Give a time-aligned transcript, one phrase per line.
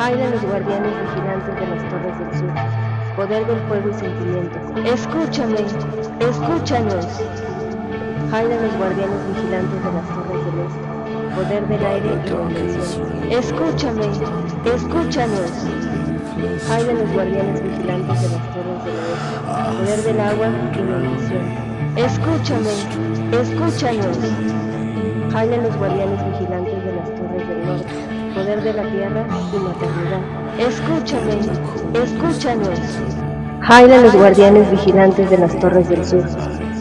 [0.00, 2.48] Jaila los guardianes vigilantes de las torres del sur.
[3.16, 4.58] Poder del fuego y sentimiento.
[4.82, 5.60] Escúchame,
[6.20, 7.06] escúchanos.
[8.30, 10.80] Jaila los guardianes vigilantes de las torres del este.
[11.36, 13.36] Poder del aire y la.
[13.38, 14.06] Escúchame,
[14.74, 15.50] escúchanos.
[16.66, 19.36] Jaila los guardianes vigilantes de las torres del oeste.
[19.76, 22.06] Poder del agua y la.
[22.06, 22.72] Escúchame,
[23.38, 24.18] escúchanos.
[25.30, 28.09] Jaila los guardianes vigilantes de las torres del norte.
[28.34, 30.20] Poder de la tierra y maternidad.
[30.58, 31.40] Escúchame,
[31.94, 32.78] escúchanos.
[33.60, 36.22] Jaila los guardianes vigilantes de las torres del sur.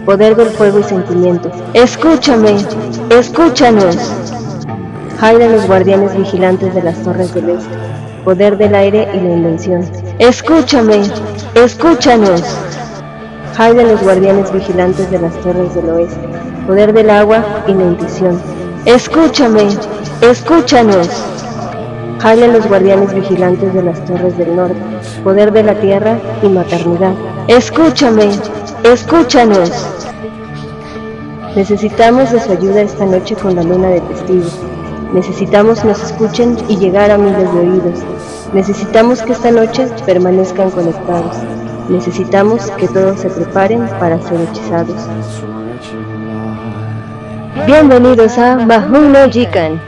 [0.06, 1.52] Poder del fuego y sentimientos.
[1.74, 2.56] Escúchame,
[3.10, 3.98] escúchanos.
[5.20, 7.76] Jaila los guardianes vigilantes de las torres del este.
[8.24, 9.90] Poder del aire y la invención.
[10.20, 11.02] Escúchame,
[11.56, 12.44] escúchanos.
[13.58, 16.30] Jaila los guardianes vigilantes de las torres del oeste.
[16.68, 18.40] Poder del agua y la intuición.
[18.86, 19.68] Escúchame,
[20.22, 21.29] escúchanos.
[22.20, 24.76] Jaila los guardianes vigilantes de las torres del norte.
[25.24, 27.14] Poder de la tierra y maternidad.
[27.48, 28.30] Escúchame,
[28.84, 29.72] escúchanos.
[31.56, 34.60] Necesitamos de su ayuda esta noche con la luna de testigos.
[35.14, 38.00] Necesitamos nos escuchen y llegar a miles de oídos.
[38.54, 41.38] Necesitamos que esta noche permanezcan conectados.
[41.90, 45.08] Necesitamos que todos se preparen para ser hechizados.
[47.66, 49.82] Bienvenidos a Mahun no Jikan.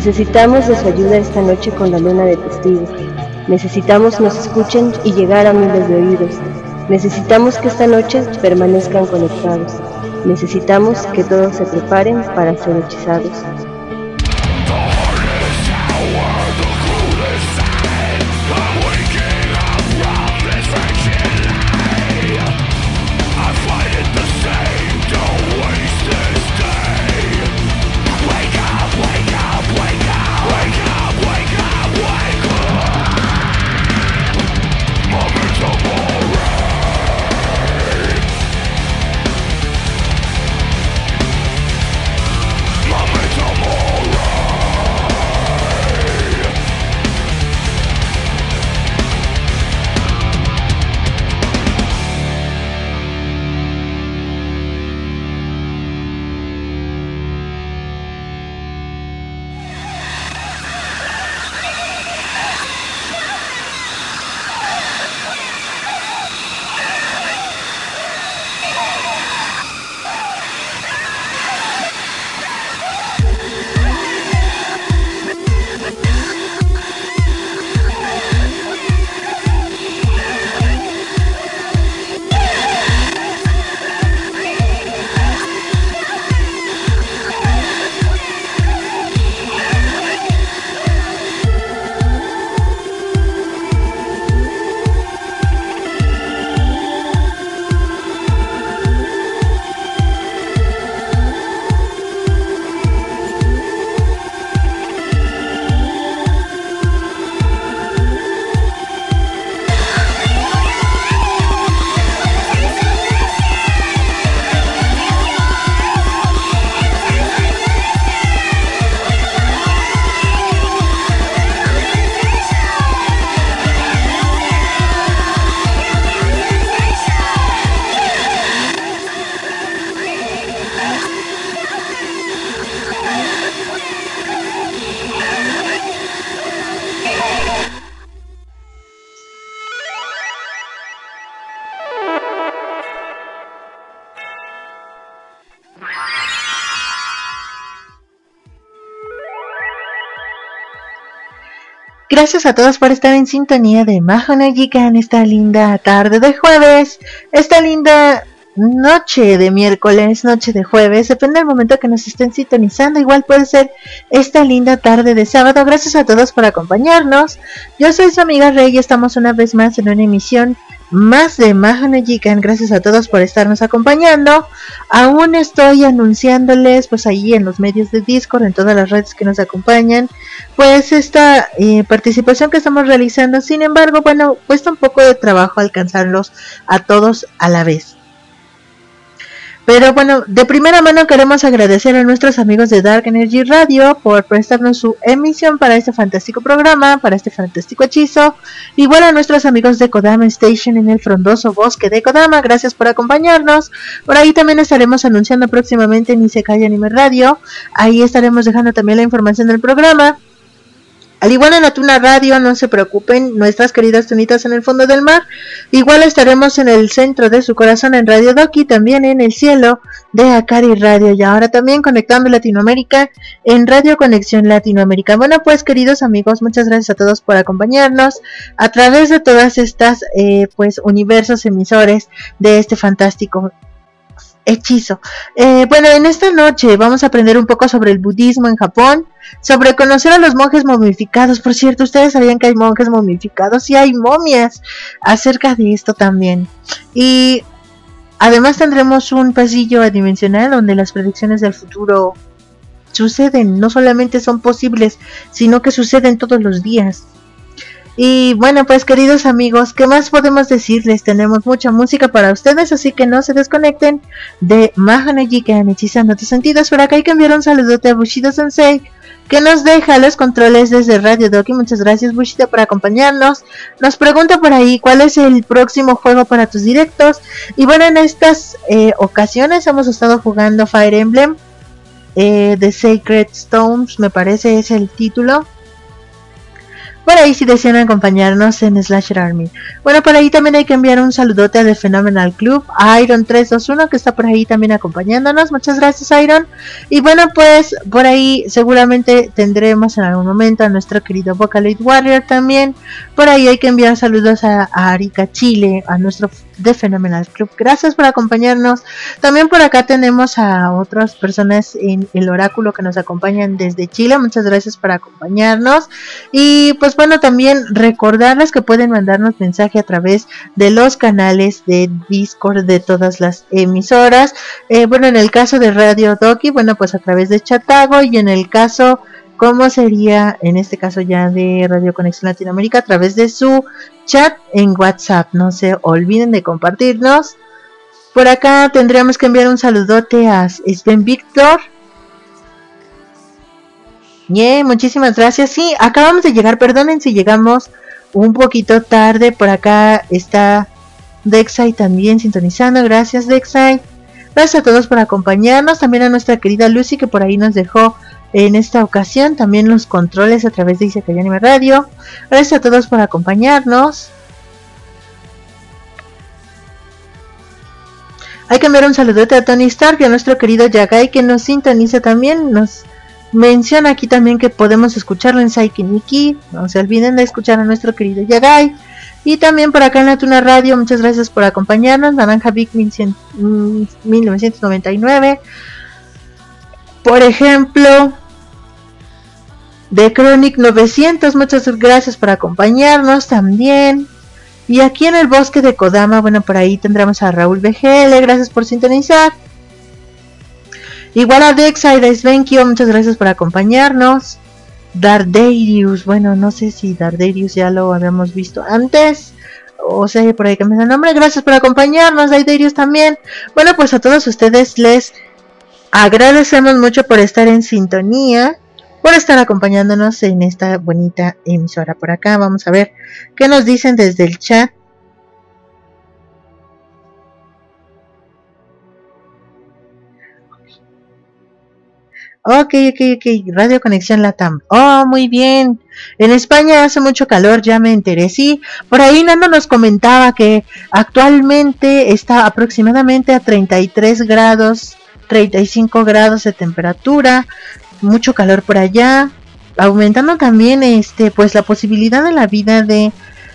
[0.00, 2.88] Necesitamos de su ayuda esta noche con la luna de testigos.
[3.48, 6.36] Necesitamos nos escuchen y llegar a miles de oídos.
[6.88, 9.74] Necesitamos que esta noche permanezcan conectados.
[10.24, 13.44] Necesitamos que todos se preparen para ser hechizados.
[152.10, 156.98] Gracias a todos por estar en sintonía de Mahonagica en esta linda tarde de jueves,
[157.30, 158.24] esta linda
[158.56, 163.46] noche de miércoles, noche de jueves, depende del momento que nos estén sintonizando, igual puede
[163.46, 163.70] ser
[164.10, 165.64] esta linda tarde de sábado.
[165.64, 167.38] Gracias a todos por acompañarnos.
[167.78, 170.56] Yo soy su amiga Rey y estamos una vez más en una emisión
[170.90, 172.40] más de Mahanajikan.
[172.40, 174.46] Gracias a todos por estarnos acompañando.
[174.88, 179.24] Aún estoy anunciándoles, pues ahí en los medios de Discord, en todas las redes que
[179.24, 180.08] nos acompañan,
[180.56, 183.40] pues esta eh, participación que estamos realizando.
[183.40, 186.32] Sin embargo, bueno, cuesta un poco de trabajo alcanzarlos
[186.66, 187.96] a todos a la vez.
[189.72, 194.24] Pero bueno, de primera mano queremos agradecer a nuestros amigos de Dark Energy Radio por
[194.24, 198.34] prestarnos su emisión para este fantástico programa, para este fantástico hechizo.
[198.76, 202.88] Bueno, a nuestros amigos de Kodama Station en el frondoso bosque de Kodama, gracias por
[202.88, 203.70] acompañarnos.
[204.04, 207.38] Por ahí también estaremos anunciando próximamente en Isekai Anime Radio.
[207.72, 210.18] Ahí estaremos dejando también la información del programa.
[211.20, 214.86] Al igual en la Tuna Radio, no se preocupen, nuestras queridas tunitas en el fondo
[214.86, 215.24] del mar.
[215.70, 219.80] Igual estaremos en el centro de su corazón en Radio Doki, también en el cielo
[220.14, 223.10] de Akari Radio y ahora también conectando Latinoamérica
[223.44, 225.18] en Radio Conexión Latinoamérica.
[225.18, 228.22] Bueno, pues queridos amigos, muchas gracias a todos por acompañarnos
[228.56, 232.08] a través de todas estas eh, pues universos emisores
[232.38, 233.52] de este fantástico
[234.44, 235.00] hechizo.
[235.36, 239.06] Eh, bueno, en esta noche vamos a aprender un poco sobre el budismo en Japón,
[239.40, 241.40] sobre conocer a los monjes momificados.
[241.40, 244.62] Por cierto, ustedes sabían que hay monjes momificados y hay momias
[245.00, 246.48] acerca de esto también.
[246.94, 247.42] Y
[248.18, 252.14] además tendremos un pasillo adimensional donde las predicciones del futuro
[252.92, 254.98] suceden, no solamente son posibles,
[255.30, 257.04] sino que suceden todos los días.
[258.02, 261.02] Y bueno, pues queridos amigos, ¿qué más podemos decirles?
[261.02, 264.00] Tenemos mucha música para ustedes, así que no se desconecten
[264.40, 266.70] de Mahanaji que han hechizando tus sentidos.
[266.70, 268.80] Por acá hay que enviar un saludote a Bushido Sensei,
[269.28, 271.52] que nos deja los controles desde Radio Doki.
[271.52, 273.44] Muchas gracias Bushido por acompañarnos.
[273.80, 277.20] Nos pregunta por ahí cuál es el próximo juego para tus directos.
[277.54, 281.36] Y bueno, en estas eh, ocasiones hemos estado jugando Fire Emblem.
[282.16, 285.46] Eh, The Sacred Stones, me parece es el título.
[287.04, 289.50] Por ahí si desean acompañarnos en Slasher Army.
[289.82, 293.88] Bueno, por ahí también hay que enviar un saludote a The Phenomenal Club, a Iron321
[293.88, 295.50] que está por ahí también acompañándonos.
[295.50, 296.46] Muchas gracias Iron.
[296.88, 302.24] Y bueno, pues por ahí seguramente tendremos en algún momento a nuestro querido Vocaloid Warrior
[302.28, 302.74] también.
[303.14, 306.30] Por ahí hay que enviar saludos a, a Arica Chile, a nuestro
[306.62, 307.50] de Phenomenal Club.
[307.56, 308.82] Gracias por acompañarnos.
[309.20, 314.18] También por acá tenemos a otras personas en el oráculo que nos acompañan desde Chile.
[314.18, 315.88] Muchas gracias por acompañarnos.
[316.32, 321.90] Y pues bueno, también recordarles que pueden mandarnos mensaje a través de los canales de
[322.08, 324.34] Discord de todas las emisoras.
[324.68, 328.16] Eh, bueno, en el caso de Radio Doki, bueno, pues a través de Chatago y
[328.18, 329.00] en el caso
[329.40, 333.64] cómo sería en este caso ya de Radio Conexión Latinoamérica a través de su
[334.04, 335.28] chat en WhatsApp.
[335.32, 337.36] No se olviden de compartirnos.
[338.12, 341.58] Por acá tendríamos que enviar un saludote a Sven Víctor.
[344.28, 345.48] Yeah, muchísimas gracias.
[345.48, 346.58] Sí, acabamos de llegar.
[346.58, 347.70] Perdonen si llegamos
[348.12, 349.32] un poquito tarde.
[349.32, 350.68] Por acá está
[351.24, 352.84] Dexai también sintonizando.
[352.84, 353.80] Gracias, Dexai.
[354.34, 355.78] Gracias a todos por acompañarnos.
[355.78, 357.96] También a nuestra querida Lucy que por ahí nos dejó
[358.32, 361.88] en esta ocasión también los controles a través de Isekai Anime Radio.
[362.30, 364.10] Gracias a todos por acompañarnos.
[368.48, 371.42] Hay que enviar un saludote a Tony Stark y a nuestro querido Yagai que nos
[371.42, 372.50] sintoniza también.
[372.50, 372.84] Nos
[373.32, 376.36] menciona aquí también que podemos escucharlo en Saiki Niki.
[376.50, 378.74] No se olviden de escuchar a nuestro querido Yagai.
[379.22, 382.14] Y también por acá en la Tuna Radio, muchas gracias por acompañarnos.
[382.14, 385.40] Naranja Big 1999.
[387.02, 388.12] Por ejemplo,
[389.90, 394.06] de Chronic 900, muchas gracias por acompañarnos también.
[394.68, 398.50] Y aquí en el bosque de Kodama, bueno, por ahí tendremos a Raúl BGL, gracias
[398.50, 399.32] por sintonizar.
[401.14, 404.38] Igual a Dexa y Svenkio, muchas gracias por acompañarnos.
[404.94, 409.32] Dardarius, bueno, no sé si Dardarius ya lo habíamos visto antes.
[409.84, 411.12] O sea, por ahí cambia el nombre.
[411.14, 413.18] Gracias por acompañarnos, Dardarius también.
[413.54, 415.14] Bueno, pues a todos ustedes les
[415.90, 418.58] agradecemos mucho por estar en sintonía
[419.02, 421.94] por estar acompañándonos en esta bonita emisora.
[421.94, 422.92] Por acá vamos a ver
[423.36, 424.70] qué nos dicen desde el chat.
[432.42, 433.54] Ok, ok, ok.
[433.54, 434.60] Radio Conexión Latam.
[434.68, 435.78] Oh, muy bien.
[436.16, 438.30] En España hace mucho calor, ya me enteré.
[438.30, 444.96] Sí, por ahí Nando nos comentaba que actualmente está aproximadamente a 33 grados,
[445.30, 447.46] 35 grados de temperatura
[448.02, 449.30] mucho calor por allá.
[449.76, 453.12] aumentando también este pues la posibilidad de la vida de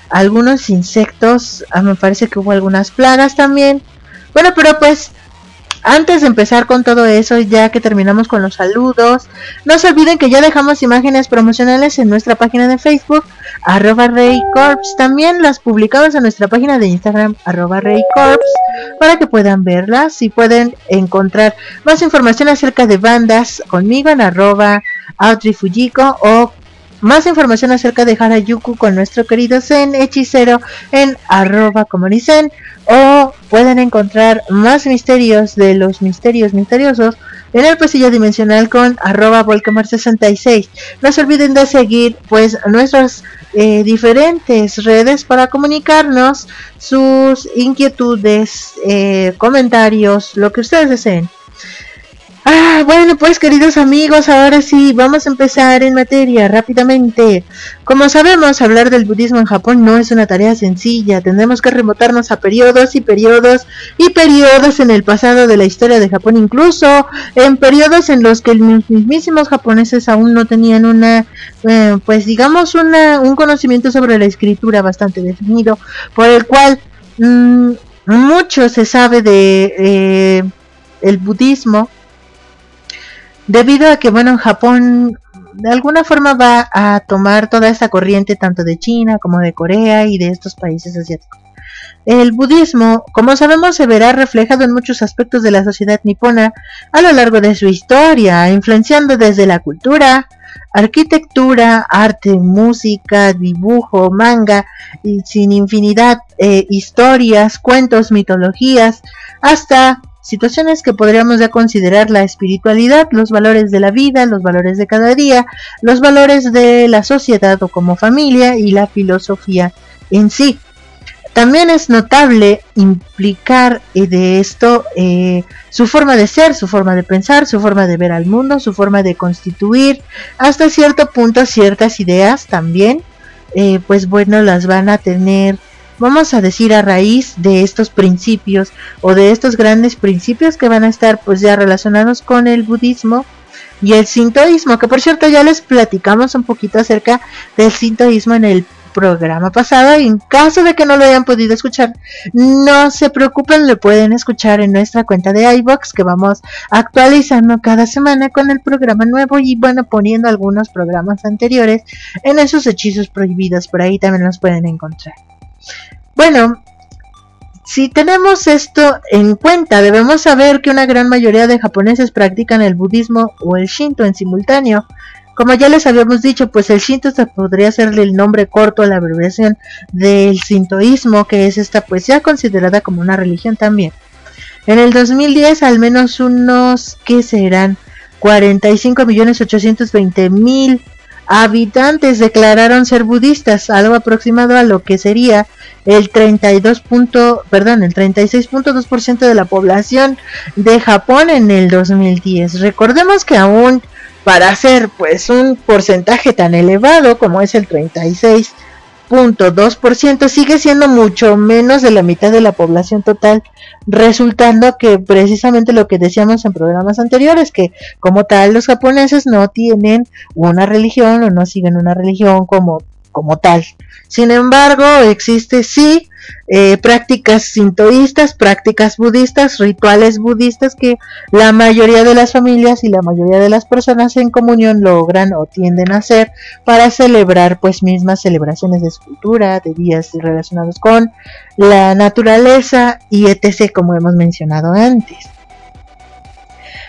[0.09, 3.81] algunos insectos, ah, me parece que hubo algunas plagas también.
[4.33, 5.11] Bueno, pero pues
[5.85, 9.27] antes de empezar con todo eso, ya que terminamos con los saludos,
[9.65, 13.23] no se olviden que ya dejamos imágenes promocionales en nuestra página de Facebook,
[13.63, 14.09] arroba
[14.53, 14.95] Corps.
[14.97, 18.39] También las publicamos en nuestra página de Instagram, arroba Corps,
[18.99, 24.81] para que puedan verlas y pueden encontrar más información acerca de bandas conmigo en arroba
[25.17, 25.55] Audrey
[26.21, 26.51] o
[27.01, 30.61] más información acerca de Harayuku con nuestro querido Zen hechicero
[30.91, 32.51] en arroba comunicen
[32.85, 37.15] o pueden encontrar más misterios de los misterios misteriosos
[37.53, 40.67] en el pasillo dimensional con arroba volcamar66.
[41.01, 43.23] No se olviden de seguir pues nuestras
[43.53, 46.47] eh, diferentes redes para comunicarnos
[46.77, 51.29] sus inquietudes, eh, comentarios, lo que ustedes deseen.
[52.47, 57.43] Ah, bueno, pues queridos amigos, ahora sí, vamos a empezar en materia rápidamente.
[57.83, 61.21] Como sabemos, hablar del budismo en Japón no es una tarea sencilla.
[61.21, 63.65] Tendremos que remontarnos a periodos y periodos
[63.97, 68.41] y periodos en el pasado de la historia de Japón, incluso en periodos en los
[68.41, 71.25] que los mismísimos japoneses aún no tenían una,
[71.63, 75.79] eh, pues digamos, una, un conocimiento sobre la escritura bastante definido,
[76.13, 76.79] por el cual
[77.17, 77.71] mm,
[78.05, 80.43] mucho se sabe de eh,
[81.01, 81.89] el budismo
[83.47, 85.17] debido a que, bueno, Japón
[85.53, 90.05] de alguna forma va a tomar toda esta corriente tanto de China como de Corea
[90.05, 91.39] y de estos países asiáticos.
[92.05, 96.53] El budismo, como sabemos, se verá reflejado en muchos aspectos de la sociedad nipona
[96.91, 100.27] a lo largo de su historia, influenciando desde la cultura,
[100.73, 104.65] arquitectura, arte, música, dibujo, manga,
[105.03, 109.01] y sin infinidad eh, historias, cuentos, mitologías,
[109.41, 114.77] hasta situaciones que podríamos ya considerar la espiritualidad, los valores de la vida, los valores
[114.79, 115.45] de cada día,
[115.83, 119.71] los valores de la sociedad o como familia y la filosofía
[120.09, 120.59] en sí.
[121.33, 127.03] También es notable implicar eh, de esto eh, su forma de ser, su forma de
[127.03, 130.01] pensar, su forma de ver al mundo, su forma de constituir
[130.39, 133.03] hasta cierto punto ciertas ideas también,
[133.53, 135.59] eh, pues bueno, las van a tener
[135.99, 138.71] vamos a decir a raíz de estos principios
[139.01, 143.25] o de estos grandes principios que van a estar pues ya relacionados con el budismo
[143.81, 147.21] y el sintoísmo, que por cierto ya les platicamos un poquito acerca
[147.57, 151.53] del sintoísmo en el programa pasado y en caso de que no lo hayan podido
[151.53, 151.93] escuchar,
[152.31, 157.87] no se preocupen, lo pueden escuchar en nuestra cuenta de iBox que vamos actualizando cada
[157.87, 161.83] semana con el programa nuevo y bueno, poniendo algunos programas anteriores
[162.23, 165.15] en esos hechizos prohibidos, por ahí también los pueden encontrar.
[166.15, 166.63] Bueno,
[167.65, 172.75] si tenemos esto en cuenta, debemos saber que una gran mayoría de japoneses practican el
[172.75, 174.85] budismo o el shinto en simultáneo.
[175.35, 178.97] Como ya les habíamos dicho, pues el shinto podría serle el nombre corto a la
[178.97, 179.57] abreviación
[179.91, 183.91] del sintoísmo, que es esta pues ya considerada como una religión también.
[184.67, 187.77] En el 2010 al menos unos que serán
[188.21, 190.81] 45.820.000
[191.27, 195.47] habitantes declararon ser budistas, algo aproximado a lo que sería
[195.85, 196.83] el 32
[197.49, 200.17] perdón, el 36.2% de la población
[200.55, 202.59] de Japón en el 2010.
[202.59, 203.81] Recordemos que aún
[204.23, 208.53] para ser pues un porcentaje tan elevado como es el 36
[209.95, 213.43] ciento sigue siendo mucho menos de la mitad de la población total,
[213.87, 219.47] resultando que precisamente lo que decíamos en programas anteriores, que como tal los japoneses no
[219.49, 222.81] tienen una religión o no siguen una religión como,
[223.15, 223.63] como tal.
[224.09, 226.09] Sin embargo, existe sí
[226.47, 230.97] eh, prácticas sintoístas, prácticas budistas, rituales budistas que
[231.31, 235.45] la mayoría de las familias y la mayoría de las personas en comunión logran o
[235.45, 236.33] tienden a hacer
[236.65, 241.11] para celebrar pues mismas celebraciones de escultura, de días relacionados con
[241.55, 245.34] la naturaleza y etc como hemos mencionado antes.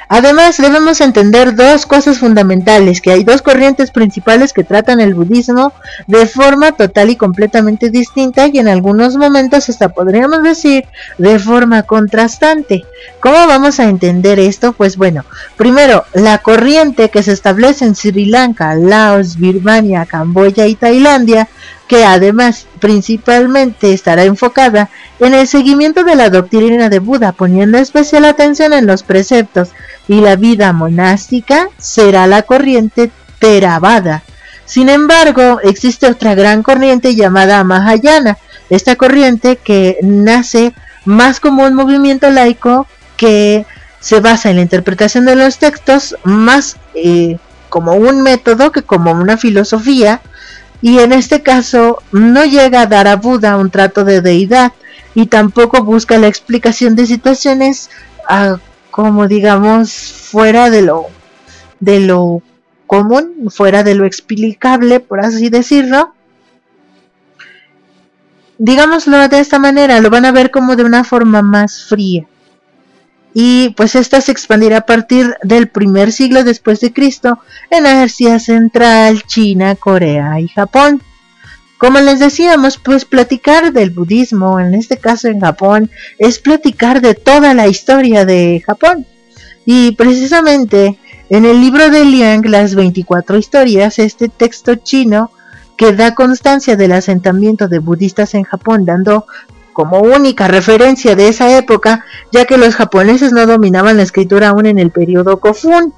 [0.08, 5.72] Además, debemos entender dos cosas fundamentales, que hay dos corrientes principales que tratan el budismo
[6.06, 10.84] de forma total y completamente distinta y en algunos momentos hasta podríamos decir
[11.18, 12.84] de forma contrastante.
[13.20, 14.72] ¿Cómo vamos a entender esto?
[14.72, 15.24] Pues bueno,
[15.56, 21.48] primero, la corriente que se establece en Sri Lanka, Laos, Birmania, Camboya y Tailandia
[21.88, 24.90] que además principalmente estará enfocada
[25.20, 29.70] en el seguimiento de la doctrina de Buda, poniendo especial atención en los preceptos
[30.08, 34.22] y la vida monástica, será la corriente Theravada.
[34.64, 38.38] Sin embargo, existe otra gran corriente llamada Mahayana,
[38.68, 40.72] esta corriente que nace
[41.04, 43.64] más como un movimiento laico que
[44.00, 49.12] se basa en la interpretación de los textos más eh, como un método que como
[49.12, 50.20] una filosofía
[50.82, 54.72] y en este caso no llega a dar a Buda un trato de deidad
[55.14, 57.90] y tampoco busca la explicación de situaciones
[58.28, 58.58] ah,
[58.90, 61.06] como digamos fuera de lo
[61.80, 62.42] de lo
[62.86, 66.14] común, fuera de lo explicable, por así decirlo.
[68.58, 72.26] Digámoslo de esta manera, lo van a ver como de una forma más fría.
[73.38, 78.38] Y pues esta se expandirá a partir del primer siglo después de Cristo en Asia
[78.38, 81.02] Central, China, Corea y Japón.
[81.76, 87.12] Como les decíamos, pues platicar del budismo, en este caso en Japón, es platicar de
[87.12, 89.04] toda la historia de Japón.
[89.66, 95.30] Y precisamente en el libro de Liang, las 24 historias, este texto chino
[95.76, 99.26] que da constancia del asentamiento de budistas en Japón, dando
[99.76, 104.64] como única referencia de esa época, ya que los japoneses no dominaban la escritura aún
[104.64, 105.92] en el periodo Kofun.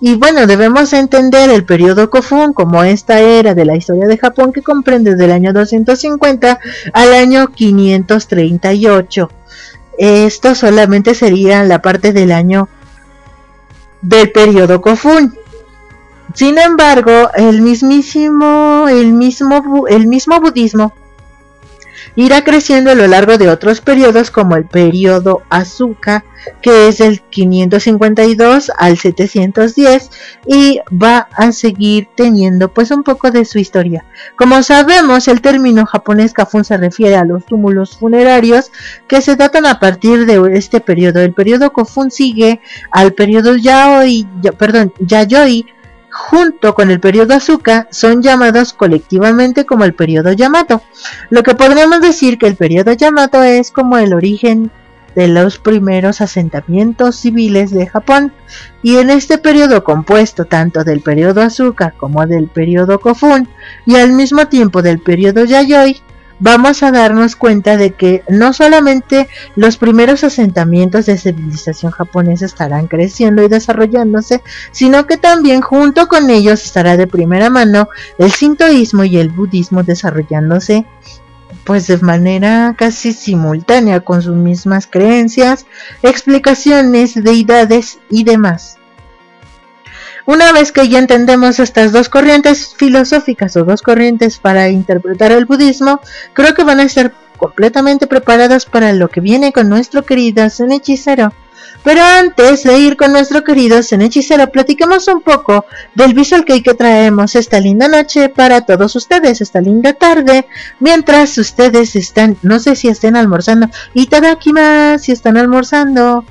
[0.00, 4.54] Y bueno, debemos entender el periodo Kofun como esta era de la historia de Japón
[4.54, 6.58] que comprende del año 250
[6.94, 9.30] al año 538.
[9.98, 12.70] Esto solamente sería la parte del año
[14.00, 15.36] del periodo Kofun.
[16.32, 20.94] Sin embargo, el mismísimo, el mismo, el mismo budismo
[22.18, 26.24] irá creciendo a lo largo de otros periodos como el periodo Asuka,
[26.60, 30.10] que es del 552 al 710
[30.44, 34.04] y va a seguir teniendo pues un poco de su historia.
[34.36, 38.72] Como sabemos, el término japonés Kafun se refiere a los túmulos funerarios
[39.06, 41.20] que se datan a partir de este periodo.
[41.20, 44.26] El periodo Kofun sigue al periodo Yaoi,
[44.58, 45.66] perdón, Yayoi
[46.18, 50.82] junto con el periodo Azuka, son llamados colectivamente como el periodo Yamato.
[51.30, 54.70] Lo que podríamos decir que el periodo Yamato es como el origen
[55.14, 58.32] de los primeros asentamientos civiles de Japón
[58.82, 63.48] y en este periodo compuesto tanto del periodo Azuka como del periodo Kofun
[63.86, 66.02] y al mismo tiempo del periodo Yayoi
[66.40, 72.86] vamos a darnos cuenta de que no solamente los primeros asentamientos de civilización japonesa estarán
[72.86, 79.04] creciendo y desarrollándose, sino que también junto con ellos estará de primera mano el sintoísmo
[79.04, 80.86] y el budismo desarrollándose
[81.64, 85.66] pues de manera casi simultánea con sus mismas creencias,
[86.02, 88.77] explicaciones, deidades y demás.
[90.28, 95.46] Una vez que ya entendemos estas dos corrientes filosóficas o dos corrientes para interpretar el
[95.46, 96.02] budismo,
[96.34, 100.72] creo que van a ser completamente preparadas para lo que viene con nuestro querido Zen
[100.72, 101.32] Hechicero.
[101.82, 105.64] Pero antes de ir con nuestro querido Zen Hechicero, platicamos un poco
[105.94, 110.46] del visual que traemos esta linda noche para todos ustedes, esta linda tarde,
[110.78, 114.06] mientras ustedes están, no sé si estén almorzando, y
[114.52, 116.26] más si están almorzando,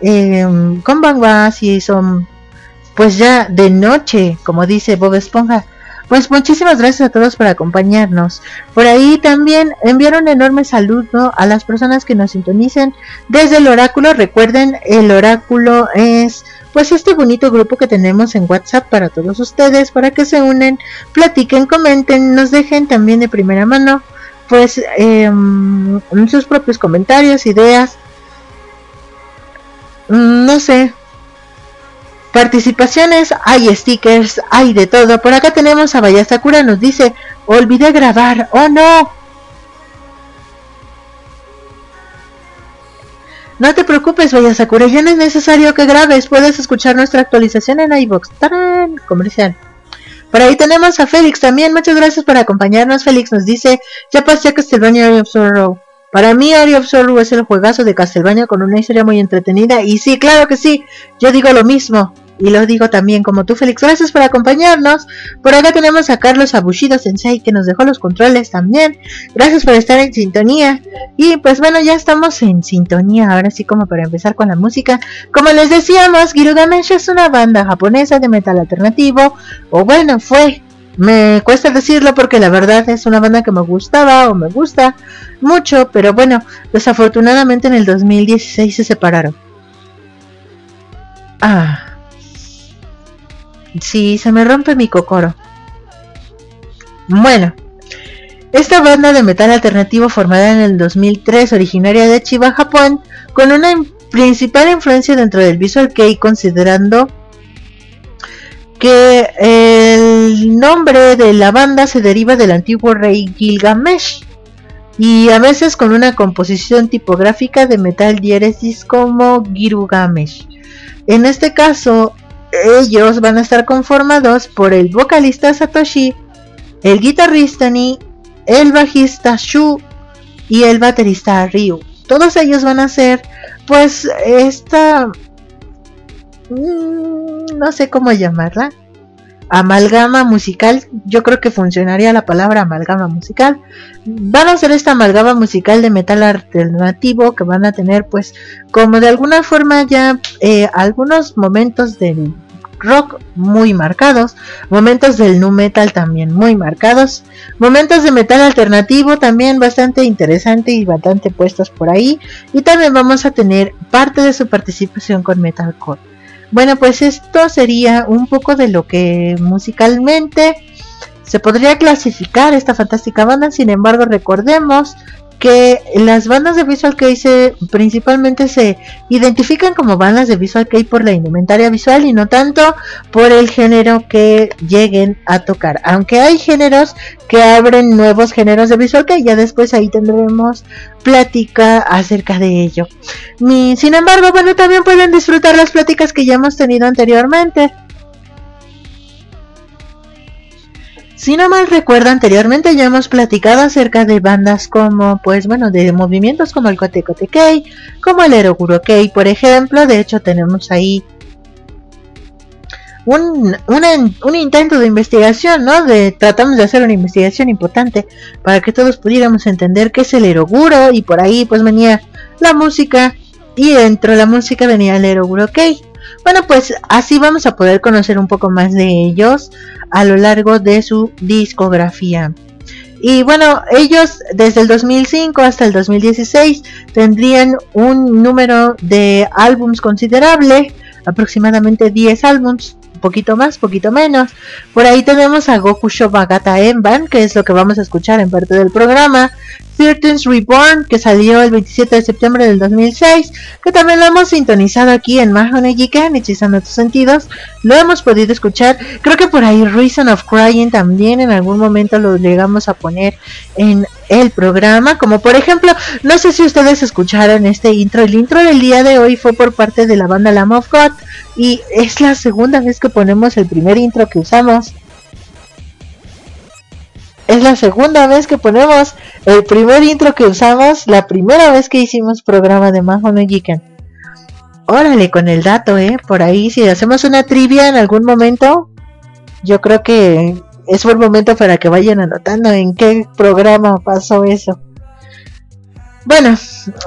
[0.00, 0.46] eh,
[0.82, 1.02] con
[1.52, 2.26] si son
[2.94, 5.64] pues ya de noche, como dice Bob Esponja.
[6.08, 8.42] Pues muchísimas gracias a todos por acompañarnos.
[8.74, 12.94] Por ahí también enviar un enorme saludo a las personas que nos sintonicen
[13.28, 14.12] desde el oráculo.
[14.12, 19.92] Recuerden, el oráculo es pues este bonito grupo que tenemos en WhatsApp para todos ustedes,
[19.92, 20.78] para que se unen,
[21.12, 24.02] platiquen, comenten, nos dejen también de primera mano
[24.48, 25.30] pues eh,
[26.28, 27.96] sus propios comentarios, ideas.
[30.08, 30.92] Mm, no sé,
[32.34, 35.20] Participaciones, hay stickers, hay de todo.
[35.20, 37.14] Por acá tenemos a Vaya Sakura, nos dice,
[37.46, 39.08] olvidé grabar, oh no.
[43.60, 47.78] No te preocupes, Vaya Sakura, ya no es necesario que grabes, puedes escuchar nuestra actualización
[47.78, 48.28] en iVoox.
[48.40, 48.96] ¡Tarán!
[49.06, 49.56] Comercial.
[50.32, 53.04] Por ahí tenemos a Félix también, muchas gracias por acompañarnos.
[53.04, 53.78] Félix nos dice,
[54.12, 55.78] ya pasé a Castlevania of Sorrow.
[56.10, 59.82] Para mí, Area of Sorrow es el juegazo de Castlevania con una historia muy entretenida.
[59.82, 60.84] Y sí, claro que sí,
[61.20, 63.82] yo digo lo mismo y lo digo también como tú, Félix.
[63.82, 65.06] Gracias por acompañarnos.
[65.42, 68.98] Por acá tenemos a Carlos Abushido Sensei que nos dejó los controles también.
[69.34, 70.82] Gracias por estar en sintonía.
[71.16, 73.30] Y pues bueno, ya estamos en sintonía.
[73.30, 74.98] Ahora sí, como para empezar con la música.
[75.32, 79.36] Como les decíamos, Girugamesh es una banda japonesa de metal alternativo.
[79.70, 80.60] O bueno, fue.
[80.96, 84.96] Me cuesta decirlo porque la verdad es una banda que me gustaba o me gusta
[85.40, 85.90] mucho.
[85.92, 86.42] Pero bueno,
[86.72, 89.36] desafortunadamente en el 2016 se separaron.
[91.40, 91.83] Ah.
[93.80, 95.34] Sí, se me rompe mi cocoro.
[97.08, 97.54] Bueno,
[98.52, 103.00] esta banda de metal alternativo formada en el 2003, originaria de Chiba, Japón,
[103.32, 103.74] con una
[104.10, 107.08] principal influencia dentro del Visual Kei, considerando
[108.78, 114.24] que el nombre de la banda se deriva del antiguo rey Gilgamesh
[114.98, 120.46] y a veces con una composición tipográfica de metal diéresis como Girugamesh.
[121.06, 122.14] En este caso,
[122.62, 126.14] ellos van a estar conformados por el vocalista Satoshi,
[126.82, 127.98] el guitarrista Ni,
[128.46, 129.80] el bajista Shu
[130.48, 131.80] y el baterista Ryu.
[132.06, 133.22] Todos ellos van a ser
[133.66, 135.08] pues esta...
[136.50, 138.70] Mm, no sé cómo llamarla
[139.48, 143.60] amalgama musical, yo creo que funcionaría la palabra amalgama musical.
[144.04, 148.34] Van a ser esta amalgama musical de metal alternativo que van a tener pues
[148.70, 152.34] como de alguna forma ya eh, algunos momentos del
[152.78, 154.36] rock muy marcados,
[154.70, 157.24] momentos del nu metal también muy marcados,
[157.58, 162.18] momentos de metal alternativo también bastante interesante y bastante puestos por ahí
[162.52, 166.00] y también vamos a tener parte de su participación con metalcore.
[166.50, 170.56] Bueno, pues esto sería un poco de lo que musicalmente
[171.24, 173.50] se podría clasificar esta fantástica banda.
[173.50, 174.94] Sin embargo, recordemos
[175.38, 180.84] que las bandas de Visual Kei se, principalmente se identifican como bandas de Visual Kei
[180.84, 182.74] por la indumentaria visual y no tanto
[183.10, 185.80] por el género que lleguen a tocar.
[185.84, 186.94] Aunque hay géneros
[187.28, 190.64] que abren nuevos géneros de Visual Kei, ya después ahí tendremos
[191.02, 192.88] plática acerca de ello.
[193.38, 197.72] sin embargo, bueno, también pueden disfrutar las pláticas que ya hemos tenido anteriormente.
[201.24, 205.90] Si no mal recuerdo, anteriormente ya hemos platicado acerca de bandas como, pues bueno, de
[205.90, 207.64] movimientos como el Kote Kote Kei,
[208.02, 209.86] como el Eroguro Kei, por ejemplo.
[209.86, 211.02] De hecho, tenemos ahí
[213.06, 215.86] un, un, intento de investigación, ¿no?
[215.86, 218.06] De, tratamos de hacer una investigación importante
[218.42, 222.02] para que todos pudiéramos entender qué es el Eroguro y por ahí pues venía
[222.38, 223.14] la música
[223.56, 225.80] y dentro de la música venía el Eroguro Kei.
[226.22, 229.50] Bueno, pues así vamos a poder conocer un poco más de ellos
[229.90, 232.32] a lo largo de su discografía.
[233.00, 236.62] Y bueno, ellos desde el 2005 hasta el 2016
[236.94, 240.72] tendrían un número de álbums considerable,
[241.04, 244.30] aproximadamente 10 álbums, poquito más, poquito menos.
[244.72, 248.30] Por ahí tenemos a Goku Shobagata Enban, que es lo que vamos a escuchar en
[248.30, 249.30] parte del programa.
[249.76, 254.92] 13 Reborn, que salió el 27 de septiembre del 2006, que también lo hemos sintonizado
[254.92, 257.28] aquí en Mahone Gikan, hechizando tus sentidos,
[257.62, 261.98] lo hemos podido escuchar, creo que por ahí Reason of Crying también en algún momento
[261.98, 263.18] lo llegamos a poner
[263.56, 268.42] en el programa, como por ejemplo, no sé si ustedes escucharon este intro, el intro
[268.42, 270.92] del día de hoy fue por parte de la banda Lamb of God
[271.36, 274.74] y es la segunda vez que ponemos el primer intro que usamos
[277.26, 281.78] es la segunda vez que ponemos el primer intro que usamos, la primera vez que
[281.78, 283.22] hicimos programa de Majo no
[284.66, 285.96] Órale con el dato, eh.
[286.06, 288.70] Por ahí, si hacemos una trivia en algún momento,
[289.42, 294.60] yo creo que es buen momento para que vayan anotando en qué programa pasó eso.
[296.04, 296.36] Bueno,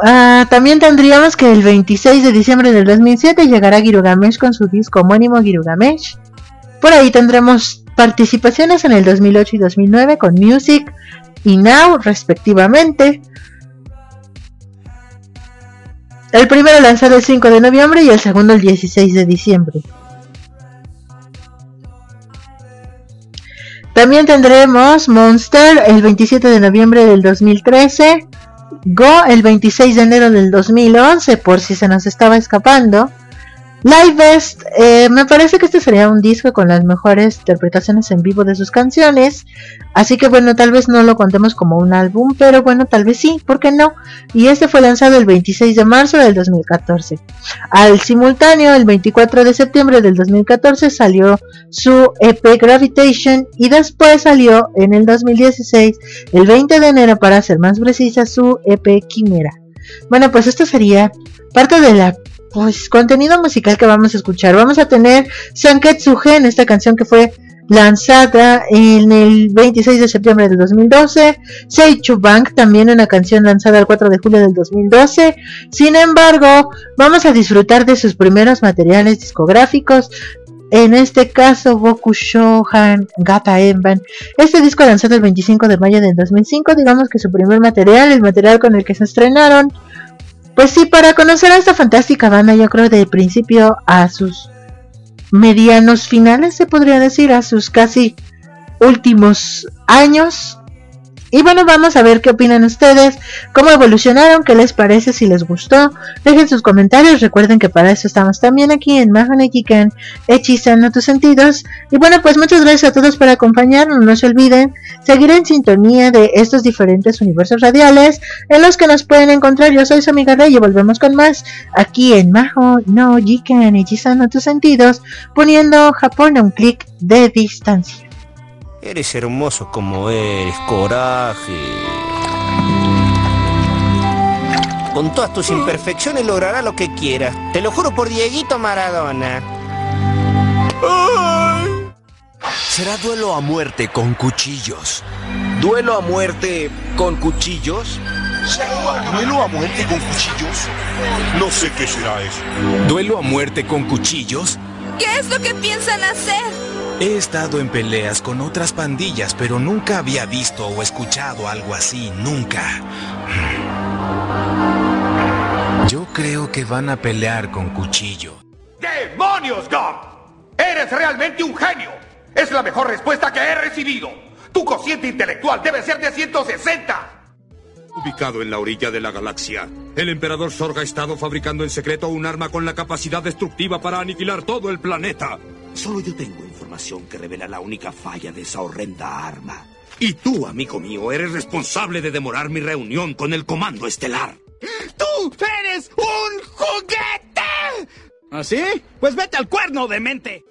[0.04, 5.02] ah, también tendríamos que el 26 de diciembre del 2007 llegará Girugamesh con su disco
[5.02, 6.18] homónimo Girugamesh.
[6.82, 10.94] Por ahí tendremos participaciones en el 2008 y 2009 con Music
[11.44, 13.22] y Now respectivamente.
[16.32, 19.82] El primero lanzado el 5 de noviembre y el segundo el 16 de diciembre.
[23.98, 28.28] También tendremos Monster el 27 de noviembre del 2013,
[28.86, 33.10] Go el 26 de enero del 2011 por si se nos estaba escapando,
[33.84, 38.24] Live Best, eh, me parece que este sería un disco con las mejores interpretaciones en
[38.24, 39.46] vivo de sus canciones.
[39.94, 43.18] Así que bueno, tal vez no lo contemos como un álbum, pero bueno, tal vez
[43.18, 43.94] sí, ¿por qué no?
[44.34, 47.20] Y este fue lanzado el 26 de marzo del 2014.
[47.70, 54.70] Al simultáneo, el 24 de septiembre del 2014 salió su EP Gravitation y después salió
[54.76, 55.98] en el 2016,
[56.32, 59.52] el 20 de enero para ser más precisa, su EP Quimera.
[60.10, 61.12] Bueno, pues esto sería
[61.54, 62.16] parte de la
[62.52, 64.56] pues contenido musical que vamos a escuchar.
[64.56, 67.34] Vamos a tener Sanketsugen, esta canción que fue
[67.70, 71.40] lanzada en el 26 de septiembre del 2012.
[71.68, 75.36] Seichu Bank, también una canción lanzada el 4 de julio del 2012.
[75.72, 80.10] Sin embargo, vamos a disfrutar de sus primeros materiales discográficos.
[80.70, 84.02] En este caso, Boku Shohan Gata Enban.
[84.38, 88.22] Este disco lanzado el 25 de mayo del 2005, digamos que su primer material, el
[88.22, 89.72] material con el que se estrenaron.
[90.58, 94.50] Pues sí, para conocer a esta fantástica banda, yo creo de principio a sus
[95.32, 98.16] medianos finales, se podría decir, a sus casi
[98.80, 100.57] últimos años,
[101.32, 103.18] Y bueno, vamos a ver qué opinan ustedes,
[103.54, 105.92] cómo evolucionaron, qué les parece, si les gustó.
[106.24, 109.92] Dejen sus comentarios, recuerden que para eso estamos también aquí en Mahonekikan,
[110.28, 111.66] hechizando tus sentidos.
[111.92, 116.12] Y bueno, pues muchas gracias a todos por acompañarnos, no se olviden seguir en sintonía
[116.12, 119.72] de estos diferentes universos radiales en los que nos pueden encontrar.
[119.72, 121.44] Yo soy su amiga Rey y volvemos con más
[121.76, 125.02] aquí en Maho no Jikan, hechizando tus sentidos,
[125.36, 128.07] poniendo Japón a un clic de distancia.
[128.82, 131.58] Eres hermoso como eres, coraje.
[134.94, 137.36] Con todas tus imperfecciones lograrás lo que quieras.
[137.54, 139.42] Te lo juro por Dieguito Maradona.
[142.70, 145.04] Será duelo a muerte con cuchillos.
[145.60, 148.00] ¿Duelo a muerte con cuchillos?
[149.12, 150.68] ¿Duelo a muerte con cuchillos?
[151.40, 152.42] No sé qué será eso.
[152.88, 154.60] ¿Duelo a muerte con cuchillos?
[155.00, 156.67] ¿Qué es lo que piensan hacer?
[157.00, 162.12] He estado en peleas con otras pandillas, pero nunca había visto o escuchado algo así,
[162.18, 162.82] nunca.
[165.88, 168.38] Yo creo que van a pelear con cuchillo.
[168.80, 170.58] ¡Demonios, Gump!
[170.58, 171.92] ¡Eres realmente un genio!
[172.34, 174.10] Es la mejor respuesta que he recibido.
[174.52, 177.12] Tu cociente intelectual debe ser de 160.
[177.96, 182.08] Ubicado en la orilla de la galaxia, el emperador Sorga ha estado fabricando en secreto
[182.08, 185.38] un arma con la capacidad destructiva para aniquilar todo el planeta.
[185.78, 189.64] Solo yo tengo información que revela la única falla de esa horrenda arma.
[190.00, 194.40] Y tú, amigo mío, eres responsable de demorar mi reunión con el Comando Estelar.
[194.98, 197.90] ¡Tú eres un juguete!
[198.32, 198.58] ¿Así?
[198.60, 200.46] ¿Ah, pues vete al cuerno de mente.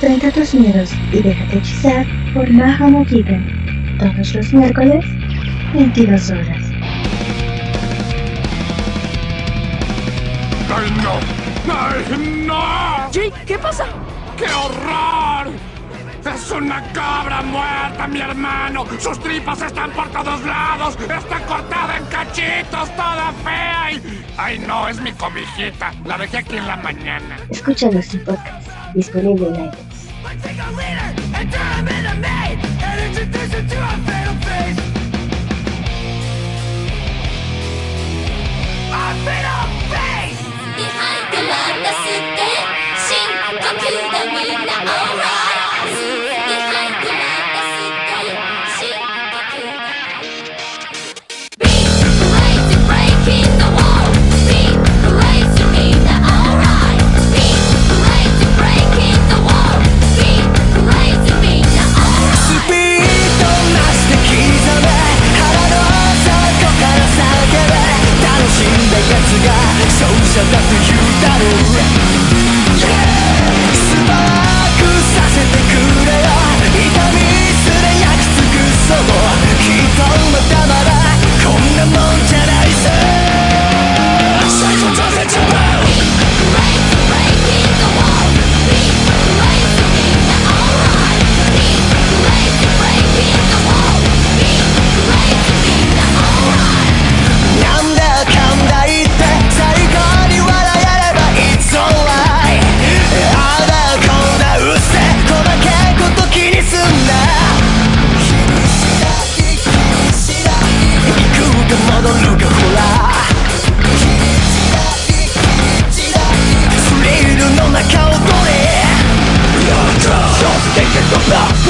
[0.00, 5.04] Enfrenta tus miedos y déjate hechizar por Maho no Todos los miércoles,
[5.74, 6.62] 22 horas.
[10.72, 11.74] ¡Ay, no!
[11.74, 13.10] ¡Ay, no!
[13.10, 13.86] Jake, ¿qué pasa?
[14.36, 15.52] ¡Qué horror!
[16.32, 18.86] ¡Es una cabra muerta, mi hermano!
[19.00, 20.96] ¡Sus tripas están por todos lados!
[21.00, 23.90] ¡Está cortada en cachitos, toda fea!
[23.90, 24.24] Y...
[24.36, 24.88] ¡Ay, no!
[24.88, 25.92] Es mi comijita.
[26.04, 27.36] La dejé aquí en la mañana.
[27.50, 29.87] Escucha nuestro podcast disponible en
[30.42, 32.38] Take a leader and turn him into me
[32.84, 34.78] and introduce to a fatal face.
[38.92, 39.68] A fatal
[41.30, 41.40] the
[44.30, 45.37] line alright
[69.08, 69.54] 奴が
[69.86, 71.44] 勝者だと言うだろ
[71.84, 71.87] う。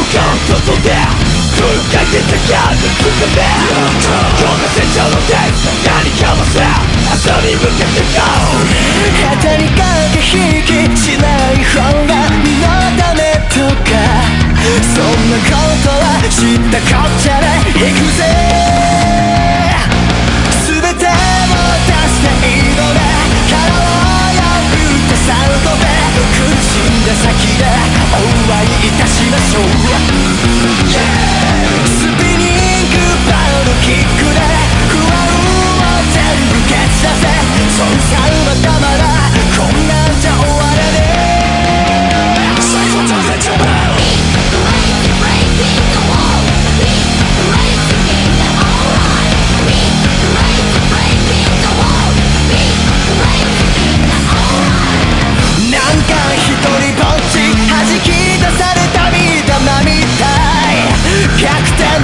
[0.09, 0.97] 間注げ
[1.59, 2.41] 空間で高
[2.77, 3.45] く進め
[4.01, 5.53] こん成長のデー
[5.85, 6.61] 何かもせ
[7.19, 8.25] 明に向けて GO
[9.29, 12.65] 旗に駆け引きしない方が身の
[12.97, 13.21] ため
[13.53, 13.93] とか
[14.81, 15.53] そんなこ
[15.85, 19.48] とは知ったこっちゃでい行くぜ
[27.15, 27.65] 先で
[28.13, 28.19] お
[28.63, 29.65] いいたしましょう、
[30.89, 31.49] yeah!
[31.87, 32.97] スピニング
[33.31, 34.41] パウのキックで
[34.89, 36.17] 不安を全
[36.49, 37.25] 部蹴散らせ
[37.77, 39.07] そんさままだ
[39.57, 39.98] こんな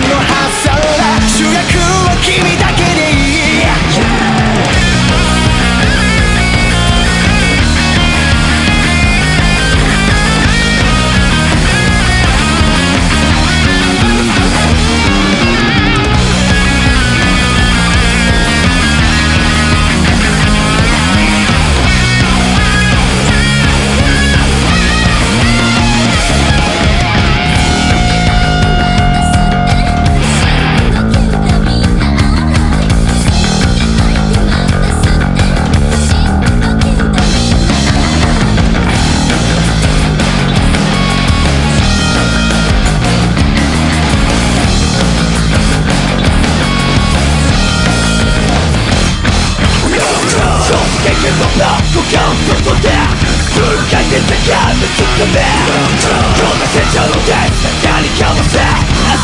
[0.01, 1.20] の発想だ。
[1.28, 2.53] 主役は君。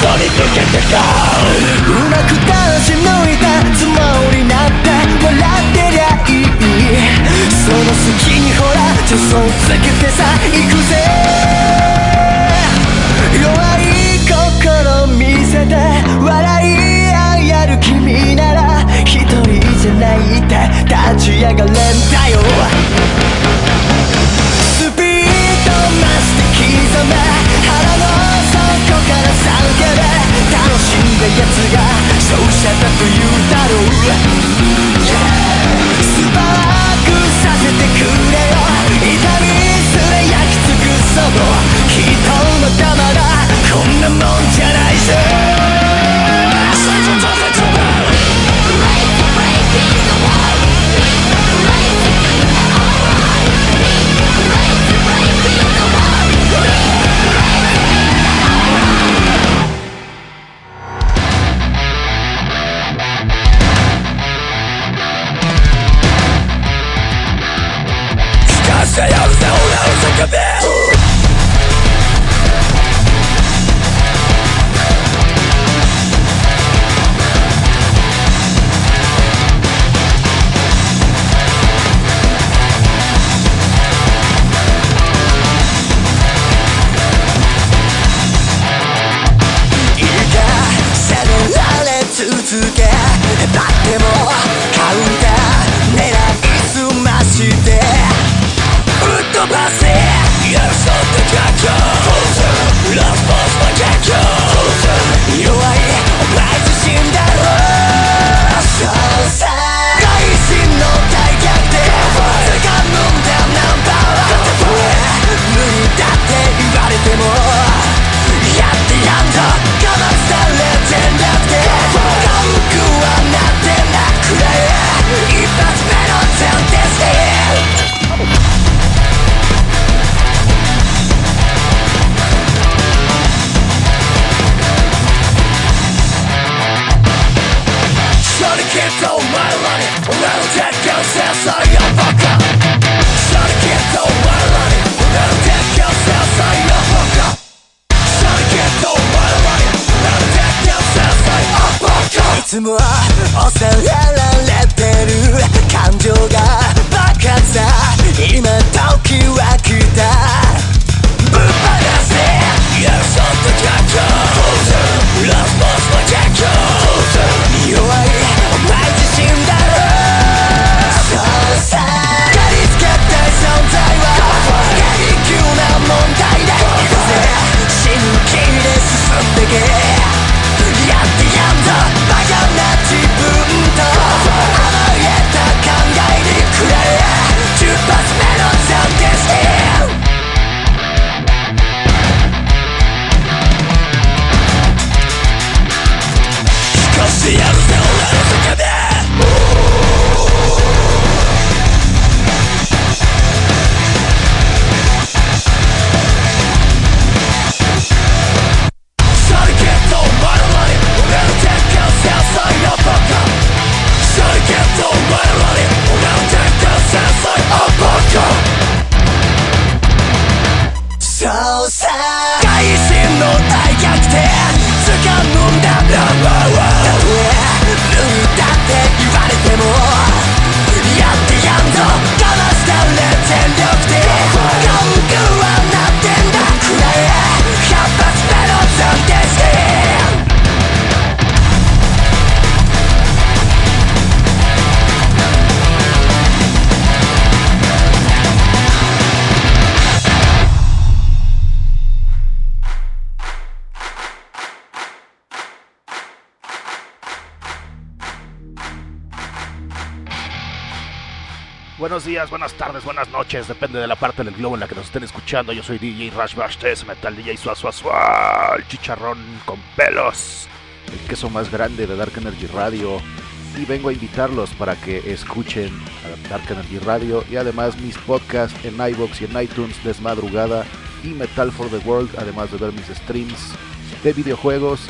[0.01, 3.45] そに抜けてたうまく楽し抜いた
[3.77, 3.93] つも
[4.33, 4.89] りなんて
[5.23, 6.49] 笑ってりゃいい
[7.53, 10.97] その隙にほら助走つけてさ行くぜ。
[13.43, 13.85] 弱い
[14.25, 15.77] 心見せて
[16.19, 16.33] 笑
[16.65, 20.57] い合いやる君なら一人じゃないって
[20.89, 21.75] 立ち上がれんだ
[22.31, 23.30] よ。
[31.37, 31.79] 奴が
[32.17, 35.23] 勝者だと言うだろう、yeah、
[36.03, 38.59] スパークさせてくれよ
[38.99, 39.07] 痛
[39.41, 39.47] み
[39.91, 41.39] すれ焼き尽くそう
[41.89, 41.99] 人
[42.61, 43.19] の玉だ
[43.73, 44.19] こんなもん
[44.53, 45.50] じゃないぜ。
[262.29, 265.53] Buenas tardes, buenas noches, depende de la parte del globo en la que nos estén escuchando.
[265.53, 270.47] Yo soy DJ Rush Bash 3 Metal DJ Suaz Suaz Suaz, el chicharrón con pelos,
[270.93, 273.01] el queso más grande de Dark Energy Radio.
[273.57, 275.73] Y vengo a invitarlos para que escuchen
[276.05, 280.67] a Dark Energy Radio y además mis podcasts en iBox y en iTunes Desmadrugada
[281.03, 283.55] y Metal for the World, además de ver mis streams
[284.05, 284.89] de videojuegos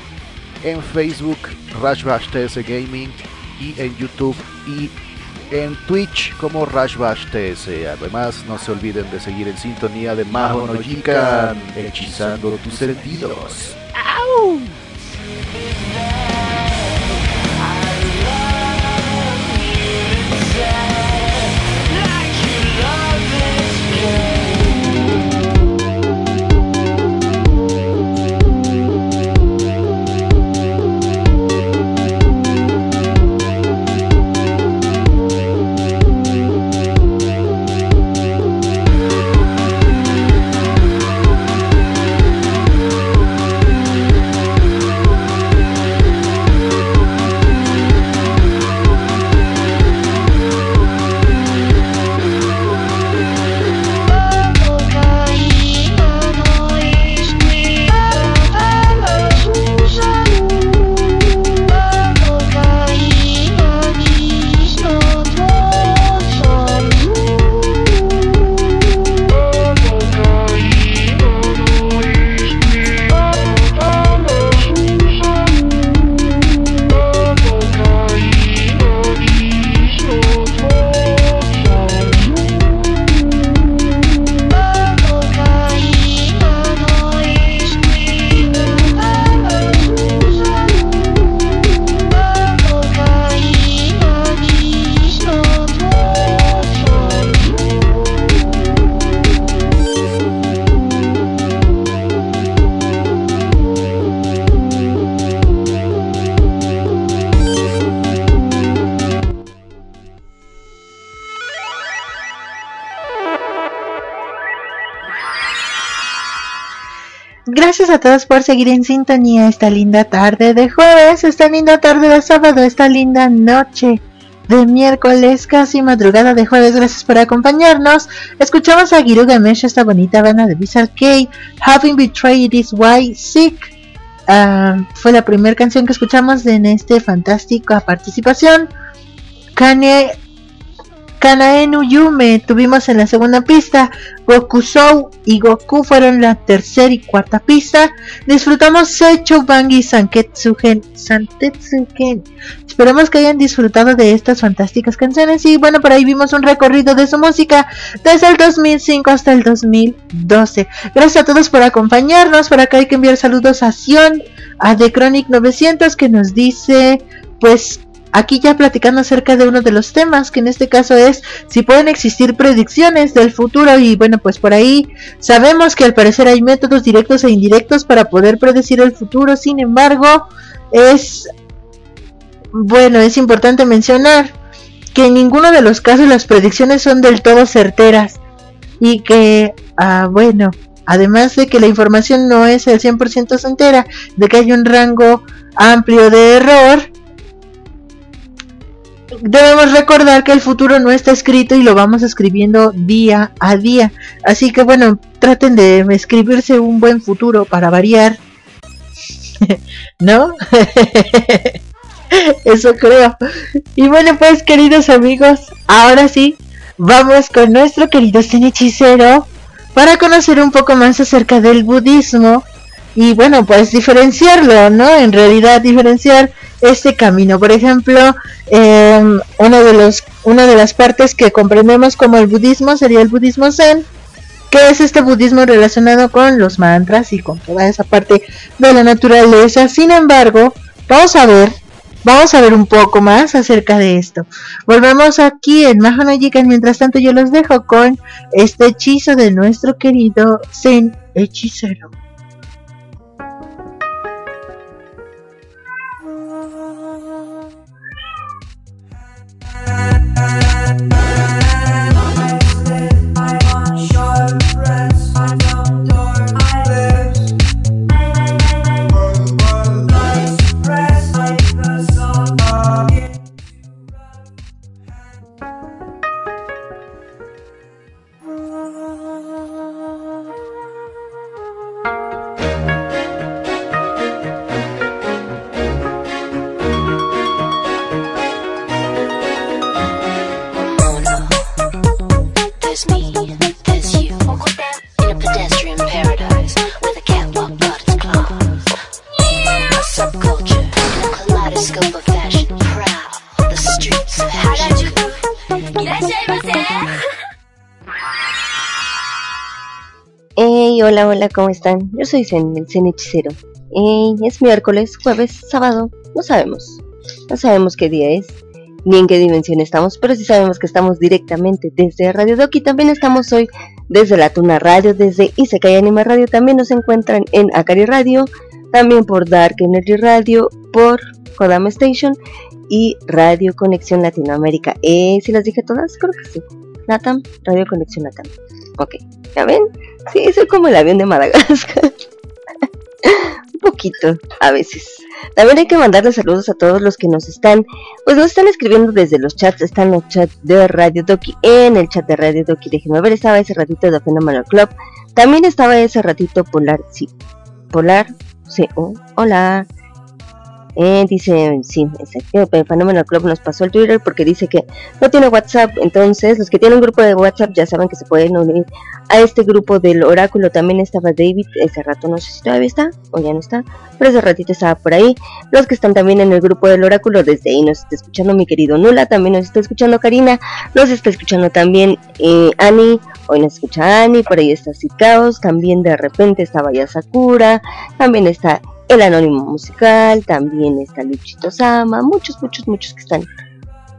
[0.65, 1.39] en Facebook,
[1.81, 3.13] Rush Bash TS Gaming
[3.61, 4.91] y en YouTube y
[5.51, 7.69] en Twitch como Rashbash TS.
[7.99, 10.75] Además, no se olviden de seguir en sintonía de Maho no
[11.77, 13.77] hechizando tus sentidos.
[13.95, 14.61] ¡Au!
[117.91, 122.09] Gracias a todos por seguir en sintonía esta linda tarde de jueves, esta linda tarde
[122.09, 124.01] de sábado, esta linda noche
[124.47, 126.77] de miércoles, casi madrugada de jueves.
[126.77, 128.09] Gracias por acompañarnos.
[128.39, 131.29] Escuchamos a Giru Gamesh, esta bonita banda de Visual K,
[131.61, 133.59] Having Betrayed Is Why Sick.
[134.29, 138.69] Ah, fue la primera canción que escuchamos en este fantástica participación.
[139.55, 140.13] Kanye
[141.21, 143.91] Kanaenu Yume tuvimos en la segunda pista,
[144.27, 147.93] Goku Sou y Goku fueron la tercera y cuarta pista.
[148.27, 152.25] Disfrutamos Seicho Bangi Sanketsugen Santetsugen.
[152.67, 156.95] Esperamos que hayan disfrutado de estas fantásticas canciones y bueno, por ahí vimos un recorrido
[156.95, 157.69] de su música
[158.03, 160.69] desde el 2005 hasta el 2012.
[160.95, 162.49] Gracias a todos por acompañarnos.
[162.49, 164.23] Por acá hay que enviar saludos a Sion,
[164.59, 167.05] a The Chronic 900 que nos dice
[167.41, 167.81] pues
[168.13, 171.63] aquí ya platicando acerca de uno de los temas, que en este caso es si
[171.63, 174.89] pueden existir predicciones del futuro y bueno, pues por ahí
[175.19, 179.61] sabemos que al parecer hay métodos directos e indirectos para poder predecir el futuro, sin
[179.61, 180.29] embargo,
[180.73, 181.29] es
[182.53, 184.33] bueno, es importante mencionar
[184.93, 188.21] que en ninguno de los casos las predicciones son del todo certeras
[188.81, 190.51] y que, ah, bueno,
[190.87, 193.87] además de que la información no es el 100% certera,
[194.17, 195.23] de que hay un rango
[195.55, 196.91] amplio de error,
[199.21, 203.93] debemos recordar que el futuro no está escrito y lo vamos escribiendo día a día.
[204.25, 208.19] Así que bueno, traten de escribirse un buen futuro para variar.
[209.99, 210.35] ¿No?
[212.45, 213.17] Eso creo.
[213.77, 216.37] Y bueno, pues queridos amigos, ahora sí,
[216.77, 219.27] vamos con nuestro querido hechicero
[219.75, 222.43] para conocer un poco más acerca del budismo
[222.95, 224.89] y bueno, pues diferenciarlo, ¿no?
[224.97, 227.39] En realidad diferenciar este camino.
[227.39, 228.17] Por ejemplo,
[228.51, 233.09] eh, uno de los, una de las partes que comprendemos como el budismo sería el
[233.09, 233.85] budismo zen,
[234.51, 238.23] que es este budismo relacionado con los mantras y con toda esa parte
[238.59, 239.69] de la naturaleza.
[239.69, 240.53] Sin embargo,
[240.89, 241.53] vamos a ver,
[242.03, 244.27] vamos a ver un poco más acerca de esto.
[244.67, 247.99] Volvemos aquí en Mahanayikan, mientras tanto yo los dejo con
[248.33, 251.91] este hechizo de nuestro querido Zen hechicero.
[260.71, 261.10] na na
[310.83, 311.91] hola, hola, ¿cómo están?
[311.99, 313.31] Yo soy Zen, el Zen Hechicero.
[314.25, 316.79] es miércoles, jueves, sábado, no sabemos.
[317.29, 318.27] No sabemos qué día es,
[318.85, 322.61] ni en qué dimensión estamos, pero sí sabemos que estamos directamente desde Radio Doki.
[322.61, 323.49] También estamos hoy
[323.89, 326.27] desde la Tuna Radio, desde Isekai Anime Radio.
[326.27, 328.25] También nos encuentran en Akari Radio,
[328.73, 331.01] también por Dark Energy Radio, por
[331.37, 332.15] Kodama Station
[332.69, 334.77] y Radio Conexión Latinoamérica.
[334.83, 336.43] Eh, si las dije todas, creo que sí.
[336.89, 338.27] Natam, Radio Conexión Natam.
[338.81, 338.95] Ok,
[339.37, 339.63] ¿ya ven?
[340.11, 341.85] Sí, soy como el avión de Madagascar.
[343.53, 345.03] Un poquito, a veces.
[345.35, 347.67] También hay que mandarle saludos a todos los que nos están,
[348.07, 349.61] pues nos están escribiendo desde los chats.
[349.61, 352.71] Están los chats de Radio Doki, en el chat de Radio Doki.
[352.71, 354.71] Déjenme ver, estaba ese ratito de Phenomenal Club.
[355.15, 357.07] También estaba ese ratito Polar, sí.
[357.71, 358.07] Polar,
[358.49, 359.67] sí, oh, hola.
[360.77, 361.87] Eh, dice, sí,
[362.33, 364.65] el Fenómeno Club nos pasó el Twitter porque dice que
[365.01, 365.73] no tiene WhatsApp.
[365.83, 368.65] Entonces, los que tienen un grupo de WhatsApp ya saben que se pueden unir
[369.09, 370.51] a este grupo del Oráculo.
[370.51, 373.65] También estaba David, ese rato no sé si todavía está o ya no está,
[373.99, 375.15] pero ese ratito estaba por ahí.
[375.51, 378.47] Los que están también en el grupo del Oráculo, desde ahí nos está escuchando mi
[378.47, 380.39] querido Nula, también nos está escuchando Karina,
[380.75, 385.83] nos está escuchando también eh, Ani, hoy nos escucha Ani, por ahí está Sikaos, también
[385.83, 387.61] de repente estaba ya Sakura,
[387.99, 388.61] también está
[388.91, 393.25] el Anónimo Musical, también está Luchito Sama, muchos, muchos, muchos que están.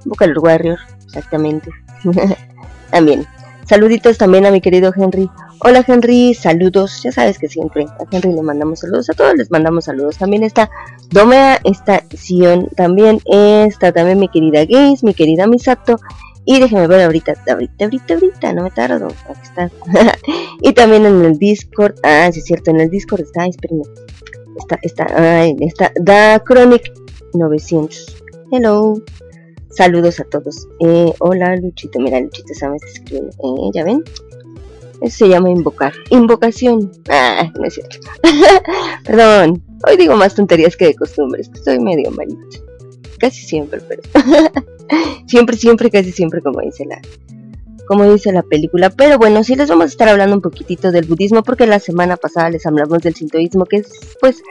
[0.03, 1.71] Vocal Warrior, exactamente.
[2.91, 3.25] también.
[3.65, 5.29] Saluditos también a mi querido Henry.
[5.59, 7.01] Hola Henry, saludos.
[7.03, 10.17] Ya sabes que siempre a Henry le mandamos saludos, a todos les mandamos saludos.
[10.17, 10.69] También está
[11.09, 15.99] Domea, está Sion, también está también mi querida Gaze, mi querida Misato
[16.43, 19.07] Y déjenme ver ahorita, ahorita, ahorita, ahorita, no me tardo.
[19.07, 19.71] Aquí está.
[20.61, 21.95] y también en el Discord.
[22.03, 23.83] Ah, sí es cierto, en el Discord está, espérenme.
[24.57, 26.91] Está, está, ay, está, Da Chronic
[27.33, 28.23] 900.
[28.51, 29.01] Hello.
[29.69, 30.67] Saludos a todos.
[30.81, 31.99] Eh, hola, Luchito.
[31.99, 33.29] Mira, Luchito se me está escribiendo.
[33.31, 34.03] Eh, ¿Ya ven?
[35.01, 35.93] Eso se llama invocar.
[36.09, 36.91] Invocación.
[37.09, 37.97] Ah, no es cierto.
[39.05, 39.63] Perdón.
[39.87, 41.41] Hoy digo más tonterías que de costumbre.
[41.41, 42.65] Estoy medio malito.
[43.19, 44.01] Casi siempre, pero.
[45.27, 47.01] siempre, siempre, casi siempre, como dice la.
[47.91, 48.89] Como dice la película.
[48.89, 51.43] Pero bueno, sí les vamos a estar hablando un poquitito del budismo.
[51.43, 53.65] Porque la semana pasada les hablamos del sintoísmo.
[53.65, 53.89] Que es,
[54.21, 54.41] pues,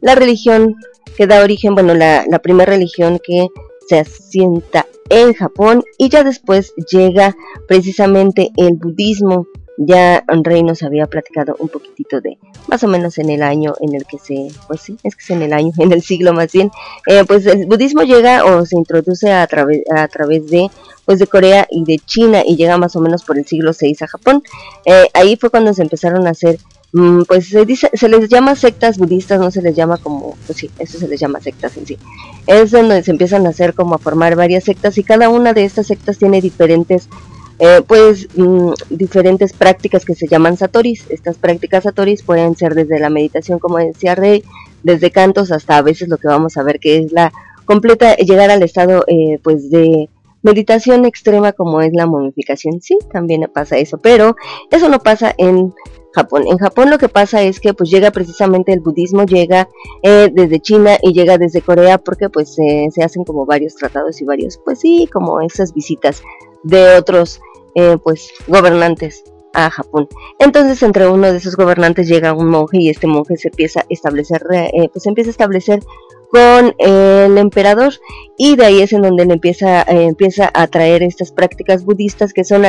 [0.00, 0.76] la religión
[1.14, 1.74] que da origen.
[1.74, 3.48] Bueno, la, la primera religión que
[3.86, 7.36] se asienta en Japón y ya después llega
[7.68, 9.46] precisamente el budismo.
[9.78, 13.94] Ya Rey nos había platicado un poquitito de más o menos en el año en
[13.94, 16.52] el que se, pues sí, es que es en el año, en el siglo más
[16.52, 16.70] bien,
[17.06, 20.70] eh, pues el budismo llega o se introduce a través, a través de
[21.04, 23.96] pues de Corea y de China y llega más o menos por el siglo VI
[24.00, 24.42] a Japón.
[24.84, 26.58] Eh, ahí fue cuando se empezaron a hacer
[26.92, 30.58] Mm, pues se dice, se les llama sectas budistas, no se les llama como, pues
[30.58, 31.98] sí, eso se les llama sectas en sí.
[32.46, 35.64] Es donde se empiezan a hacer como a formar varias sectas y cada una de
[35.64, 37.10] estas sectas tiene diferentes,
[37.58, 41.06] eh, pues, mm, diferentes prácticas que se llaman satoris.
[41.10, 44.44] Estas prácticas satoris pueden ser desde la meditación, como decía Rey,
[44.82, 47.32] desde cantos hasta a veces lo que vamos a ver que es la
[47.64, 50.08] completa, llegar al estado, eh, pues, de
[50.42, 52.80] meditación extrema como es la momificación.
[52.80, 54.36] Sí, también pasa eso, pero
[54.70, 55.72] eso no pasa en
[56.12, 56.44] Japón.
[56.46, 59.68] En Japón lo que pasa es que pues llega precisamente el budismo, llega
[60.02, 64.24] eh, desde China y llega desde Corea porque pues se hacen como varios tratados y
[64.24, 66.22] varios, pues sí, como esas visitas
[66.62, 67.40] de otros
[67.76, 69.22] eh, pues gobernantes
[69.52, 70.08] a Japón.
[70.38, 73.86] Entonces entre uno de esos gobernantes llega un monje y este monje se empieza a
[73.90, 75.80] establecer, eh, pues empieza a establecer
[76.30, 77.92] con el emperador
[78.36, 82.44] y de ahí es en donde él empieza, empieza a traer estas prácticas budistas que
[82.44, 82.64] son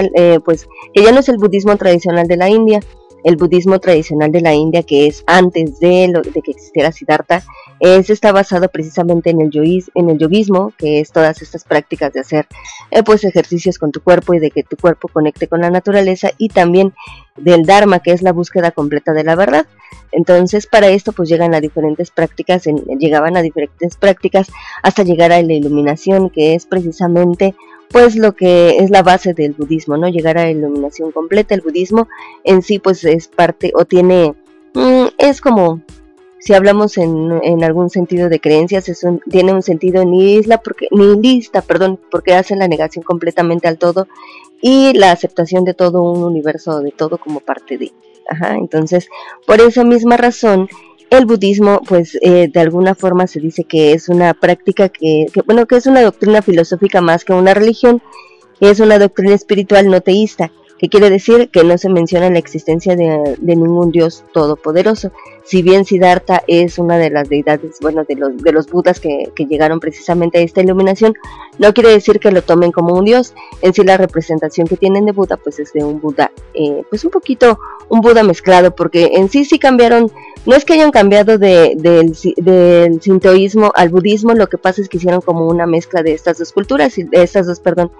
[0.46, 2.82] pues que ya no es el budismo tradicional de la India,
[3.28, 7.44] el budismo tradicional de la India, que es antes de, lo, de que existiera Siddhartha,
[7.82, 12.14] es, está basado precisamente en el, yois, en el yoguismo, que es todas estas prácticas
[12.14, 12.48] de hacer
[12.90, 16.30] eh, pues ejercicios con tu cuerpo y de que tu cuerpo conecte con la naturaleza
[16.38, 16.94] y también
[17.36, 19.66] del Dharma, que es la búsqueda completa de la verdad.
[20.14, 22.64] Entonces, para esto pues llegan a diferentes prácticas,
[22.98, 24.48] llegaban a diferentes prácticas
[24.84, 27.56] hasta llegar a la iluminación, que es precisamente
[27.90, 30.08] pues lo que es la base del budismo, ¿no?
[30.08, 31.56] Llegar a la iluminación completa.
[31.56, 32.08] El budismo
[32.44, 34.34] en sí pues es parte o tiene,
[34.74, 35.82] mm, es como,
[36.40, 41.62] si hablamos en, en, algún sentido de creencias, es tiene un sentido nihilista porque, nihilista,
[41.62, 44.08] perdón, porque hace la negación completamente al todo
[44.62, 47.92] y la aceptación de todo un universo, de todo como parte de.
[48.30, 49.08] Ajá, entonces,
[49.46, 50.68] por esa misma razón,
[51.10, 55.66] el budismo, pues eh, de alguna forma se dice que es una práctica que, bueno,
[55.66, 58.02] que es una doctrina filosófica más que una religión,
[58.60, 62.96] es una doctrina espiritual no teísta, que quiere decir que no se menciona la existencia
[62.96, 65.12] de, ningún dios todopoderoso.
[65.44, 69.32] Si bien Siddhartha es una de las deidades, bueno, de los, de los budas que,
[69.50, 71.14] llegaron precisamente a esta iluminación,
[71.58, 73.34] no quiere decir que lo tomen como un dios.
[73.62, 77.06] En sí la representación que tienen de Buda, pues es de un Buda, eh, pues
[77.06, 77.60] un poquito
[77.90, 80.12] un Buda mezclado, porque en sí sí cambiaron
[80.48, 84.96] no es que hayan cambiado de, del sintoísmo al budismo, lo que pasa es que
[84.96, 87.92] hicieron como una mezcla de estas dos culturas, de estas dos, perdón,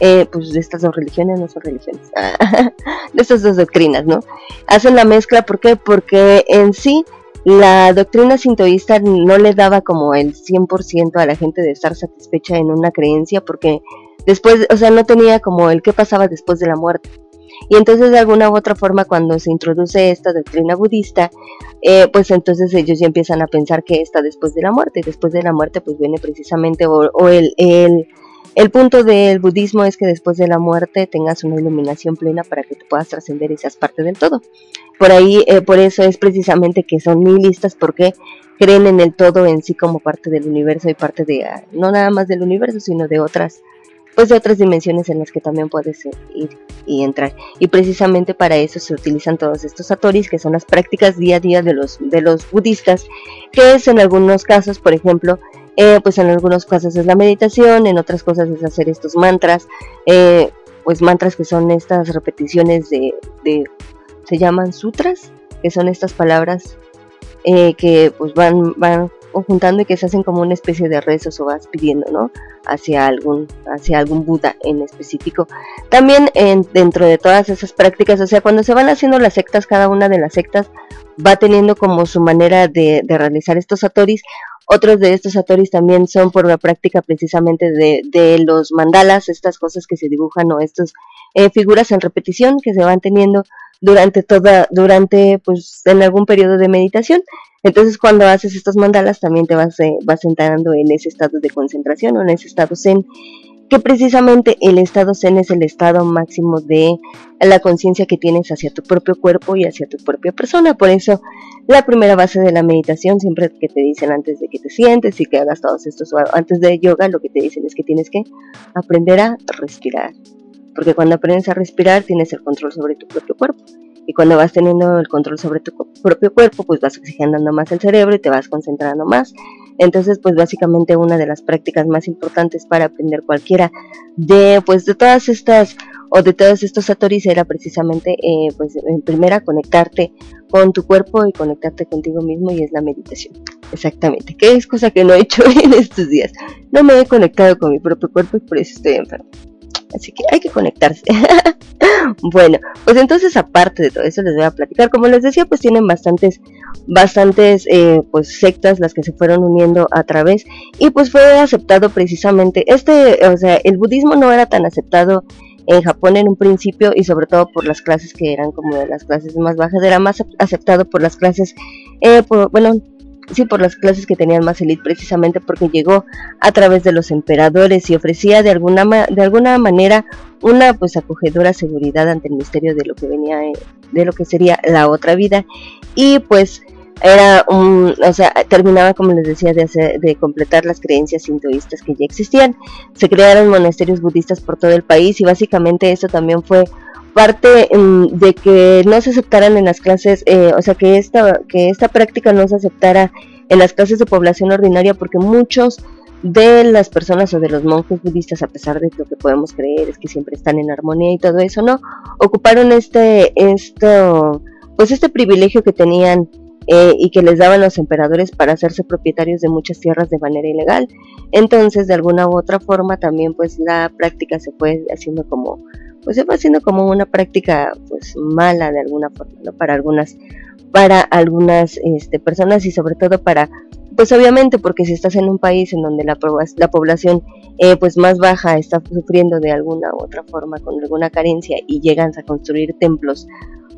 [0.00, 2.10] eh, pues de estas dos religiones, no son religiones,
[3.12, 4.20] de estas dos doctrinas, ¿no?
[4.66, 5.76] Hacen la mezcla, ¿por qué?
[5.76, 7.04] Porque en sí
[7.44, 12.56] la doctrina sintoísta no le daba como el 100% a la gente de estar satisfecha
[12.56, 13.82] en una creencia, porque
[14.26, 17.08] después, o sea, no tenía como el qué pasaba después de la muerte.
[17.68, 21.30] Y entonces de alguna u otra forma cuando se introduce esta doctrina budista,
[21.82, 25.00] eh, pues entonces ellos ya empiezan a pensar que está después de la muerte.
[25.04, 28.08] Después de la muerte pues viene precisamente o, el, el,
[28.56, 32.64] el, punto del budismo es que después de la muerte tengas una iluminación plena para
[32.64, 34.42] que te puedas trascender y seas parte del todo.
[34.98, 38.14] Por ahí, eh, por eso es precisamente que son nihilistas porque
[38.58, 41.92] creen en el todo en sí como parte del universo y parte de, ah, no
[41.92, 43.62] nada más del universo, sino de otras
[44.16, 46.48] pues de otras dimensiones en las que también puedes ir
[46.86, 47.36] y entrar.
[47.58, 51.40] Y precisamente para eso se utilizan todos estos satoris, que son las prácticas día a
[51.40, 53.06] día de los, de los budistas,
[53.52, 55.38] que es en algunos casos, por ejemplo,
[55.76, 59.68] eh, pues en algunos casos es la meditación, en otras cosas es hacer estos mantras,
[60.06, 60.50] eh,
[60.84, 63.12] pues mantras que son estas repeticiones de,
[64.24, 66.76] se llaman sutras, que son estas palabras
[67.44, 69.10] eh, que pues van, van
[69.42, 72.30] juntando y que se hacen como una especie de rezos o vas pidiendo, ¿no?
[72.64, 75.46] Hacia algún, hacia algún Buda en específico.
[75.88, 79.66] También en, dentro de todas esas prácticas, o sea, cuando se van haciendo las sectas,
[79.66, 80.70] cada una de las sectas
[81.24, 84.22] va teniendo como su manera de, realizar estos satoris.
[84.68, 89.58] Otros de estos satoris también son por la práctica precisamente de, de los mandalas, estas
[89.58, 90.92] cosas que se dibujan o estas
[91.34, 93.44] eh, figuras en repetición que se van teniendo
[93.80, 97.22] durante toda, durante, pues, en algún periodo de meditación.
[97.62, 101.50] Entonces, cuando haces estos mandalas, también te vas, eh, vas entrando en ese estado de
[101.50, 103.06] concentración o en ese estado zen,
[103.68, 106.96] que precisamente el estado zen es el estado máximo de
[107.40, 110.74] la conciencia que tienes hacia tu propio cuerpo y hacia tu propia persona.
[110.74, 111.20] Por eso,
[111.66, 115.20] la primera base de la meditación, siempre que te dicen antes de que te sientes
[115.20, 118.10] y que hagas todos estos, antes de yoga, lo que te dicen es que tienes
[118.10, 118.22] que
[118.74, 120.12] aprender a respirar
[120.76, 123.64] porque cuando aprendes a respirar tienes el control sobre tu propio cuerpo.
[124.06, 127.80] Y cuando vas teniendo el control sobre tu propio cuerpo, pues vas oxigenando más el
[127.80, 129.32] cerebro y te vas concentrando más.
[129.78, 133.70] Entonces, pues básicamente una de las prácticas más importantes para aprender cualquiera
[134.16, 135.76] de, pues de todas estas
[136.10, 140.12] o de todos estos satoris era precisamente, eh, pues en primera conectarte
[140.48, 143.34] con tu cuerpo y conectarte contigo mismo y es la meditación.
[143.72, 146.32] Exactamente, que es cosa que no he hecho en estos días.
[146.70, 149.28] No me he conectado con mi propio cuerpo y por eso estoy enfermo.
[149.94, 151.02] Así que hay que conectarse.
[152.32, 154.90] bueno, pues entonces aparte de todo eso les voy a platicar.
[154.90, 156.40] Como les decía, pues tienen bastantes,
[156.86, 160.44] bastantes eh, pues sectas las que se fueron uniendo a través
[160.78, 165.24] y pues fue aceptado precisamente este, o sea, el budismo no era tan aceptado
[165.66, 168.86] en Japón en un principio y sobre todo por las clases que eran como de
[168.86, 171.54] las clases más bajas, era más aceptado por las clases,
[172.00, 172.80] eh, por, bueno,
[173.32, 176.04] sí por las clases que tenían más élite precisamente porque llegó
[176.40, 180.06] a través de los emperadores y ofrecía de alguna de alguna manera
[180.42, 183.52] una pues acogedora seguridad ante el misterio de lo que venía eh,
[183.92, 185.44] de lo que sería la otra vida
[185.94, 186.62] y pues
[187.02, 191.82] era un, o sea, terminaba como les decía de hacer, de completar las creencias hinduistas
[191.82, 192.56] que ya existían.
[192.94, 196.64] Se crearon monasterios budistas por todo el país y básicamente eso también fue
[197.16, 201.40] parte mm, de que no se aceptaran en las clases, eh, o sea, que esta,
[201.48, 203.10] que esta práctica no se aceptara
[203.48, 205.82] en las clases de población ordinaria porque muchos
[206.22, 209.88] de las personas o de los monjes budistas, a pesar de lo que podemos creer,
[209.88, 211.80] es que siempre están en armonía y todo eso, ¿no?
[212.18, 214.42] Ocuparon este, esto,
[214.76, 216.28] pues este privilegio que tenían
[216.66, 220.48] eh, y que les daban los emperadores para hacerse propietarios de muchas tierras de manera
[220.48, 220.86] ilegal.
[221.32, 225.64] Entonces, de alguna u otra forma, también pues la práctica se fue haciendo como
[226.06, 229.52] pues se va haciendo como una práctica pues mala de alguna forma, ¿no?
[229.52, 230.16] Para algunas,
[230.70, 233.50] para algunas este, personas y sobre todo para,
[233.96, 236.16] pues obviamente porque si estás en un país en donde la,
[236.58, 237.24] la población
[237.58, 241.80] eh, pues más baja está sufriendo de alguna u otra forma con alguna carencia y
[241.80, 243.26] llegan a construir templos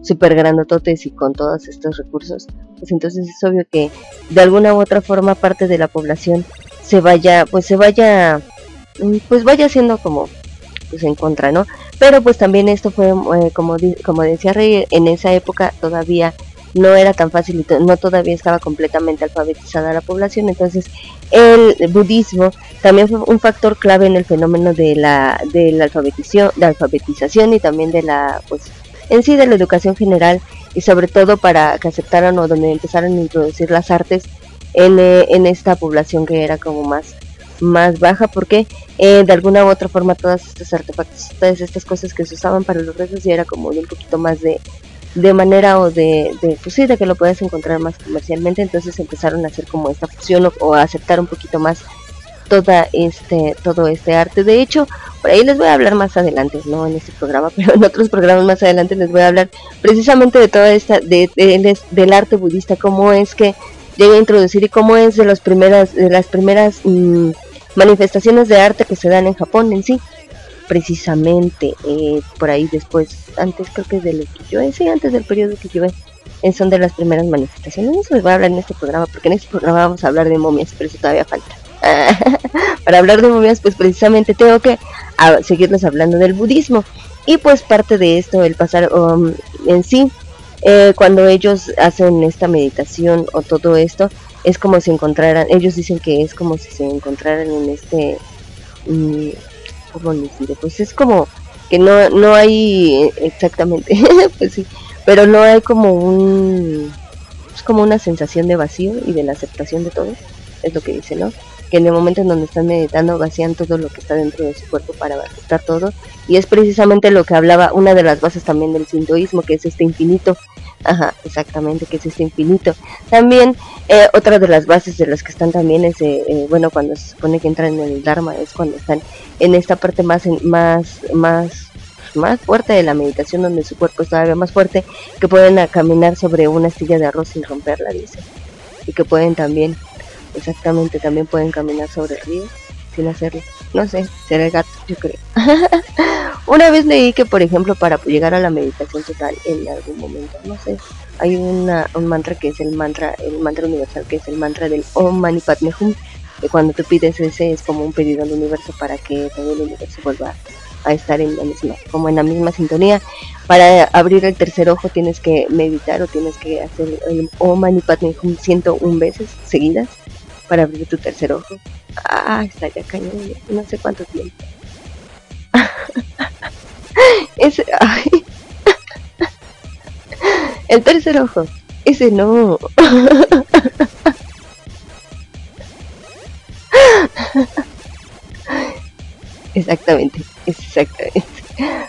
[0.03, 2.47] super grandototes y con todos estos recursos,
[2.79, 3.91] pues entonces es obvio que
[4.29, 6.45] de alguna u otra forma parte de la población
[6.83, 8.43] se vaya, pues se vaya,
[9.03, 10.29] mm, pues vaya siendo como
[10.91, 11.66] pues en contra, ¿no?
[11.99, 16.34] Pero pues también esto fue, eh, como, como decía Rey, en esa época todavía
[16.74, 20.86] no era tan fácil y no todavía estaba completamente alfabetizada la población, entonces
[21.30, 22.51] el budismo
[22.82, 27.55] también fue un factor clave en el fenómeno de la, de la alfabetización, de alfabetización
[27.55, 28.62] y también de la, pues
[29.09, 30.40] en sí de la educación general
[30.74, 34.24] y sobre todo para que aceptaran o donde empezaron a introducir las artes
[34.74, 37.14] en, eh, en esta población que era como más
[37.61, 38.66] más baja porque
[38.98, 42.64] eh, de alguna u otra forma todas estas artefactos, todas estas cosas que se usaban
[42.64, 44.61] para los rezos y era como de un poquito más de,
[45.14, 49.44] de manera o de, de pues de que lo puedes encontrar más comercialmente, entonces empezaron
[49.44, 51.80] a hacer como esta fusión o, a aceptar un poquito más
[52.48, 54.44] toda este todo este arte.
[54.44, 54.86] De hecho,
[55.20, 58.09] por ahí les voy a hablar más adelante, no en este programa, pero en otros
[58.09, 59.50] programas más adelante les voy a hablar
[59.82, 61.30] precisamente de toda esta de,
[61.90, 63.54] del arte budista, cómo es que
[63.96, 67.30] llega a introducir y cómo es de las primeras de las primeras mm,
[67.79, 70.01] manifestaciones de arte que se dan en Japón en sí.
[70.66, 73.09] Precisamente eh, por ahí después,
[73.39, 75.91] antes creo que es del Ukiyo-e, sí, antes del periodo Ukiyo-e,
[76.43, 77.97] eh, son de las primeras manifestaciones.
[77.97, 80.29] Eso les voy a hablar en este programa, porque en este programa vamos a hablar
[80.29, 81.57] de momias, pero eso todavía falta.
[82.85, 84.79] Para hablar de momias, pues precisamente tengo que
[85.43, 86.85] seguirles hablando del budismo.
[87.24, 89.33] Y pues parte de esto, el pasar um,
[89.66, 90.11] en sí,
[90.62, 94.11] eh, cuando ellos hacen esta meditación o todo esto,
[94.49, 98.16] es como si encontraran, ellos dicen que es como si se encontraran en este,
[98.86, 99.28] mm,
[99.92, 100.14] ¿cómo?
[100.61, 101.28] Pues es como
[101.68, 103.94] que no, no hay exactamente,
[104.38, 104.66] pues sí,
[105.05, 106.90] pero no hay como un,
[107.55, 110.14] es como una sensación de vacío y de la aceptación de todo,
[110.62, 111.30] es lo que dice, ¿no?
[111.70, 114.55] Que en el momento en donde están meditando vacían todo lo que está dentro de
[114.55, 115.92] su cuerpo para aceptar todo,
[116.26, 119.66] y es precisamente lo que hablaba una de las bases también del sintoísmo, que es
[119.66, 120.38] este infinito,
[120.84, 122.74] Ajá, exactamente, que es este infinito.
[123.11, 123.57] También
[123.89, 126.95] eh, otra de las bases de las que están también es, eh, eh, bueno, cuando
[126.95, 129.00] se supone que entran en el Dharma, es cuando están
[129.41, 131.68] en esta parte más, más, más,
[132.14, 134.84] más fuerte de la meditación, donde su cuerpo es todavía más fuerte,
[135.21, 138.18] que pueden caminar sobre una astilla de arroz sin romperla, dice.
[138.87, 139.76] Y que pueden también
[140.34, 142.42] exactamente, también pueden caminar sobre el río
[142.95, 143.41] sin hacerlo.
[143.75, 145.17] No sé, será el gato, yo creo.
[146.46, 150.38] Una vez leí que, por ejemplo, para llegar a la meditación total en algún momento,
[150.45, 150.79] no sé,
[151.18, 154.68] hay una, un mantra que es el mantra, el mantra universal, que es el mantra
[154.68, 155.95] del Om Mani Padme Hum,
[156.40, 159.61] que cuando tú pides ese es como un pedido al universo para que todo el
[159.62, 160.34] universo vuelva
[160.84, 163.00] a estar en la misma, como en la misma sintonía.
[163.46, 167.80] Para abrir el tercer ojo tienes que meditar o tienes que hacer el Om Mani
[167.80, 169.88] Padme Hum 101 veces seguidas
[170.49, 171.57] para abrir tu tercer ojo.
[172.04, 174.45] Ah, está ya cañón, no sé cuánto tiempo.
[177.36, 178.24] ese, ay.
[180.68, 181.46] El tercer ojo,
[181.84, 182.58] ese no.
[189.54, 191.22] Exactamente, exactamente.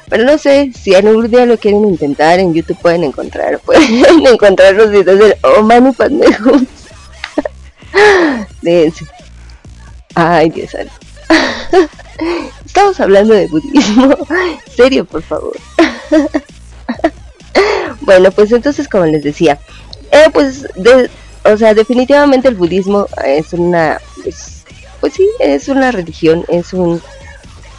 [0.09, 4.73] Pero no sé, si algún día lo quieren intentar, en YouTube pueden encontrar, pueden encontrar
[4.73, 6.25] los videos del Oh Manu Padme
[8.61, 9.05] Dense.
[10.15, 10.93] Ay, Dios santo.
[12.65, 14.17] Estamos hablando de budismo.
[14.75, 15.55] Serio, por favor.
[18.01, 19.59] bueno, pues entonces, como les decía,
[20.11, 21.09] eh, pues, de,
[21.45, 24.63] o sea, definitivamente el budismo es una, pues,
[24.99, 27.01] pues sí, es una religión, es un,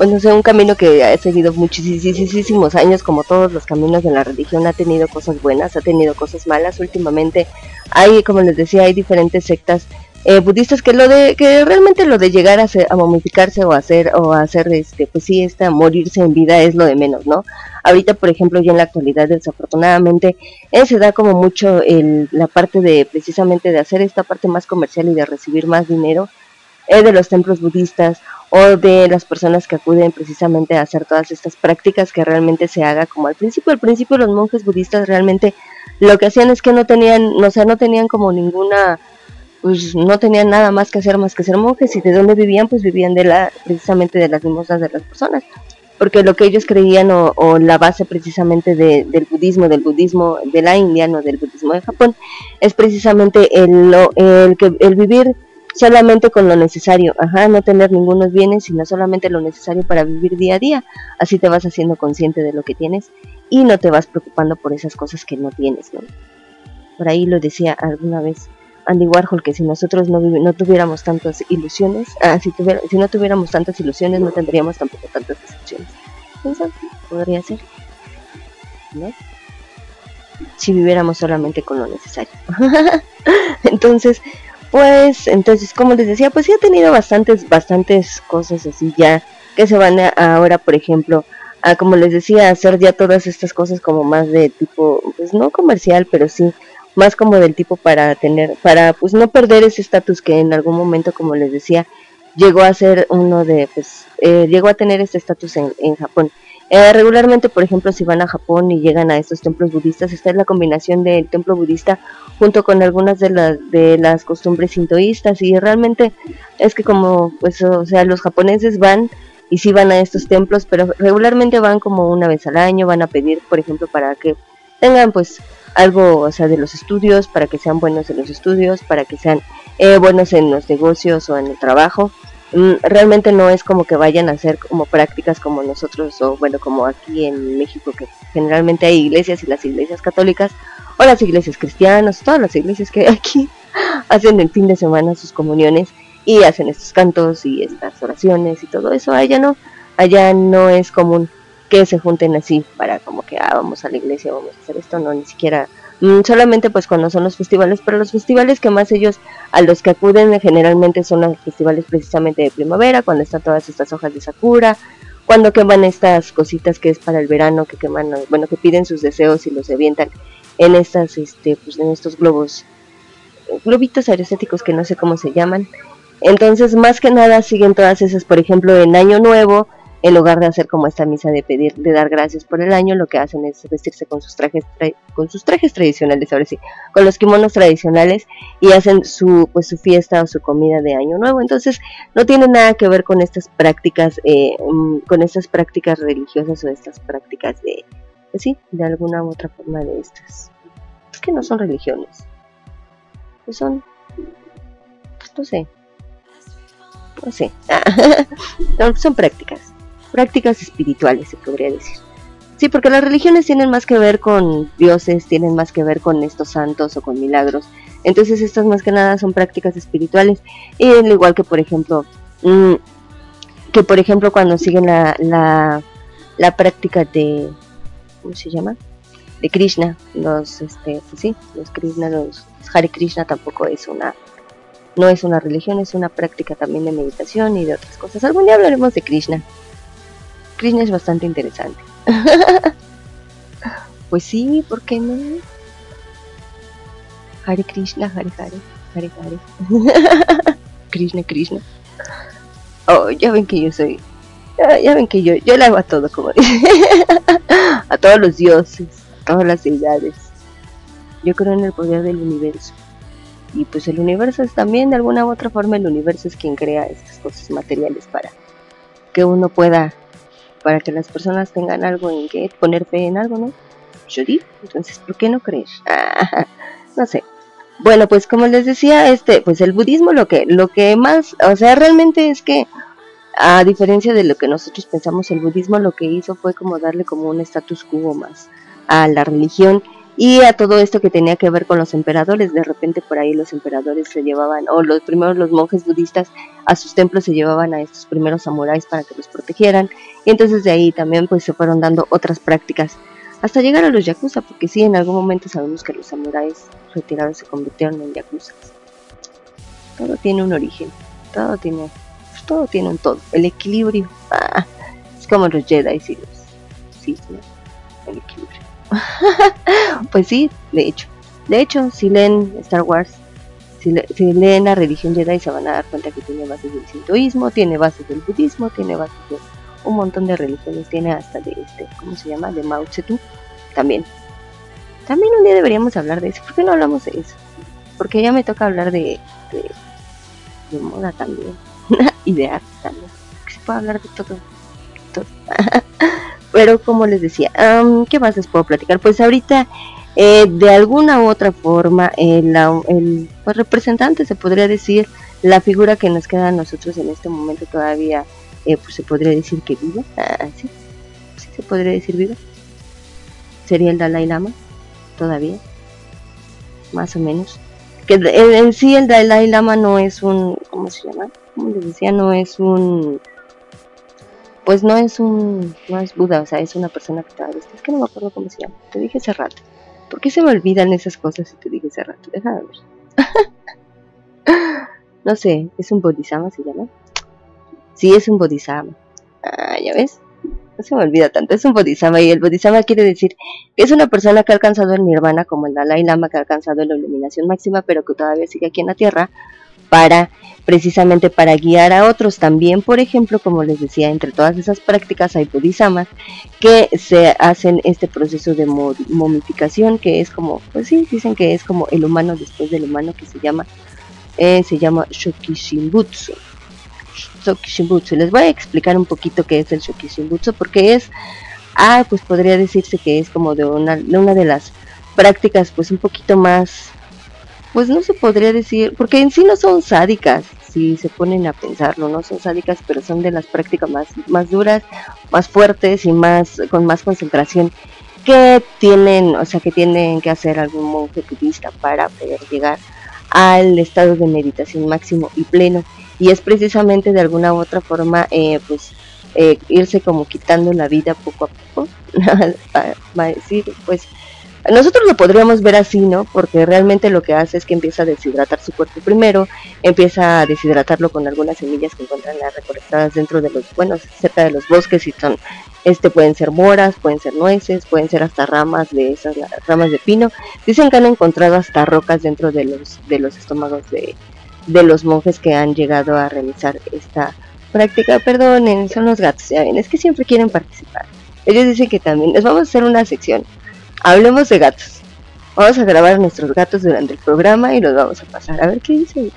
[0.00, 4.24] pues sé, un camino que ha seguido muchísimos años, como todos los caminos de la
[4.24, 6.80] religión, ha tenido cosas buenas, ha tenido cosas malas.
[6.80, 7.46] Últimamente
[7.90, 9.82] hay, como les decía, hay diferentes sectas
[10.24, 14.12] eh, budistas que lo de que realmente lo de llegar a, a momificarse o hacer
[14.14, 17.42] o hacer este pues sí esta morirse en vida es lo de menos no
[17.84, 20.36] ahorita por ejemplo ya en la actualidad desafortunadamente
[20.72, 24.66] eh, se da como mucho el, la parte de precisamente de hacer esta parte más
[24.66, 26.28] comercial y de recibir más dinero
[26.86, 28.20] eh, de los templos budistas
[28.50, 32.84] o de las personas que acuden precisamente a hacer todas estas prácticas que realmente se
[32.84, 35.54] haga como al principio al principio los monjes budistas realmente
[35.98, 38.98] lo que hacían es que no tenían o sea no tenían como ninguna
[39.62, 42.68] pues no tenían nada más que hacer más que ser monjes y de dónde vivían
[42.68, 45.44] pues vivían de la precisamente de las limosnas de las personas
[45.98, 50.76] porque lo que ellos creían o, la base precisamente del budismo del budismo de la
[50.76, 52.14] India no del budismo de Japón
[52.60, 55.36] es precisamente el, el que el vivir
[55.74, 60.36] solamente con lo necesario, ajá, no tener ningunos bienes, sino solamente lo necesario para vivir
[60.36, 60.84] día a día.
[61.18, 63.10] Así te vas haciendo consciente de lo que tienes
[63.48, 66.00] y no te vas preocupando por esas cosas que no tienes, ¿no?
[66.98, 68.48] Por ahí lo decía alguna vez
[68.90, 72.52] Andy Warhol que si nosotros no, no tuviéramos tantas ilusiones, ah, si,
[72.90, 75.88] si no tuviéramos tantas ilusiones no tendríamos tampoco tantas decepciones.
[77.08, 77.60] Podría ser,
[78.92, 79.12] ¿no?
[80.56, 82.32] Si viviéramos solamente con lo necesario.
[83.64, 84.20] entonces,
[84.72, 89.22] pues, entonces, como les decía, pues sí ha tenido bastantes, bastantes cosas así ya
[89.54, 91.24] que se van a, ahora, por ejemplo,
[91.62, 95.50] a, como les decía, hacer ya todas estas cosas como más de tipo, pues no
[95.50, 96.52] comercial, pero sí
[96.94, 100.76] más como del tipo para tener, para pues no perder ese estatus que en algún
[100.76, 101.86] momento, como les decía,
[102.36, 106.30] llegó a ser uno de, pues, eh, llegó a tener este estatus en, en, Japón.
[106.68, 110.30] Eh, regularmente, por ejemplo, si van a Japón y llegan a estos templos budistas, esta
[110.30, 111.98] es la combinación del templo budista
[112.38, 116.12] junto con algunas de las de las costumbres sintoístas y realmente
[116.58, 119.10] es que como, pues, o sea, los japoneses van
[119.50, 123.02] y sí van a estos templos, pero regularmente van como una vez al año, van
[123.02, 124.36] a pedir, por ejemplo, para que
[124.78, 125.40] tengan pues
[125.74, 129.16] algo, o sea, de los estudios, para que sean buenos en los estudios, para que
[129.16, 129.40] sean
[129.78, 132.10] eh, buenos en los negocios o en el trabajo.
[132.52, 136.58] Mm, realmente no es como que vayan a hacer como prácticas como nosotros o bueno
[136.58, 140.50] como aquí en México que generalmente hay iglesias y las iglesias católicas
[140.98, 143.48] o las iglesias cristianas, todas las iglesias que hay aquí
[144.08, 145.90] hacen el fin de semana sus comuniones
[146.24, 149.12] y hacen estos cantos y estas oraciones y todo eso.
[149.12, 149.56] Allá no,
[149.96, 151.30] allá no es común
[151.70, 154.76] que se junten así para como que ah, vamos a la iglesia, vamos a hacer
[154.76, 155.68] esto, no, ni siquiera,
[156.00, 159.18] mm, solamente pues cuando son los festivales, pero los festivales que más ellos
[159.52, 163.92] a los que acuden generalmente son los festivales precisamente de primavera, cuando están todas estas
[163.92, 164.76] hojas de sakura,
[165.24, 169.00] cuando queman estas cositas que es para el verano, que queman, bueno, que piden sus
[169.00, 170.10] deseos y los avientan
[170.58, 172.64] en estas, este, pues en estos globos,
[173.64, 175.68] globitos aerostáticos que no sé cómo se llaman.
[176.20, 179.68] Entonces, más que nada siguen todas esas, por ejemplo, en Año Nuevo,
[180.02, 182.94] en lugar de hacer como esta misa de pedir, de dar gracias por el año,
[182.94, 184.64] lo que hacen es vestirse con sus trajes,
[185.14, 186.58] con sus trajes tradicionales, ahora sí,
[186.94, 188.26] con los kimonos tradicionales
[188.60, 191.40] y hacen su, pues su fiesta o su comida de año nuevo.
[191.40, 191.80] Entonces,
[192.14, 196.68] no tiene nada que ver con estas prácticas, eh, mm, con estas prácticas religiosas o
[196.68, 197.84] estas prácticas de,
[198.30, 200.50] pues sí, de alguna u otra forma de estas.
[201.12, 202.24] Es que no son religiones,
[203.50, 203.82] son,
[205.18, 205.66] pues no sé,
[207.26, 207.50] no sé,
[208.96, 209.69] son prácticas
[210.10, 211.96] prácticas espirituales, se podría decir.
[212.60, 216.22] Sí, porque las religiones tienen más que ver con dioses, tienen más que ver con
[216.22, 217.64] estos santos o con milagros,
[218.04, 220.42] Entonces estas más que nada son prácticas espirituales.
[220.76, 222.04] Y al igual que por ejemplo,
[222.42, 222.74] mm,
[223.72, 225.16] que por ejemplo cuando siguen la,
[226.36, 227.50] la, práctica de,
[228.22, 228.76] ¿cómo se llama?
[229.40, 234.14] De Krishna, los, este, pues sí, los Krishna, los Hare Krishna tampoco es una,
[234.96, 238.22] no es una religión, es una práctica también de meditación y de otras cosas.
[238.24, 239.42] Algún día hablaremos de Krishna.
[240.60, 241.80] Krishna es bastante interesante.
[244.10, 245.40] pues sí, ¿por qué no?
[247.46, 248.58] Hare Krishna, Hare Hare,
[248.94, 249.38] Hare Hare.
[250.90, 251.60] Krishna, Krishna.
[252.86, 253.98] Oh, ya ven que yo soy.
[254.82, 256.60] Ya, ven que yo, yo le hago a todo, como dice.
[257.88, 258.86] a todos los dioses,
[259.22, 260.12] a todas las deidades.
[261.24, 262.74] Yo creo en el poder del universo.
[263.54, 266.54] Y pues el universo es también, de alguna u otra forma, el universo es quien
[266.54, 268.30] crea estas cosas materiales para
[269.14, 269.94] que uno pueda
[270.62, 273.52] para que las personas tengan algo en que poner fe en algo, ¿no?
[274.08, 275.66] Yo digo, entonces, ¿por qué no creer?
[276.96, 277.22] no sé.
[277.78, 281.56] Bueno, pues como les decía, este, pues el budismo lo que, lo que más, o
[281.56, 282.66] sea, realmente es que,
[283.36, 287.04] a diferencia de lo que nosotros pensamos, el budismo lo que hizo fue como darle
[287.04, 288.50] como un status quo más
[288.86, 289.82] a la religión
[290.22, 292.52] y a todo esto que tenía que ver con los emperadores.
[292.52, 296.28] De repente por ahí los emperadores se llevaban, o los primeros los monjes budistas
[296.66, 299.88] a sus templos se llevaban a estos primeros samuráis para que los protegieran.
[300.26, 302.98] Y entonces de ahí también pues se fueron dando otras prácticas
[303.40, 307.38] hasta llegar a los yakuza, porque sí, en algún momento sabemos que los samuráis retirados
[307.38, 308.52] se convirtieron en yakuza.
[309.96, 310.90] Todo tiene un origen,
[311.32, 311.88] todo tiene,
[312.30, 314.06] pues, todo tiene un todo, el equilibrio.
[314.30, 314.66] Ah,
[315.18, 316.28] es como los Jedi y los
[317.00, 317.16] sí,
[318.06, 318.59] el equilibrio.
[320.12, 321.08] pues sí, de hecho.
[321.48, 323.10] De hecho, si leen Star Wars,
[323.80, 323.92] si,
[324.32, 327.78] leen la religión Jedi se van a dar cuenta que tiene bases del sintoísmo, tiene
[327.78, 329.36] bases del budismo, tiene bases de
[329.84, 332.52] un montón de religiones, tiene hasta de este, ¿cómo se llama?
[332.52, 333.18] De Mao Zedong
[333.74, 334.04] también.
[335.06, 336.42] También un día deberíamos hablar de eso.
[336.44, 337.34] ¿Por qué no hablamos de eso?
[337.96, 339.18] Porque ya me toca hablar de,
[340.70, 341.56] de, moda también.
[342.24, 343.10] y de arte también.
[343.48, 344.36] Se puede hablar de todo.
[346.52, 347.50] Pero como les decía,
[348.08, 348.98] ¿qué más les puedo platicar?
[348.98, 349.68] Pues ahorita,
[350.16, 355.08] eh, de alguna u otra forma, el, pues, representante, se podría decir,
[355.42, 358.24] la figura que nos queda a nosotros en este momento todavía,
[358.66, 360.04] eh, pues se podría decir que vive.
[360.16, 360.68] Ah, sí,
[361.36, 362.36] sí se podría decir vive.
[363.66, 364.50] Sería el Dalai Lama,
[365.16, 365.56] todavía,
[366.92, 367.58] más o menos.
[368.06, 371.28] Que en sí el Dalai Lama no es un, ¿cómo se llama?
[371.54, 373.20] Como les decía, no es un
[374.70, 377.82] pues no es un, no es Buda, o sea, es una persona que está, es
[377.82, 379.56] que no me acuerdo cómo se llama, te dije hace rato.
[380.08, 382.30] ¿Por qué se me olvidan esas cosas si te dije hace rato?
[382.32, 383.26] Déjame ver.
[385.24, 386.86] no sé, ¿es un Bodhisama se llama?
[387.94, 388.92] Sí, es un Bodhisama.
[389.42, 390.20] Ah, ¿ya ves?
[390.78, 393.36] No se me olvida tanto, es un Bodhisama y el Bodhisama quiere decir
[393.76, 396.40] que es una persona que ha alcanzado el nirvana como el Dalai Lama que ha
[396.42, 399.30] alcanzado la iluminación máxima pero que todavía sigue aquí en la tierra
[399.90, 400.30] para
[400.64, 402.38] precisamente para guiar a otros.
[402.38, 406.06] También, por ejemplo, como les decía, entre todas esas prácticas hay bodhisattvas
[406.60, 411.64] que se hacen este proceso de momificación, que es como, pues sí, dicen que es
[411.64, 413.66] como el humano después del humano que se llama,
[414.36, 416.34] eh, se llama Shokishimbutsu.
[417.44, 418.14] Shokishimbutsu.
[418.14, 421.10] Les voy a explicar un poquito qué es el Shokishimbutsu, porque es,
[421.74, 424.72] ah, pues podría decirse que es como de una, de una de las
[425.16, 426.89] prácticas, pues un poquito más
[427.72, 431.52] pues no se podría decir, porque en sí no son sádicas, si se ponen a
[431.52, 434.82] pensarlo, no son sádicas, pero son de las prácticas más, más duras,
[435.30, 437.72] más fuertes y más con más concentración
[438.24, 442.78] que tienen, o sea, que tienen que hacer algún monje budista para poder llegar
[443.30, 445.84] al estado de meditación máximo y pleno.
[446.18, 448.92] Y es precisamente de alguna u otra forma, eh, pues,
[449.34, 451.88] eh, irse como quitando la vida poco a poco,
[453.18, 454.06] va decir, pues,
[454.70, 456.24] nosotros lo podríamos ver así, ¿no?
[456.24, 459.48] Porque realmente lo que hace es que empieza a deshidratar su cuerpo primero,
[459.82, 464.50] empieza a deshidratarlo con algunas semillas que encuentran recolectadas dentro de los, bueno, cerca de
[464.50, 465.36] los bosques y son,
[465.84, 469.36] este, pueden ser moras, pueden ser nueces, pueden ser hasta ramas de esas
[469.66, 470.30] ramas de pino.
[470.66, 474.14] Dicen que han encontrado hasta rocas dentro de los, de los estómagos de,
[474.66, 477.34] de los monjes que han llegado a realizar esta
[477.72, 478.18] práctica.
[478.18, 481.06] Perdonen, son los gatos, ya ven, es que siempre quieren participar.
[481.46, 483.44] Ellos dicen que también, les vamos a hacer una sección
[484.00, 485.00] Hablemos de gatos.
[485.54, 488.62] Vamos a grabar nuestros gatos durante el programa y los vamos a pasar.
[488.62, 489.30] A ver qué dicen.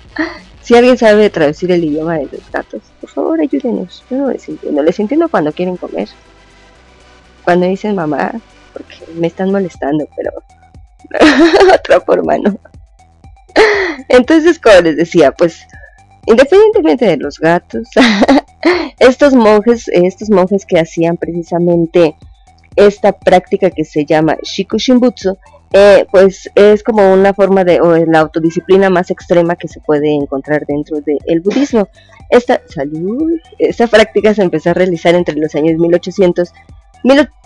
[0.62, 4.04] si alguien sabe traducir el idioma de los gatos, por favor ayúdenos.
[4.10, 4.82] Yo no les entiendo.
[4.82, 6.08] Les entiendo cuando quieren comer.
[7.44, 8.32] Cuando dicen mamá,
[8.72, 10.32] porque me están molestando, pero
[11.74, 12.58] otra forma no.
[14.08, 15.66] Entonces, como les decía, pues
[16.26, 17.88] independientemente de los gatos,
[18.98, 22.16] estos monjes, estos monjes que hacían precisamente
[22.76, 25.36] esta práctica que se llama Shikushinbutsu,
[25.72, 30.14] eh, pues es como una forma de o la autodisciplina más extrema que se puede
[30.14, 31.88] encontrar dentro del budismo.
[32.30, 36.52] Esta salud, esta práctica se empezó a realizar entre los años 1800,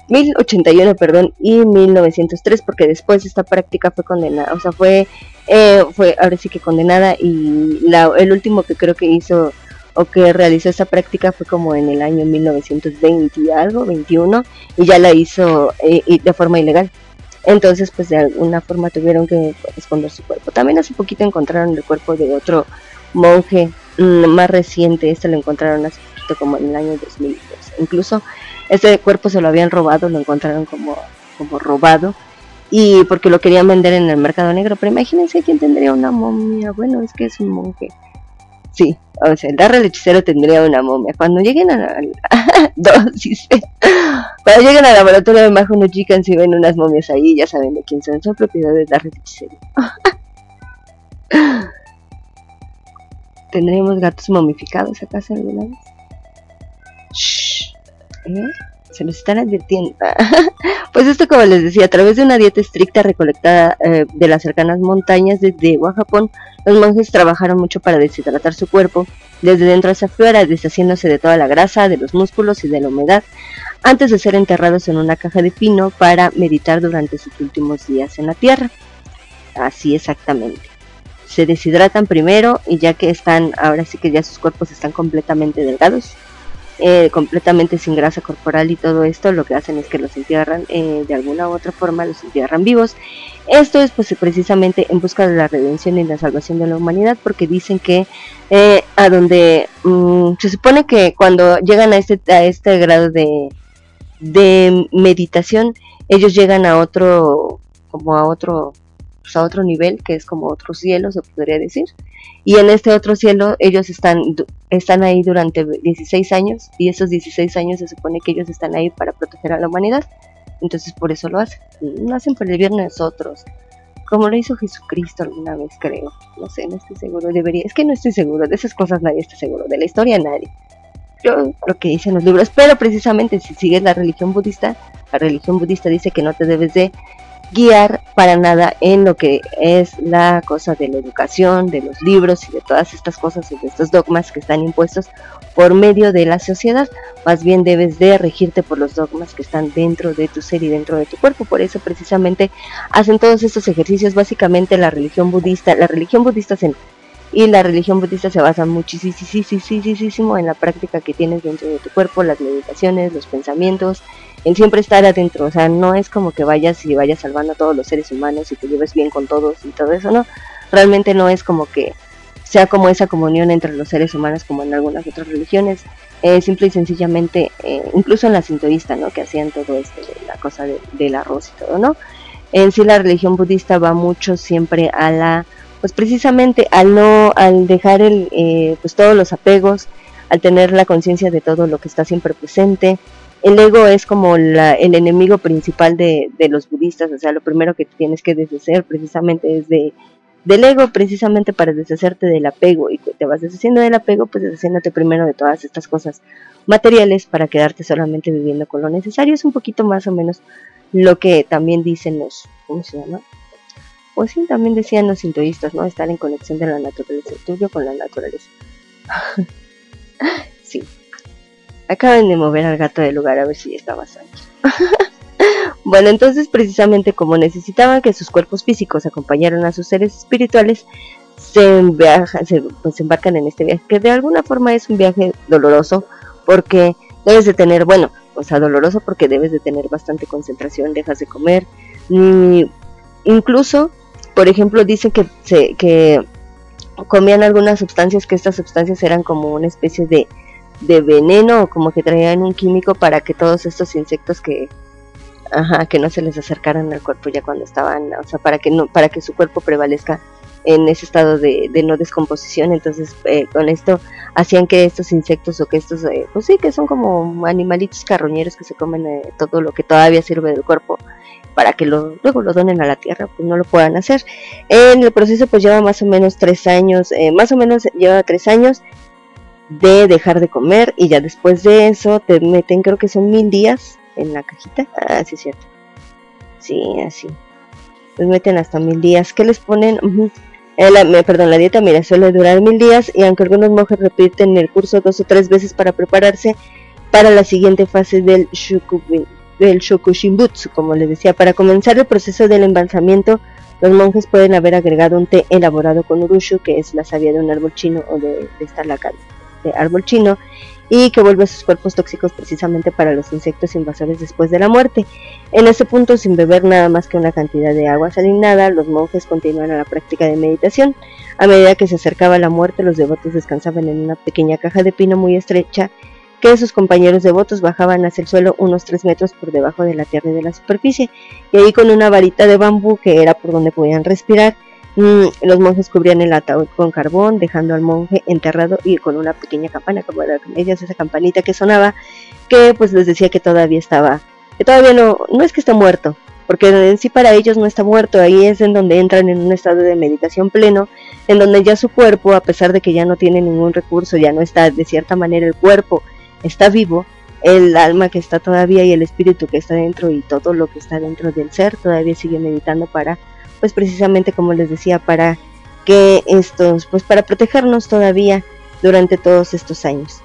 [0.08, 5.06] 1081, perdón, y 1903, porque después esta práctica fue condenada, o sea, fue,
[5.46, 9.52] eh, fue ahora sí que condenada y la, el último que creo que hizo
[9.94, 14.44] o que realizó esta práctica fue como en el año 1920 y algo, 21,
[14.76, 16.90] y ya la hizo eh, de forma ilegal.
[17.44, 20.50] Entonces, pues de alguna forma tuvieron que esconder su cuerpo.
[20.50, 22.66] También hace poquito encontraron el cuerpo de otro
[23.14, 27.38] monje mm, más reciente, este lo encontraron hace poquito como en el año 2002.
[27.78, 28.22] Incluso
[28.68, 30.96] este cuerpo se lo habían robado, lo encontraron como,
[31.38, 32.14] como robado
[32.70, 34.76] y porque lo querían vender en el mercado negro.
[34.76, 36.72] Pero imagínense quién tendría una momia.
[36.72, 37.88] Bueno, es que es un monje.
[38.72, 41.12] Sí, o sea, el Darrell hechicero tendría una momia.
[41.16, 42.00] Cuando lleguen a la...
[42.76, 43.48] dosis,
[44.44, 47.74] cuando lleguen al laboratorio de Majo no Chican si ven unas momias ahí, ya saben
[47.74, 48.22] de quién son.
[48.22, 49.56] Son propiedad de Darrell hechicero.
[53.50, 55.78] ¿Tendremos gatos momificados acaso alguna vez?
[57.14, 57.74] Shh.
[58.26, 58.42] ¿Eh?
[58.90, 59.94] Se nos están advirtiendo.
[60.92, 64.42] pues esto, como les decía, a través de una dieta estricta recolectada eh, de las
[64.42, 66.30] cercanas montañas de Dewa, Japón,
[66.64, 69.06] los monjes trabajaron mucho para deshidratar su cuerpo,
[69.42, 72.88] desde dentro hacia afuera, deshaciéndose de toda la grasa, de los músculos y de la
[72.88, 73.22] humedad,
[73.82, 78.18] antes de ser enterrados en una caja de pino para meditar durante sus últimos días
[78.18, 78.70] en la tierra.
[79.54, 80.60] Así exactamente.
[81.26, 85.64] Se deshidratan primero y ya que están, ahora sí que ya sus cuerpos están completamente
[85.64, 86.14] delgados,
[86.80, 90.64] eh, completamente sin grasa corporal y todo esto, lo que hacen es que los entierran
[90.68, 92.96] eh, de alguna u otra forma, los entierran vivos.
[93.48, 97.16] Esto es pues precisamente en busca de la redención y la salvación de la humanidad,
[97.22, 98.06] porque dicen que
[98.50, 103.48] eh, a donde mm, se supone que cuando llegan a este, a este grado de,
[104.20, 105.74] de meditación,
[106.08, 107.60] ellos llegan a otro,
[107.90, 108.72] como a otro
[109.28, 111.84] pues, a otro nivel, que es como otro cielo, se podría decir.
[112.44, 114.22] Y en este otro cielo ellos están,
[114.70, 118.88] están ahí durante 16 años y esos 16 años se supone que ellos están ahí
[118.88, 120.04] para proteger a la humanidad.
[120.62, 121.60] Entonces por eso lo hacen.
[121.82, 123.44] No hacen por el bien nosotros.
[124.08, 126.10] Como lo hizo Jesucristo alguna vez, creo.
[126.38, 127.28] No sé, no estoy seguro.
[127.28, 127.64] Debería.
[127.66, 128.48] Es que no estoy seguro.
[128.48, 129.66] De esas cosas nadie está seguro.
[129.68, 130.50] De la historia nadie.
[131.22, 132.50] Yo lo que dicen los libros.
[132.54, 134.74] Pero precisamente si sigues la religión budista,
[135.12, 136.92] la religión budista dice que no te debes de
[137.52, 142.48] guiar para nada en lo que es la cosa de la educación, de los libros
[142.48, 145.06] y de todas estas cosas y de estos dogmas que están impuestos
[145.54, 146.88] por medio de la sociedad.
[147.24, 150.68] Más bien debes de regirte por los dogmas que están dentro de tu ser y
[150.68, 151.44] dentro de tu cuerpo.
[151.44, 152.50] Por eso precisamente
[152.90, 154.14] hacen todos estos ejercicios.
[154.14, 156.56] Básicamente la religión budista, la religión budista
[157.32, 161.90] y la religión budista se basa muchísimo en la práctica que tienes dentro de tu
[161.90, 164.02] cuerpo, las meditaciones, los pensamientos,
[164.44, 167.56] en siempre estar adentro, o sea, no es como que vayas y vayas salvando a
[167.56, 170.26] todos los seres humanos y te lleves bien con todos y todo eso, no,
[170.72, 171.92] realmente no es como que
[172.44, 175.82] sea como esa comunión entre los seres humanos como en algunas otras religiones,
[176.22, 179.10] eh, simple y sencillamente, eh, incluso en la sintoísta, ¿no?
[179.10, 181.96] Que hacían todo esto, de la cosa del arroz y todo, ¿no?
[182.52, 185.46] En sí la religión budista va mucho siempre a la,
[185.80, 189.88] pues precisamente al no, al dejar el, eh, pues todos los apegos,
[190.28, 192.98] al tener la conciencia de todo lo que está siempre presente,
[193.42, 197.40] el ego es como la, el enemigo principal de, de, los budistas, o sea, lo
[197.40, 199.92] primero que tienes que deshacer precisamente es de,
[200.44, 204.90] del ego, precisamente para deshacerte del apego, y te vas deshaciendo del apego, pues deshaciéndote
[204.90, 206.20] primero de todas estas cosas
[206.66, 210.42] materiales para quedarte solamente viviendo con lo necesario, es un poquito más o menos
[210.92, 213.20] lo que también dicen los, ¿cómo se llama?
[214.18, 215.84] Pues sí, también decían los sintoístas, ¿no?
[215.84, 218.50] Estar en conexión de la naturaleza tuyo con la naturaleza.
[220.64, 220.82] sí,
[221.86, 224.26] Acaban de mover al gato del lugar a ver si estaba sano.
[225.84, 230.84] bueno, entonces precisamente como necesitaban que sus cuerpos físicos acompañaran a sus seres espirituales,
[231.36, 231.80] se,
[232.44, 236.06] se, pues, embarcan en este viaje, que de alguna forma es un viaje doloroso,
[236.44, 241.20] porque debes de tener, bueno, o sea, doloroso porque debes de tener bastante concentración, dejas
[241.20, 241.68] de comer,
[242.08, 242.68] y
[243.22, 243.92] incluso,
[244.38, 246.24] por ejemplo, dicen que, se, que
[247.08, 250.28] comían algunas sustancias, que estas sustancias eran como una especie de
[250.80, 254.68] de veneno o como que traían un químico para que todos estos insectos que
[255.50, 258.70] ajá, que no se les acercaran al cuerpo ya cuando estaban, o sea, para que
[258.70, 260.20] no para que su cuerpo prevalezca
[260.62, 263.98] en ese estado de, no descomposición, entonces eh, con esto
[264.36, 268.54] hacían que estos insectos o que estos, eh, pues sí, que son como animalitos carroñeros
[268.54, 270.96] que se comen eh, todo lo que todavía sirve del cuerpo
[271.58, 274.24] para que lo, luego lo donen a la tierra, pues no lo puedan hacer.
[274.68, 278.46] En el proceso pues lleva más o menos tres años, más o menos lleva tres
[278.46, 278.80] años
[279.68, 283.50] de dejar de comer y ya después de eso te meten creo que son mil
[283.50, 284.86] días en la cajita.
[285.08, 285.66] Ah, sí, es cierto.
[286.60, 287.26] Sí, así.
[288.14, 289.32] Pues meten hasta mil días.
[289.32, 289.98] ¿Qué les ponen?
[290.76, 294.70] Eh, perdón, la dieta, mira, suele durar mil días y aunque algunos monjes repiten el
[294.70, 296.54] curso dos o tres veces para prepararse
[297.10, 298.48] para la siguiente fase del,
[299.58, 303.40] del Shokushinbutsu, como les decía, para comenzar el proceso del embalsamiento,
[303.80, 307.40] los monjes pueden haber agregado un té elaborado con urushu, que es la savia de
[307.40, 309.12] un árbol chino o de, esta laca
[309.62, 310.38] de árbol chino,
[310.90, 315.04] y que vuelve sus cuerpos tóxicos precisamente para los insectos invasores después de la muerte.
[315.52, 319.26] En ese punto, sin beber nada más que una cantidad de agua salinada, los monjes
[319.26, 320.96] continúan a la práctica de meditación.
[321.36, 324.92] A medida que se acercaba la muerte, los devotos descansaban en una pequeña caja de
[324.92, 325.90] pino muy estrecha
[326.40, 330.04] que sus compañeros devotos bajaban hacia el suelo unos 3 metros por debajo de la
[330.04, 331.10] tierra y de la superficie,
[331.52, 334.54] y ahí con una varita de bambú que era por donde podían respirar,
[335.00, 339.32] Mm, los monjes cubrían el ataúd con carbón, dejando al monje enterrado y con una
[339.32, 341.94] pequeña campana, como era ellas, esa campanita que sonaba,
[342.48, 344.20] que pues les decía que todavía estaba,
[344.56, 346.16] que todavía no, no es que esté muerto,
[346.48, 349.52] porque en sí para ellos no está muerto, ahí es en donde entran en un
[349.52, 350.88] estado de meditación pleno,
[351.28, 354.32] en donde ya su cuerpo, a pesar de que ya no tiene ningún recurso, ya
[354.32, 356.02] no está de cierta manera el cuerpo,
[356.42, 357.06] está vivo,
[357.42, 360.78] el alma que está todavía y el espíritu que está dentro y todo lo que
[360.78, 363.16] está dentro del ser todavía sigue meditando para
[363.60, 365.38] pues precisamente como les decía, para
[365.84, 368.44] que estos, pues para protegernos todavía
[368.82, 370.20] durante todos estos años.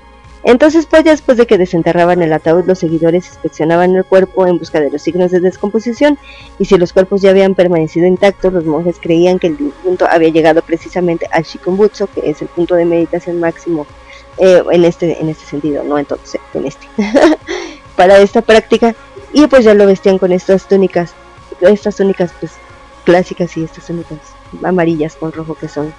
[0.46, 4.58] Entonces, pues ya después de que desenterraban el ataúd, los seguidores inspeccionaban el cuerpo en
[4.58, 6.18] busca de los signos de descomposición
[6.60, 10.30] y si los cuerpos ya habían permanecido intactos, los monjes creían que el punto había
[10.30, 13.88] llegado precisamente al Shikumbutsu, que es el punto de meditación máximo
[14.38, 16.88] eh, en, este, en este sentido, no entonces, en este,
[17.96, 18.96] para esta práctica,
[19.32, 21.14] y pues ya lo vestían con estas túnicas,
[21.62, 22.54] estas túnicas pues
[23.04, 24.20] clásicas y estas túnicas
[24.64, 25.94] amarillas con rojo que son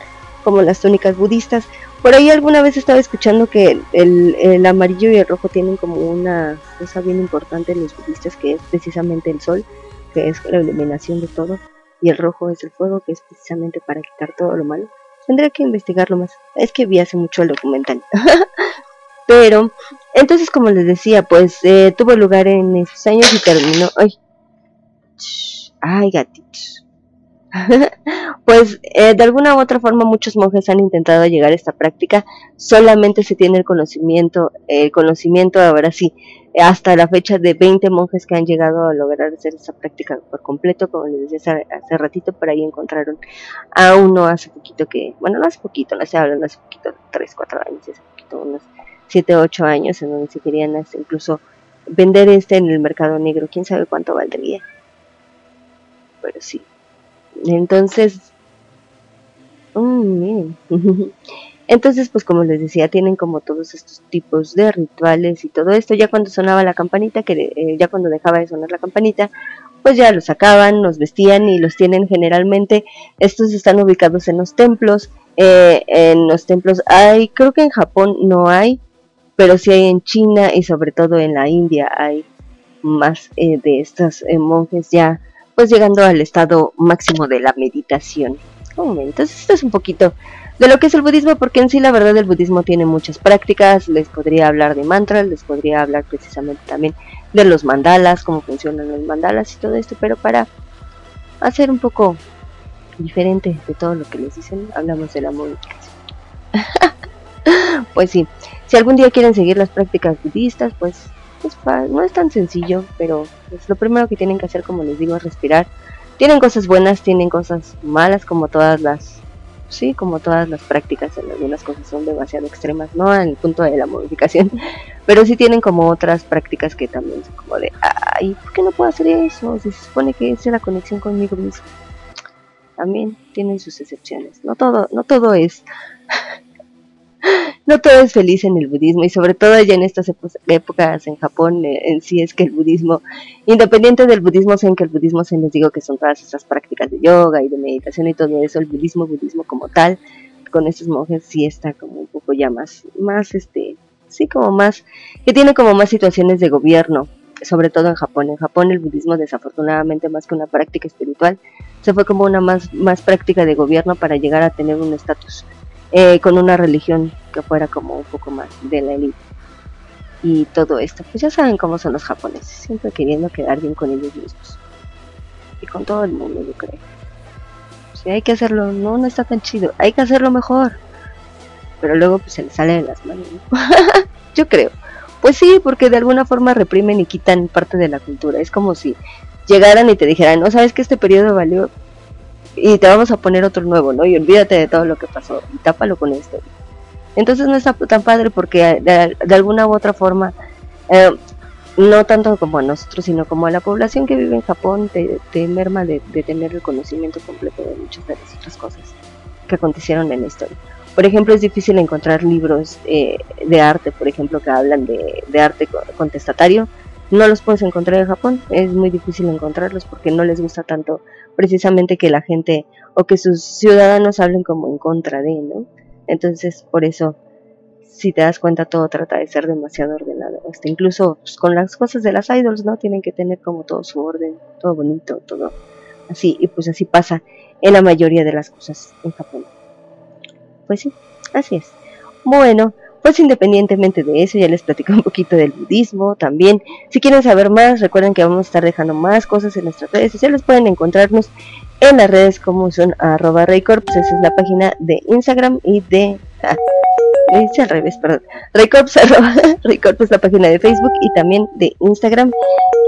[0.45, 1.65] como las túnicas budistas.
[2.03, 6.61] Por ahí alguna vez estaba escuchando que el, amarillo y el rojo tienen como una
[6.79, 9.65] cosa bien importante en los budistas que es precisamente el sol,
[10.13, 11.59] que es la iluminación de todo,
[12.03, 14.89] y el rojo es el fuego, que es precisamente para quitar todo lo malo.
[15.27, 16.33] Tendría que investigarlo más.
[16.55, 18.03] Es que vi hace mucho el documental.
[19.27, 19.73] Pero,
[20.15, 23.89] entonces como les decía, pues eh, tuvo lugar en esos años y terminó...
[23.97, 24.19] Ay,
[25.81, 26.84] ay gatitos.
[28.45, 32.25] pues eh, de alguna u otra forma muchos monjes han intentado llegar a esta práctica,
[32.57, 36.13] solamente se tiene el conocimiento, el conocimiento ahora sí,
[36.59, 40.43] hasta la fecha de 20 monjes que han llegado a lograr hacer esta práctica por
[40.43, 43.19] completo, como les decía hace, ratito, por ahí encontraron
[43.71, 47.61] a uno hace poquito que, bueno, no hace poquito, no se hace poquito, 3, 4
[47.67, 48.63] años, hace poquito, unos
[49.09, 51.41] 7, 8 años, en donde se querían incluso
[51.87, 54.61] vender este en el mercado negro, quién sabe cuánto valdría.
[56.23, 56.63] Pero sí,
[57.45, 58.33] entonces,
[59.75, 60.51] mm,
[61.69, 65.95] entonces pues como les decía, tienen como todos estos tipos de rituales y todo esto.
[65.95, 69.31] Ya cuando sonaba la campanita, que eh, ya cuando dejaba de sonar la campanita,
[69.83, 72.85] pues ya los sacaban, los vestían y los tienen generalmente.
[73.19, 75.11] Estos están ubicados en los templos.
[75.37, 78.81] Eh, en los templos hay, creo que en Japón no hay,
[79.37, 82.25] pero sí hay en China y sobre todo en la India hay
[82.83, 85.21] más eh, de estos monjes ya
[85.55, 88.39] pues llegando al estado máximo de la meditación.
[88.77, 90.15] Entonces esto es un poquito
[90.59, 93.19] de lo que es el budismo, porque en sí la verdad el budismo tiene muchas
[93.19, 96.95] prácticas, les podría hablar de mantras, les podría hablar precisamente también
[97.33, 100.47] de los mandalas, cómo funcionan los mandalas y todo esto, pero para
[101.41, 102.17] hacer un poco
[102.99, 105.95] diferente de todo lo que les dicen, hablamos de la modificación.
[107.95, 108.27] pues sí,
[108.67, 111.07] si algún día quieren seguir las prácticas budistas, pues
[111.89, 115.17] no es tan sencillo, pero pues, lo primero que tienen que hacer, como les digo,
[115.17, 115.67] es respirar.
[116.17, 119.21] Tienen cosas buenas, tienen cosas malas, como todas las,
[119.69, 121.17] sí, como todas las prácticas.
[121.19, 124.51] Algunas cosas son demasiado extremas, no en el punto de la modificación,
[125.07, 128.71] pero sí tienen como otras prácticas que también son como de, ay, ¿por qué no
[128.71, 129.59] puedo hacer eso?
[129.59, 131.65] Si se supone que es la conexión conmigo mismo.
[132.77, 134.45] También tienen sus excepciones.
[134.45, 135.65] No todo, no todo es
[137.67, 140.09] no todo es feliz en el budismo y sobre todo ya en estas
[140.47, 143.03] épocas en Japón eh, en sí es que el budismo,
[143.47, 146.91] independiente del budismo, en que el budismo se les digo que son todas esas prácticas
[146.91, 149.99] de yoga y de meditación y todo eso, el budismo, budismo como tal,
[150.51, 153.77] con estos monjes sí está como un poco ya más, más este,
[154.09, 154.85] sí como más,
[155.25, 157.09] que tiene como más situaciones de gobierno,
[157.43, 158.31] sobre todo en Japón.
[158.31, 161.39] En Japón el budismo desafortunadamente más que una práctica espiritual,
[161.83, 165.45] se fue como una más, más práctica de gobierno para llegar a tener un estatus
[165.97, 169.17] eh, con una religión que fuera como un poco más de la élite.
[170.25, 173.93] Y todo esto, pues ya saben cómo son los japoneses, siempre queriendo quedar bien con
[173.93, 174.59] ellos mismos.
[175.63, 176.81] Y con todo el mundo, yo creo.
[177.93, 180.73] Si hay que hacerlo, no, no está tan chido, hay que hacerlo mejor.
[181.81, 183.29] Pero luego pues se le sale de las manos.
[184.35, 184.73] yo creo.
[185.21, 188.41] Pues sí, porque de alguna forma reprimen y quitan parte de la cultura.
[188.41, 188.97] Es como si
[189.47, 191.71] llegaran y te dijeran, no sabes que este periodo valió
[192.57, 194.05] y te vamos a poner otro nuevo, ¿no?
[194.05, 196.39] Y olvídate de todo lo que pasó y tápalo con esto.
[197.17, 200.33] Entonces no está tan padre porque de, alguna u otra forma,
[200.89, 201.11] eh,
[201.77, 205.49] no tanto como a nosotros, sino como a la población que vive en Japón, te,
[205.49, 208.83] merma de, tener el conocimiento completo de muchas de las otras cosas
[209.47, 210.57] que acontecieron en la historia.
[210.95, 215.41] Por ejemplo, es difícil encontrar libros eh, de arte, por ejemplo, que hablan de, de
[215.41, 216.69] arte contestatario.
[217.11, 221.01] No los puedes encontrar en Japón, es muy difícil encontrarlos porque no les gusta tanto
[221.37, 225.67] precisamente que la gente o que sus ciudadanos hablen como en contra de, ¿no?
[226.07, 227.17] Entonces, por eso,
[227.83, 230.41] si te das cuenta, todo trata de ser demasiado ordenado.
[230.51, 232.77] Hasta incluso pues, con las cosas de las idols, ¿no?
[232.77, 235.53] Tienen que tener como todo su orden, todo bonito, todo
[236.09, 236.37] así.
[236.41, 237.23] Y pues así pasa
[237.61, 239.45] en la mayoría de las cosas en Japón.
[240.67, 240.93] Pues sí,
[241.33, 241.71] así es.
[242.25, 242.75] Bueno,
[243.05, 246.63] pues independientemente de eso, ya les platico un poquito del budismo también.
[246.89, 250.11] Si quieren saber más, recuerden que vamos a estar dejando más cosas en nuestras redes
[250.11, 250.41] sociales.
[250.41, 251.29] Pueden encontrarnos
[251.81, 256.19] en las redes como son arroba Raycorps, esa es la página de Instagram y de...
[256.43, 256.57] Ah,
[257.39, 258.23] dice al revés, perdón.
[258.55, 262.31] Raycorps, arroba, es la página de Facebook y también de Instagram.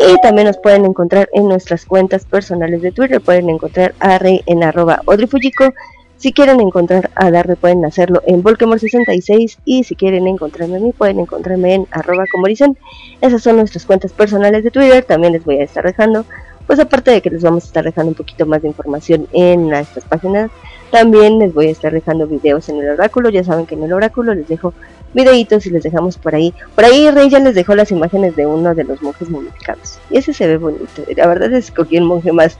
[0.08, 3.20] Y también nos pueden encontrar en nuestras cuentas personales de Twitter.
[3.20, 5.74] Pueden encontrar a Rey en arroba Odrifujiko
[6.18, 10.92] si quieren encontrar a Darde pueden hacerlo en Volkemor66 y si quieren encontrarme a mí
[10.92, 12.76] pueden encontrarme en arroba comoricen.
[13.20, 16.24] Esas son nuestras cuentas personales de Twitter, también les voy a estar dejando,
[16.66, 19.68] pues aparte de que les vamos a estar dejando un poquito más de información en
[19.68, 20.50] nuestras páginas,
[20.90, 23.92] también les voy a estar dejando videos en el oráculo, ya saben que en el
[23.92, 24.72] oráculo les dejo
[25.12, 26.54] videitos y les dejamos por ahí.
[26.74, 30.18] Por ahí Rey ya les dejó las imágenes de uno de los monjes momificados y
[30.18, 32.58] ese se ve bonito, la verdad es que escogí el monje más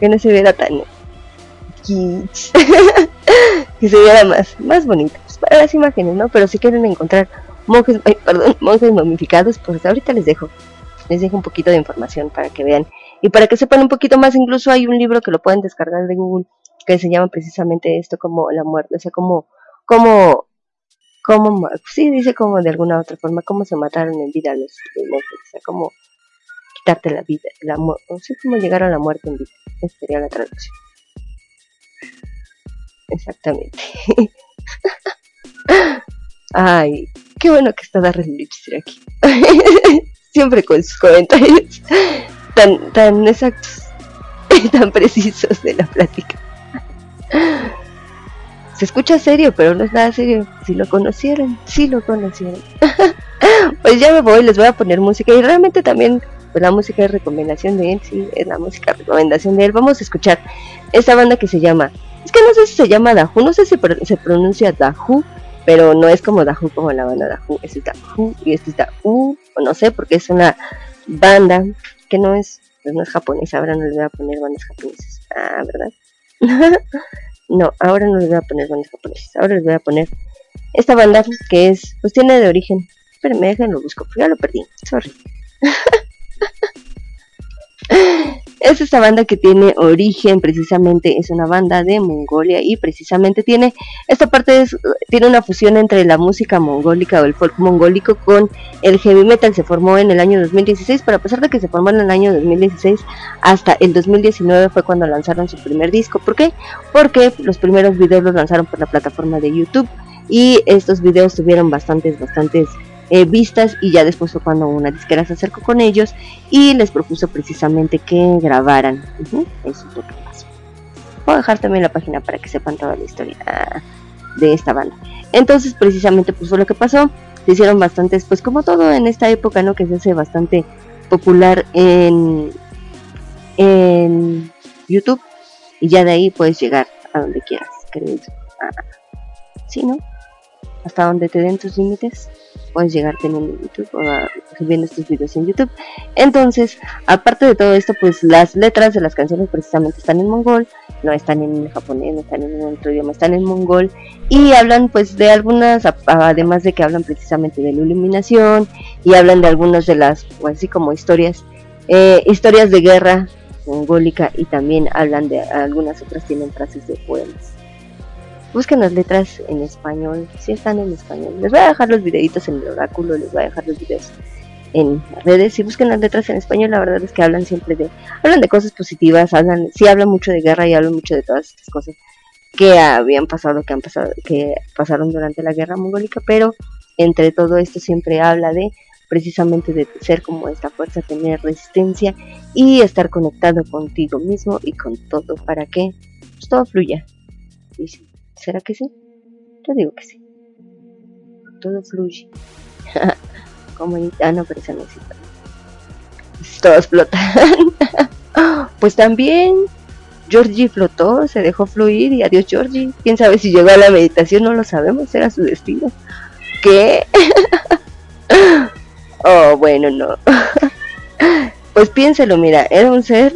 [0.00, 0.82] que no se viera tan
[3.80, 6.28] que se más, más bonito para las imágenes, ¿no?
[6.28, 7.28] Pero si quieren encontrar
[7.66, 10.48] monjes, perdón, monjes momificados, pues ahorita les dejo,
[11.08, 12.86] les dejo un poquito de información para que vean
[13.22, 14.34] y para que sepan un poquito más.
[14.34, 16.46] Incluso hay un libro que lo pueden descargar de Google
[16.86, 19.46] que se llama precisamente esto como la muerte, o sea, como,
[19.84, 20.46] como,
[21.22, 25.38] como, sí, dice como de alguna otra forma, cómo se mataron en vida los, monjes,
[25.48, 25.92] o sea, como
[26.78, 29.50] quitarte la vida, la o sea, como llegar a la muerte en vida,
[29.82, 30.74] esta sería la traducción.
[33.08, 33.78] Exactamente.
[36.54, 37.08] Ay,
[37.38, 39.00] qué bueno que está Darren Lipster aquí.
[40.32, 41.82] Siempre con sus comentarios
[42.54, 43.88] tan, tan exactos
[44.72, 46.38] tan precisos de la plática.
[48.74, 50.46] Se escucha serio, pero no es nada serio.
[50.66, 52.60] Si lo conocieran, si lo conocieran.
[53.82, 56.22] pues ya me voy, les voy a poner música y realmente también
[56.52, 59.72] pues la música es recomendación de él, sí, es la música recomendación de él.
[59.72, 60.38] Vamos a escuchar
[60.92, 61.90] esta banda que se llama
[62.28, 65.24] es que no sé si se llama Dahu, no sé si se pronuncia Dahu,
[65.64, 69.34] pero no es como Dahu como la banda Dahu, es Dahu y este es o
[69.64, 70.54] no sé, porque es una
[71.06, 71.64] banda
[72.10, 75.22] que no es, pues no es japonesa, ahora no les voy a poner bandas japonesas.
[75.34, 75.90] Ah, ¿verdad?
[77.48, 80.06] no, ahora no les voy a poner bandas japonesas, ahora les voy a poner
[80.74, 82.86] esta banda que es, pues tiene de origen,
[83.22, 85.14] pero me dejen lo busco, ya lo perdí, sorry.
[88.60, 93.72] Es esta banda que tiene origen, precisamente es una banda de Mongolia y precisamente tiene,
[94.08, 94.64] esta parte
[95.08, 98.50] tiene una fusión entre la música mongólica o el folk mongólico con
[98.82, 99.54] el heavy metal.
[99.54, 102.10] Se formó en el año 2016, pero a pesar de que se formó en el
[102.10, 103.00] año 2016,
[103.42, 106.18] hasta el 2019 fue cuando lanzaron su primer disco.
[106.18, 106.52] ¿Por qué?
[106.92, 109.88] Porque los primeros videos los lanzaron por la plataforma de YouTube
[110.28, 112.68] y estos videos tuvieron bastantes, bastantes
[113.10, 116.14] eh, vistas y ya después fue cuando una disquera se acercó con ellos
[116.50, 119.04] y les propuso precisamente que grabaran.
[119.20, 120.46] Eso es lo que pasó.
[121.24, 123.36] Voy a dejar también la página para que sepan toda la historia
[124.36, 124.96] de esta banda.
[125.32, 127.10] Entonces precisamente pues fue lo que pasó.
[127.46, 129.74] Se hicieron bastantes, pues como todo en esta época, ¿no?
[129.74, 130.64] Que se hace bastante
[131.08, 132.50] popular en,
[133.56, 134.52] en
[134.86, 135.20] YouTube
[135.80, 138.16] y ya de ahí puedes llegar a donde quieras, creo.
[138.60, 138.70] Ah,
[139.66, 139.98] sí, ¿no?
[140.84, 142.28] Hasta donde te den tus límites
[142.72, 144.02] puedes llegar teniendo YouTube o
[144.56, 145.70] subiendo estos videos en YouTube.
[146.14, 150.66] Entonces, aparte de todo esto, pues las letras de las canciones precisamente están en mongol,
[151.02, 153.90] no están en japonés, no están en otro idioma, están en mongol
[154.28, 158.68] y hablan pues de algunas, además de que hablan precisamente de la iluminación
[159.04, 161.44] y hablan de algunas de las, pues, así como historias,
[161.88, 163.28] eh, historias de guerra
[163.66, 167.57] mongólica y también hablan de algunas otras tienen frases de poemas
[168.52, 171.34] busquen las letras en español, si están en español.
[171.40, 174.10] Les voy a dejar los videitos en el oráculo, les voy a dejar los videos
[174.74, 177.88] en redes y busquen las letras en español, la verdad es que hablan siempre de,
[178.22, 181.46] hablan de cosas positivas, hablan, sí hablan mucho de guerra y hablan mucho de todas
[181.48, 181.96] estas cosas
[182.52, 186.54] que habían pasado, que han pasado, que pasaron durante la guerra mongólica, pero
[186.96, 188.70] entre todo esto siempre habla de
[189.08, 192.14] precisamente de ser como esta fuerza, tener resistencia
[192.54, 195.90] y estar conectado contigo mismo y con todo para que
[196.32, 197.06] pues, todo fluya.
[197.78, 198.07] ¿Y sí?
[198.40, 198.84] ¿Será que sí?
[199.66, 200.22] Yo digo que sí.
[201.60, 202.28] Todo fluye.
[203.76, 204.12] como en...
[204.22, 204.82] Ah, no, pero esa no.
[206.62, 207.20] Todos flotan.
[208.80, 209.54] pues también
[210.28, 212.90] Georgie flotó, se dejó fluir y adiós Georgie.
[213.02, 215.90] Quién sabe si llegó a la meditación, no lo sabemos, era su destino.
[216.62, 217.06] ¿Qué?
[219.24, 220.16] oh, bueno, no.
[221.72, 223.34] pues piénselo, mira, era un ser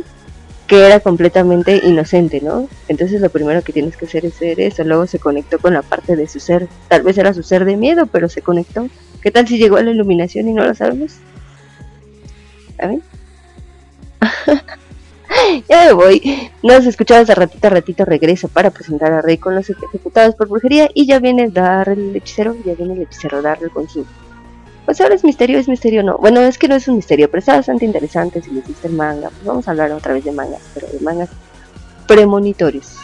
[0.72, 2.66] que era completamente inocente, ¿no?
[2.88, 4.82] Entonces lo primero que tienes que hacer es ser eso.
[4.84, 6.66] Luego se conectó con la parte de su ser.
[6.88, 8.88] Tal vez era su ser de miedo, pero se conectó.
[9.20, 11.16] ¿Qué tal si llegó a la iluminación y no lo sabemos?
[12.78, 13.02] ¿Saben?
[15.68, 16.50] ya me voy.
[16.62, 18.06] Nos escuchamos a ratito a ratito.
[18.06, 20.88] Regreso para presentar a Rey con los ejecutados por brujería.
[20.94, 22.56] Y ya viene dar el hechicero.
[22.64, 24.06] Ya viene el hechicero darle con su.
[24.84, 26.18] Pues ahora es misterio, es misterio no.
[26.18, 28.94] Bueno, es que no es un misterio, pero está bastante interesante si les gusta el
[28.94, 29.30] manga.
[29.30, 31.28] Pues vamos a hablar otra vez de mangas, pero de mangas
[32.06, 32.96] premonitorios.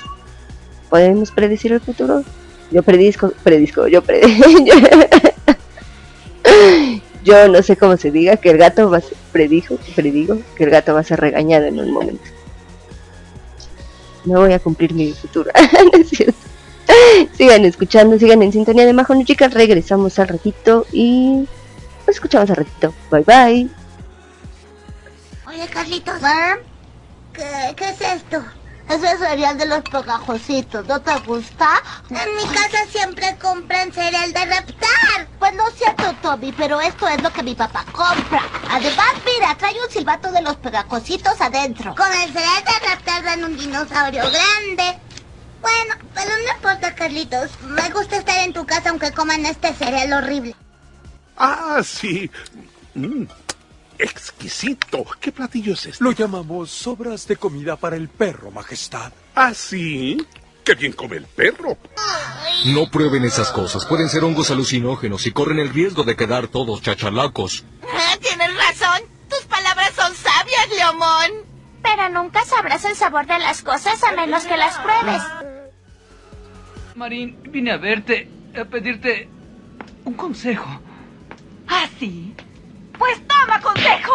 [0.91, 2.25] ¿Podemos predecir el futuro?
[2.71, 4.49] Yo predisco, predisco, yo predisco.
[7.25, 10.65] Yo no sé cómo se diga que el gato va a ser, predijo, predigo que
[10.65, 12.25] el gato va a ser regañado en un momento.
[14.25, 15.51] No voy a cumplir mi futuro.
[15.93, 16.05] no.
[17.37, 19.53] Sigan escuchando, sigan en sintonía de Majo chicas.
[19.53, 21.47] Regresamos al ratito y
[22.11, 22.95] escuchamos al ratito.
[23.11, 23.71] Bye bye.
[25.47, 26.21] Oye, Carlitos,
[27.33, 28.45] ¿qué, ¿qué es esto?
[28.89, 31.83] Es el cereal de los pegajositos, ¿no te gusta?
[32.09, 35.29] En mi casa siempre compran cereal de reptar.
[35.39, 38.43] Pues no es cierto, Toby, pero esto es lo que mi papá compra.
[38.71, 41.95] Además, mira, trae un silbato de los pegajositos adentro.
[41.95, 44.99] Con el cereal de reptar dan un dinosaurio grande.
[45.61, 47.51] Bueno, pero no importa, Carlitos.
[47.63, 50.57] Me gusta estar en tu casa aunque coman este cereal horrible.
[51.39, 52.29] Ah, sí.
[52.95, 53.25] Mm,
[53.97, 55.07] exquisito.
[55.21, 56.03] ¿Qué platillo es este?
[56.03, 59.13] Lo llamamos sobras de comida para el perro, Majestad.
[59.37, 60.19] ¿Ah, sí?
[60.65, 61.79] ¡Qué bien come el perro!
[62.67, 63.87] No prueben esas cosas.
[63.87, 67.65] Pueden ser hongos alucinógenos y corren el riesgo de quedar todos chachalacos.
[67.85, 69.03] Ah, tienes razón.
[69.31, 71.47] Tus palabras son sabias, Leomón.
[71.83, 75.23] Pero nunca sabrás el sabor de las cosas a menos que las pruebes.
[76.97, 78.29] Marín, vine a verte,
[78.61, 79.29] a pedirte
[80.05, 80.81] un consejo.
[81.69, 82.35] ¿Ah, sí?
[82.99, 84.15] Pues toma consejo.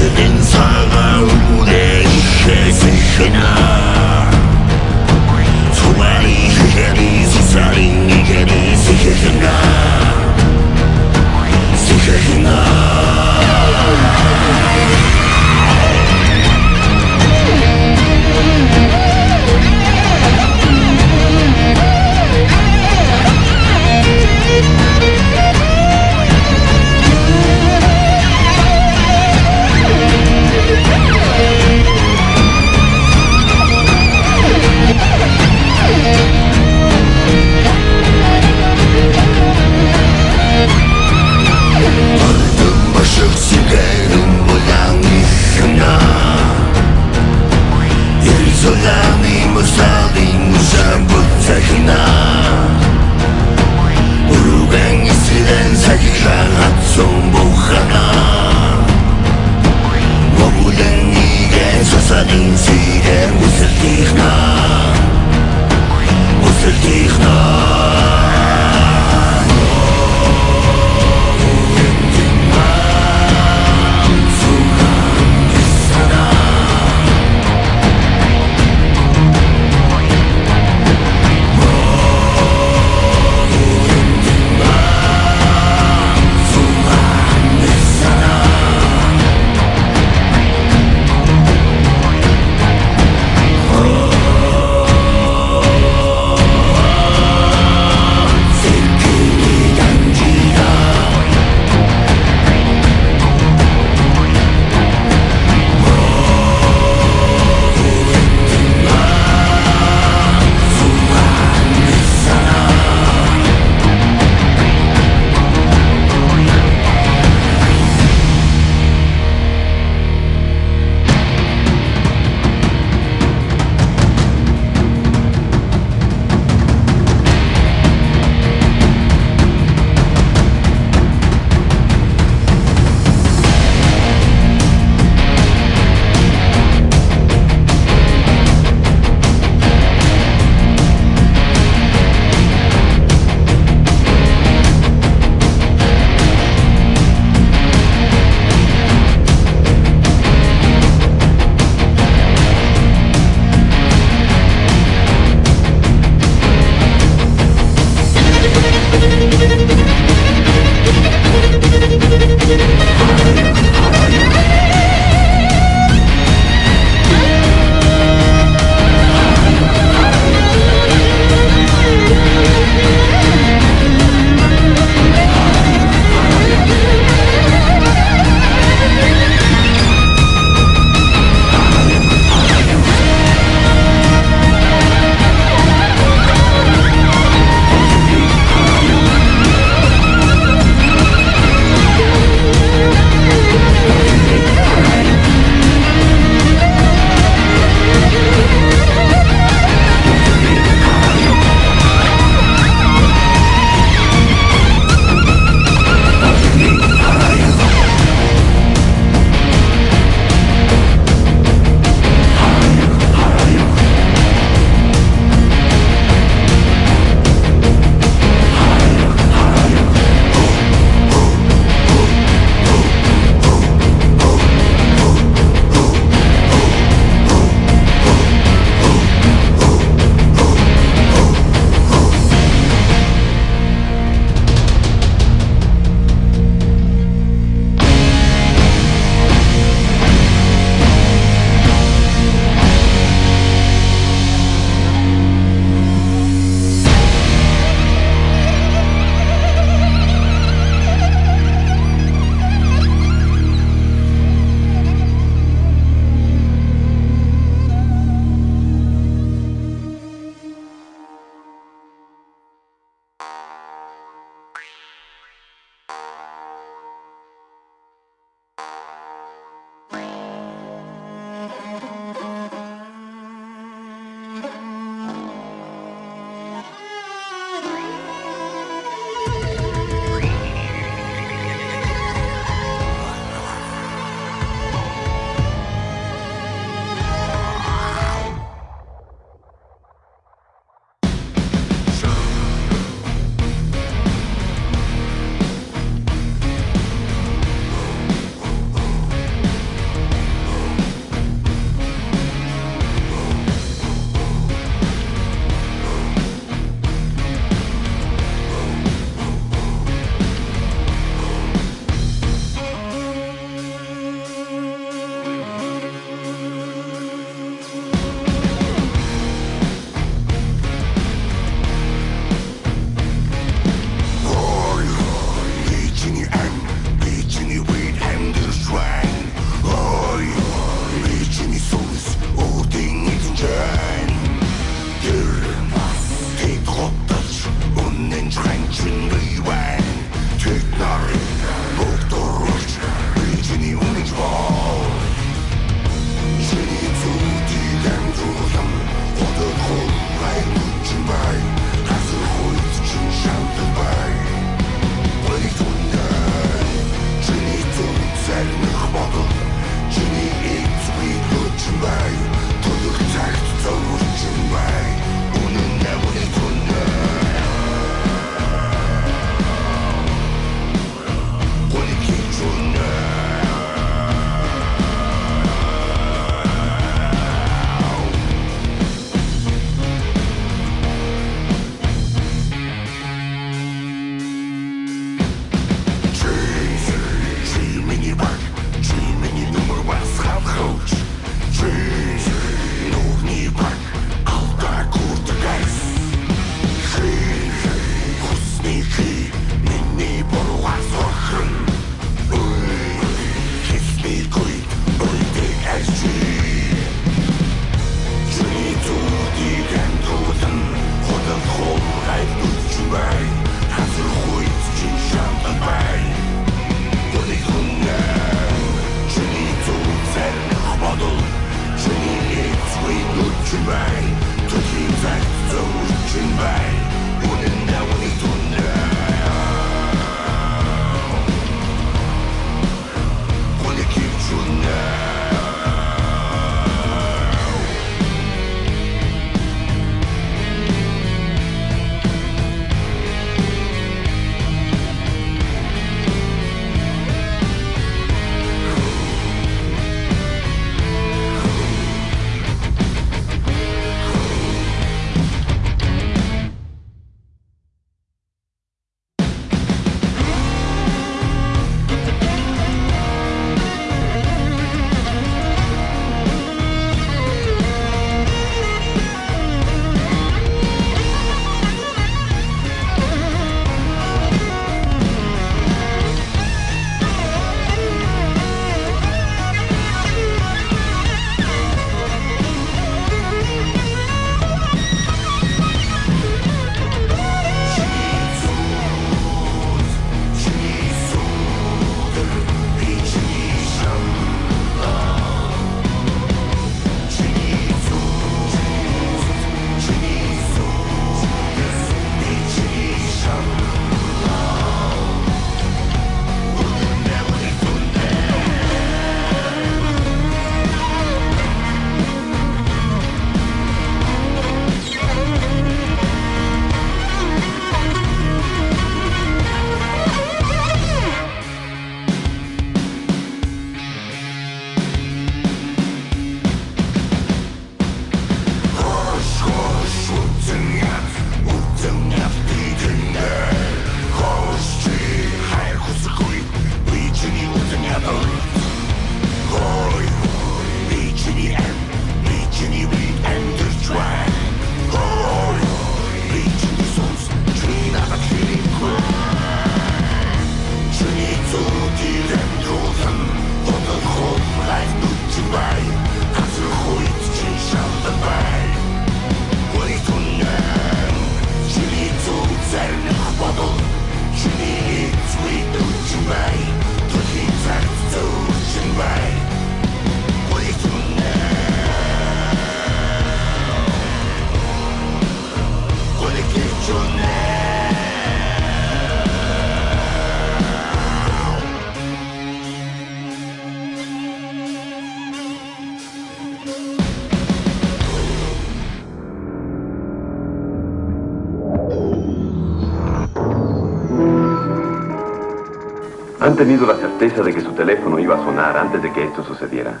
[596.52, 599.42] ¿Han tenido la certeza de que su teléfono iba a sonar antes de que esto
[599.42, 600.00] sucediera?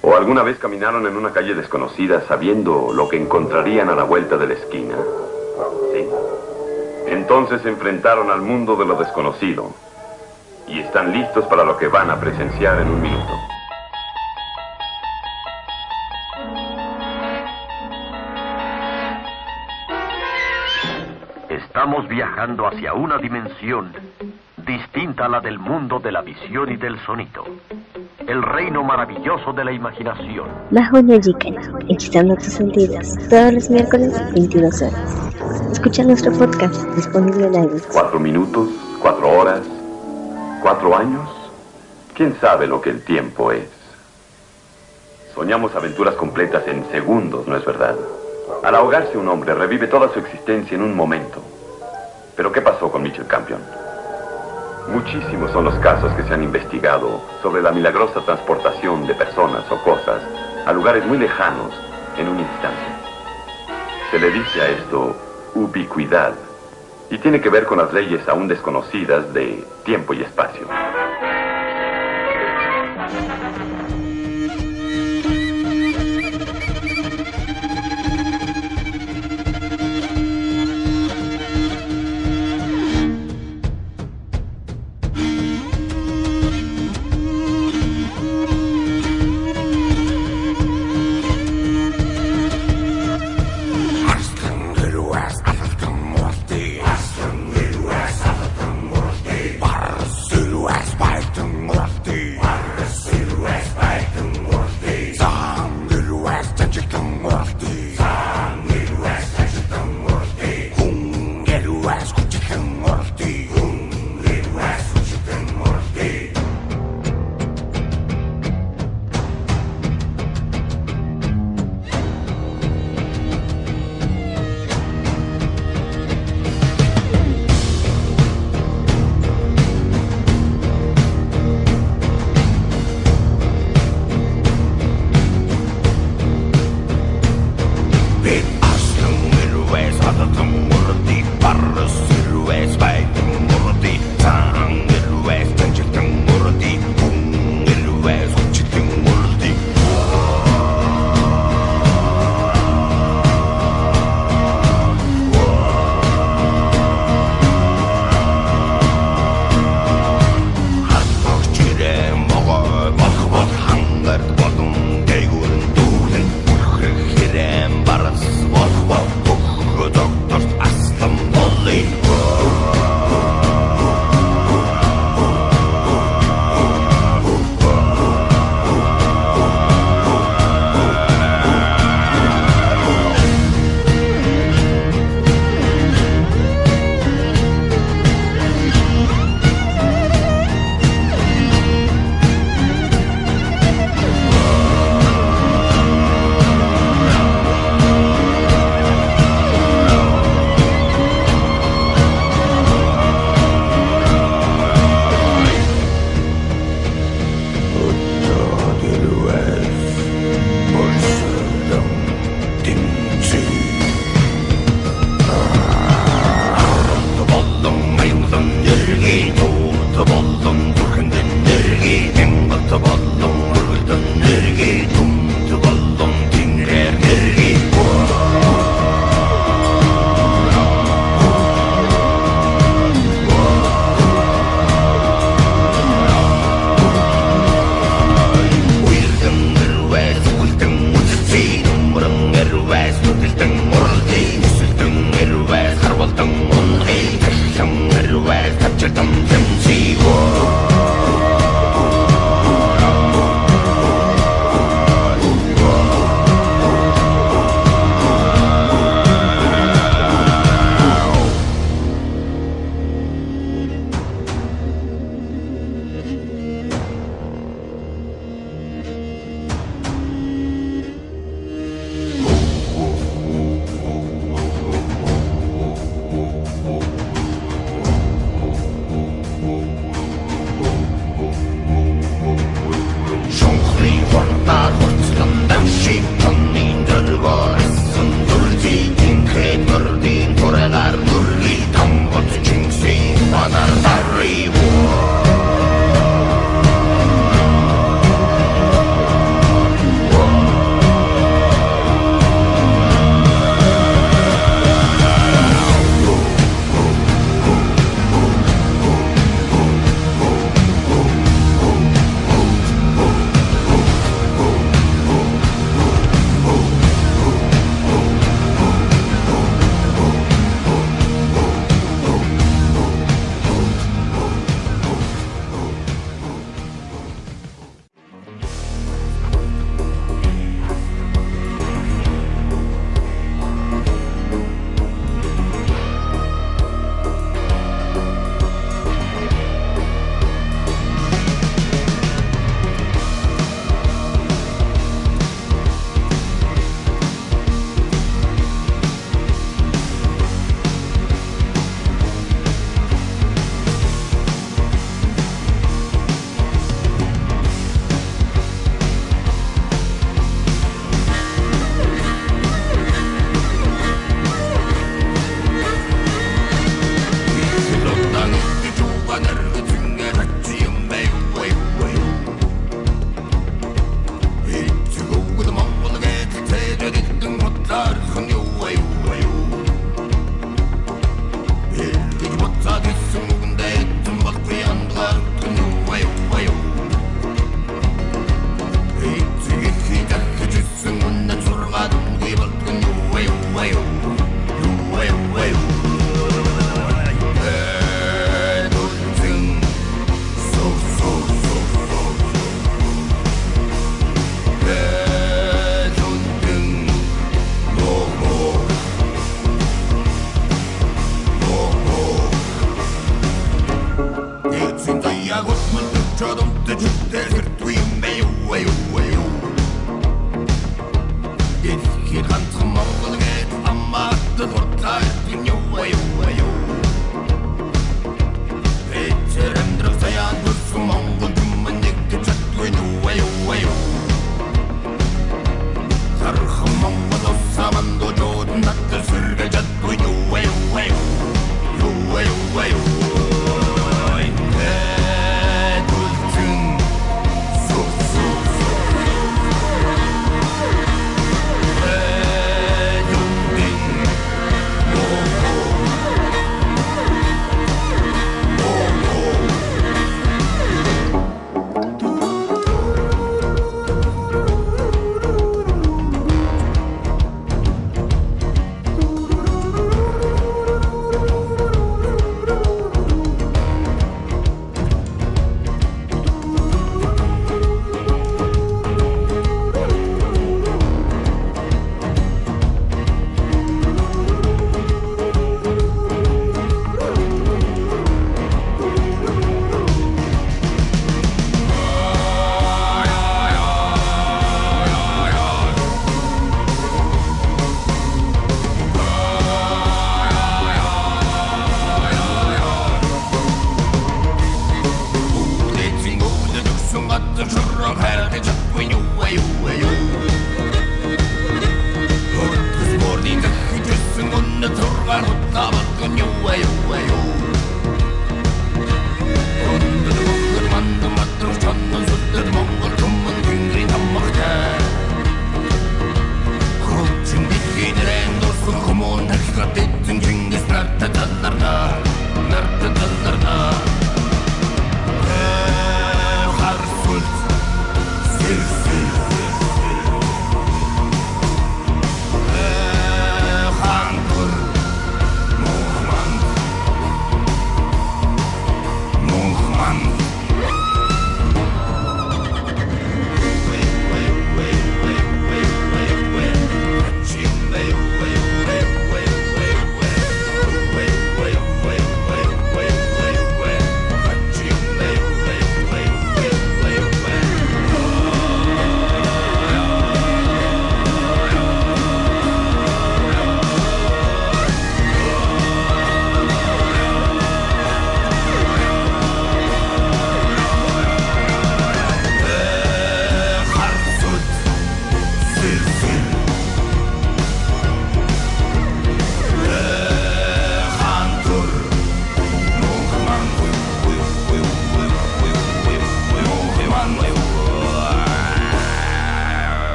[0.00, 4.36] ¿O alguna vez caminaron en una calle desconocida sabiendo lo que encontrarían a la vuelta
[4.36, 4.94] de la esquina?
[5.92, 6.08] ¿Sí?
[7.08, 9.72] Entonces se enfrentaron al mundo de lo desconocido
[10.68, 13.32] y están listos para lo que van a presenciar en un minuto.
[21.48, 23.92] Estamos viajando hacia una dimensión
[24.66, 27.44] distinta a la del mundo de la visión y del sonido.
[28.26, 30.48] El reino maravilloso de la imaginación.
[30.72, 31.56] Majo Jiken,
[31.88, 35.30] hechizando tus sentidos, todos los miércoles 22 horas.
[35.70, 37.86] Escucha nuestro podcast disponible en iTunes.
[37.92, 38.68] ¿Cuatro minutos?
[39.00, 39.60] ¿Cuatro horas?
[40.60, 41.30] ¿Cuatro años?
[42.14, 43.68] ¿Quién sabe lo que el tiempo es?
[45.32, 47.94] Soñamos aventuras completas en segundos, ¿no es verdad?
[48.64, 51.40] Al ahogarse un hombre revive toda su existencia en un momento.
[52.34, 53.85] Pero ¿qué pasó con Mitchell Campion?
[54.88, 59.82] Muchísimos son los casos que se han investigado sobre la milagrosa transportación de personas o
[59.82, 60.22] cosas
[60.64, 61.74] a lugares muy lejanos
[62.16, 62.86] en un instante.
[64.10, 65.16] Se le dice a esto
[65.54, 66.34] ubicuidad
[67.10, 70.66] y tiene que ver con las leyes aún desconocidas de tiempo y espacio.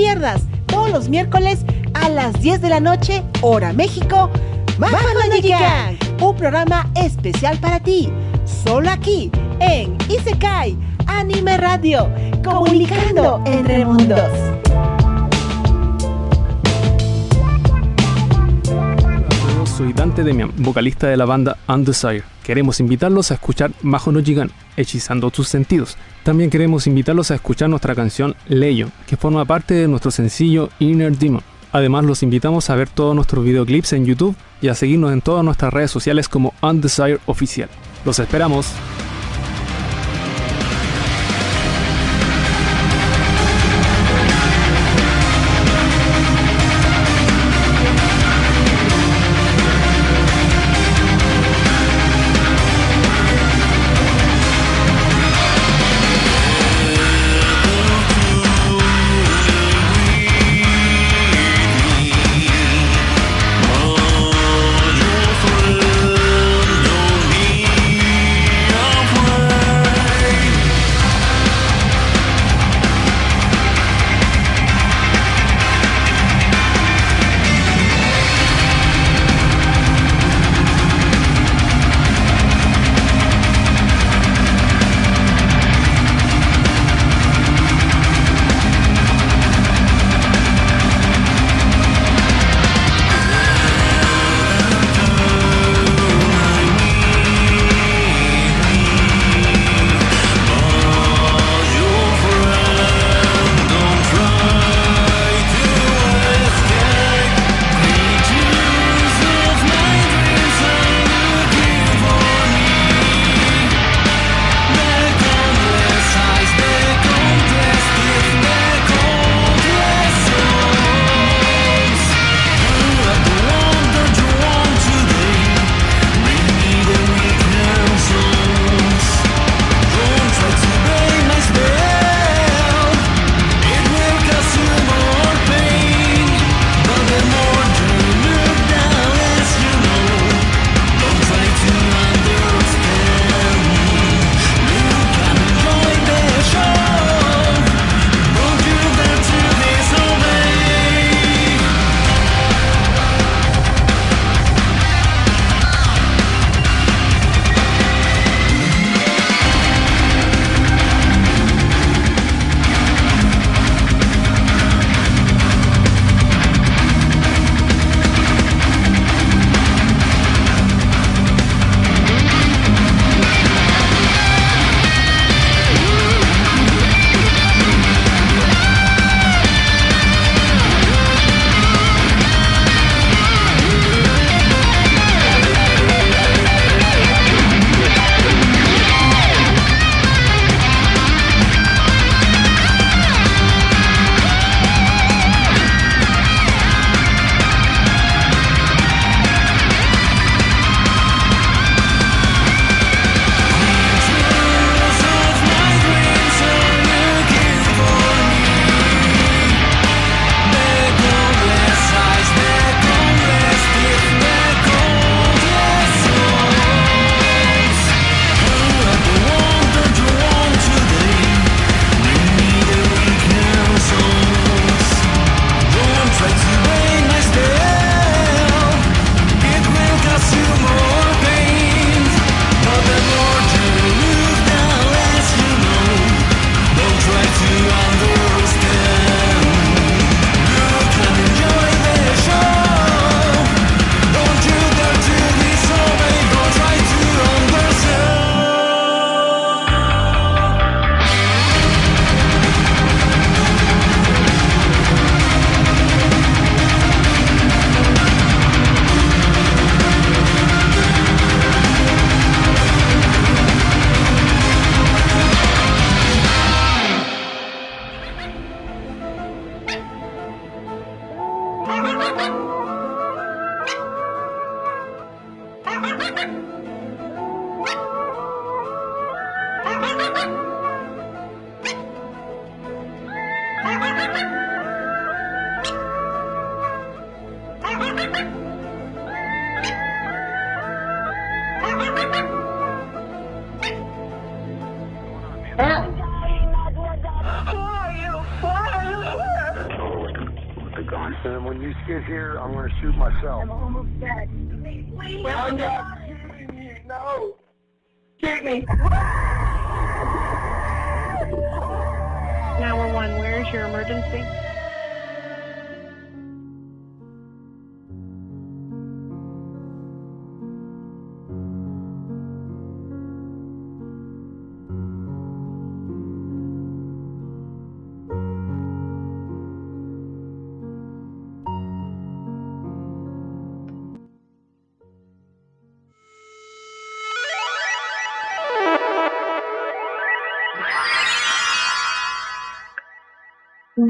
[0.00, 4.30] Pierdas todos los miércoles a las 10 de la noche, hora México,
[4.78, 4.96] Bajo
[5.42, 8.08] Gang, un programa especial para ti,
[8.64, 10.74] solo aquí en Isekai
[11.06, 12.08] Anime Radio,
[12.42, 14.30] comunicando entre mundos.
[19.80, 22.22] soy Dante Demian, vocalista de la banda Undesire.
[22.42, 25.96] Queremos invitarlos a escuchar Majo no Jigan, hechizando tus sentidos.
[26.22, 31.18] También queremos invitarlos a escuchar nuestra canción Leyo, que forma parte de nuestro sencillo Inner
[31.18, 31.42] Demon.
[31.72, 35.44] Además, los invitamos a ver todos nuestros videoclips en YouTube y a seguirnos en todas
[35.44, 37.68] nuestras redes sociales como Undesire Oficial.
[38.04, 38.72] Los esperamos.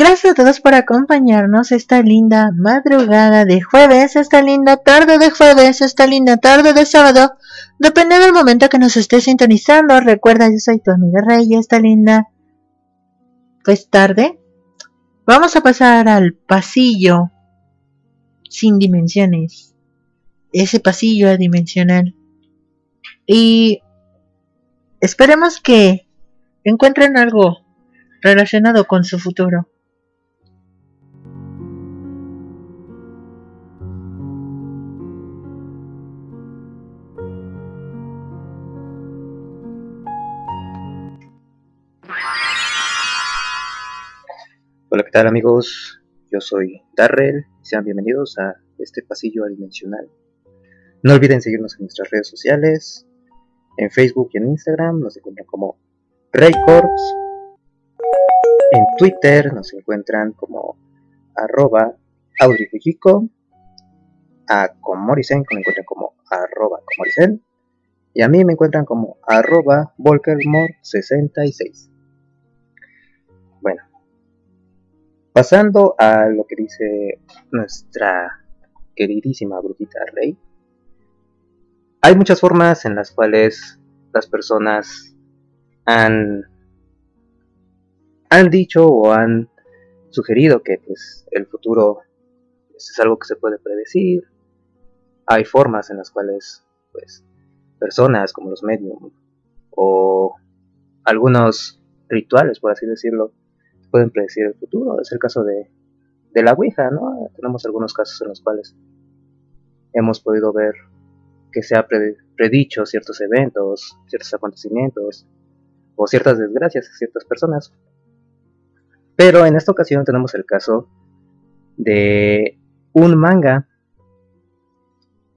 [0.00, 5.82] Gracias a todos por acompañarnos esta linda madrugada de jueves, esta linda tarde de jueves,
[5.82, 7.34] esta linda tarde de sábado.
[7.78, 10.00] Depende del momento que nos estés sintonizando.
[10.00, 12.30] Recuerda, yo soy tu amiga Rey, esta linda
[13.62, 14.40] pues tarde.
[15.26, 17.30] Vamos a pasar al pasillo
[18.48, 19.74] sin dimensiones.
[20.54, 22.14] Ese pasillo adimensional.
[23.26, 23.82] Y
[25.02, 26.08] esperemos que
[26.64, 27.58] encuentren algo
[28.22, 29.68] relacionado con su futuro.
[44.92, 46.02] Hola, ¿qué tal amigos?
[46.32, 47.46] Yo soy Darrell.
[47.62, 50.10] Sean bienvenidos a este pasillo adimensional.
[51.04, 53.06] No olviden seguirnos en nuestras redes sociales.
[53.76, 55.78] En Facebook y en Instagram nos encuentran como
[56.32, 57.14] Raycorps.
[58.72, 60.76] En Twitter nos encuentran como
[61.36, 61.96] arroba
[62.40, 63.28] audifujiko.
[64.48, 67.44] A Comoricen me encuentran como arroba Comoricen.
[68.12, 71.90] Y a mí me encuentran como arroba Volkermore66.
[75.32, 77.20] Pasando a lo que dice
[77.52, 78.44] nuestra
[78.96, 80.36] queridísima brujita Rey,
[82.00, 83.78] hay muchas formas en las cuales
[84.12, 85.14] las personas
[85.84, 86.44] han,
[88.28, 89.48] han dicho o han
[90.08, 92.00] sugerido que pues, el futuro
[92.74, 94.24] es algo que se puede predecir.
[95.26, 97.24] Hay formas en las cuales pues,
[97.78, 99.12] personas como los medium
[99.70, 100.34] o
[101.04, 103.32] algunos rituales, por así decirlo,
[103.90, 105.00] pueden predecir el futuro.
[105.00, 105.70] Es el caso de,
[106.32, 107.30] de la Ouija, ¿no?
[107.36, 108.76] Tenemos algunos casos en los cuales
[109.92, 110.74] hemos podido ver
[111.52, 111.86] que se ha
[112.36, 115.26] predicho ciertos eventos, ciertos acontecimientos
[115.96, 117.74] o ciertas desgracias a ciertas personas.
[119.16, 120.88] Pero en esta ocasión tenemos el caso
[121.76, 122.58] de
[122.92, 123.68] un manga,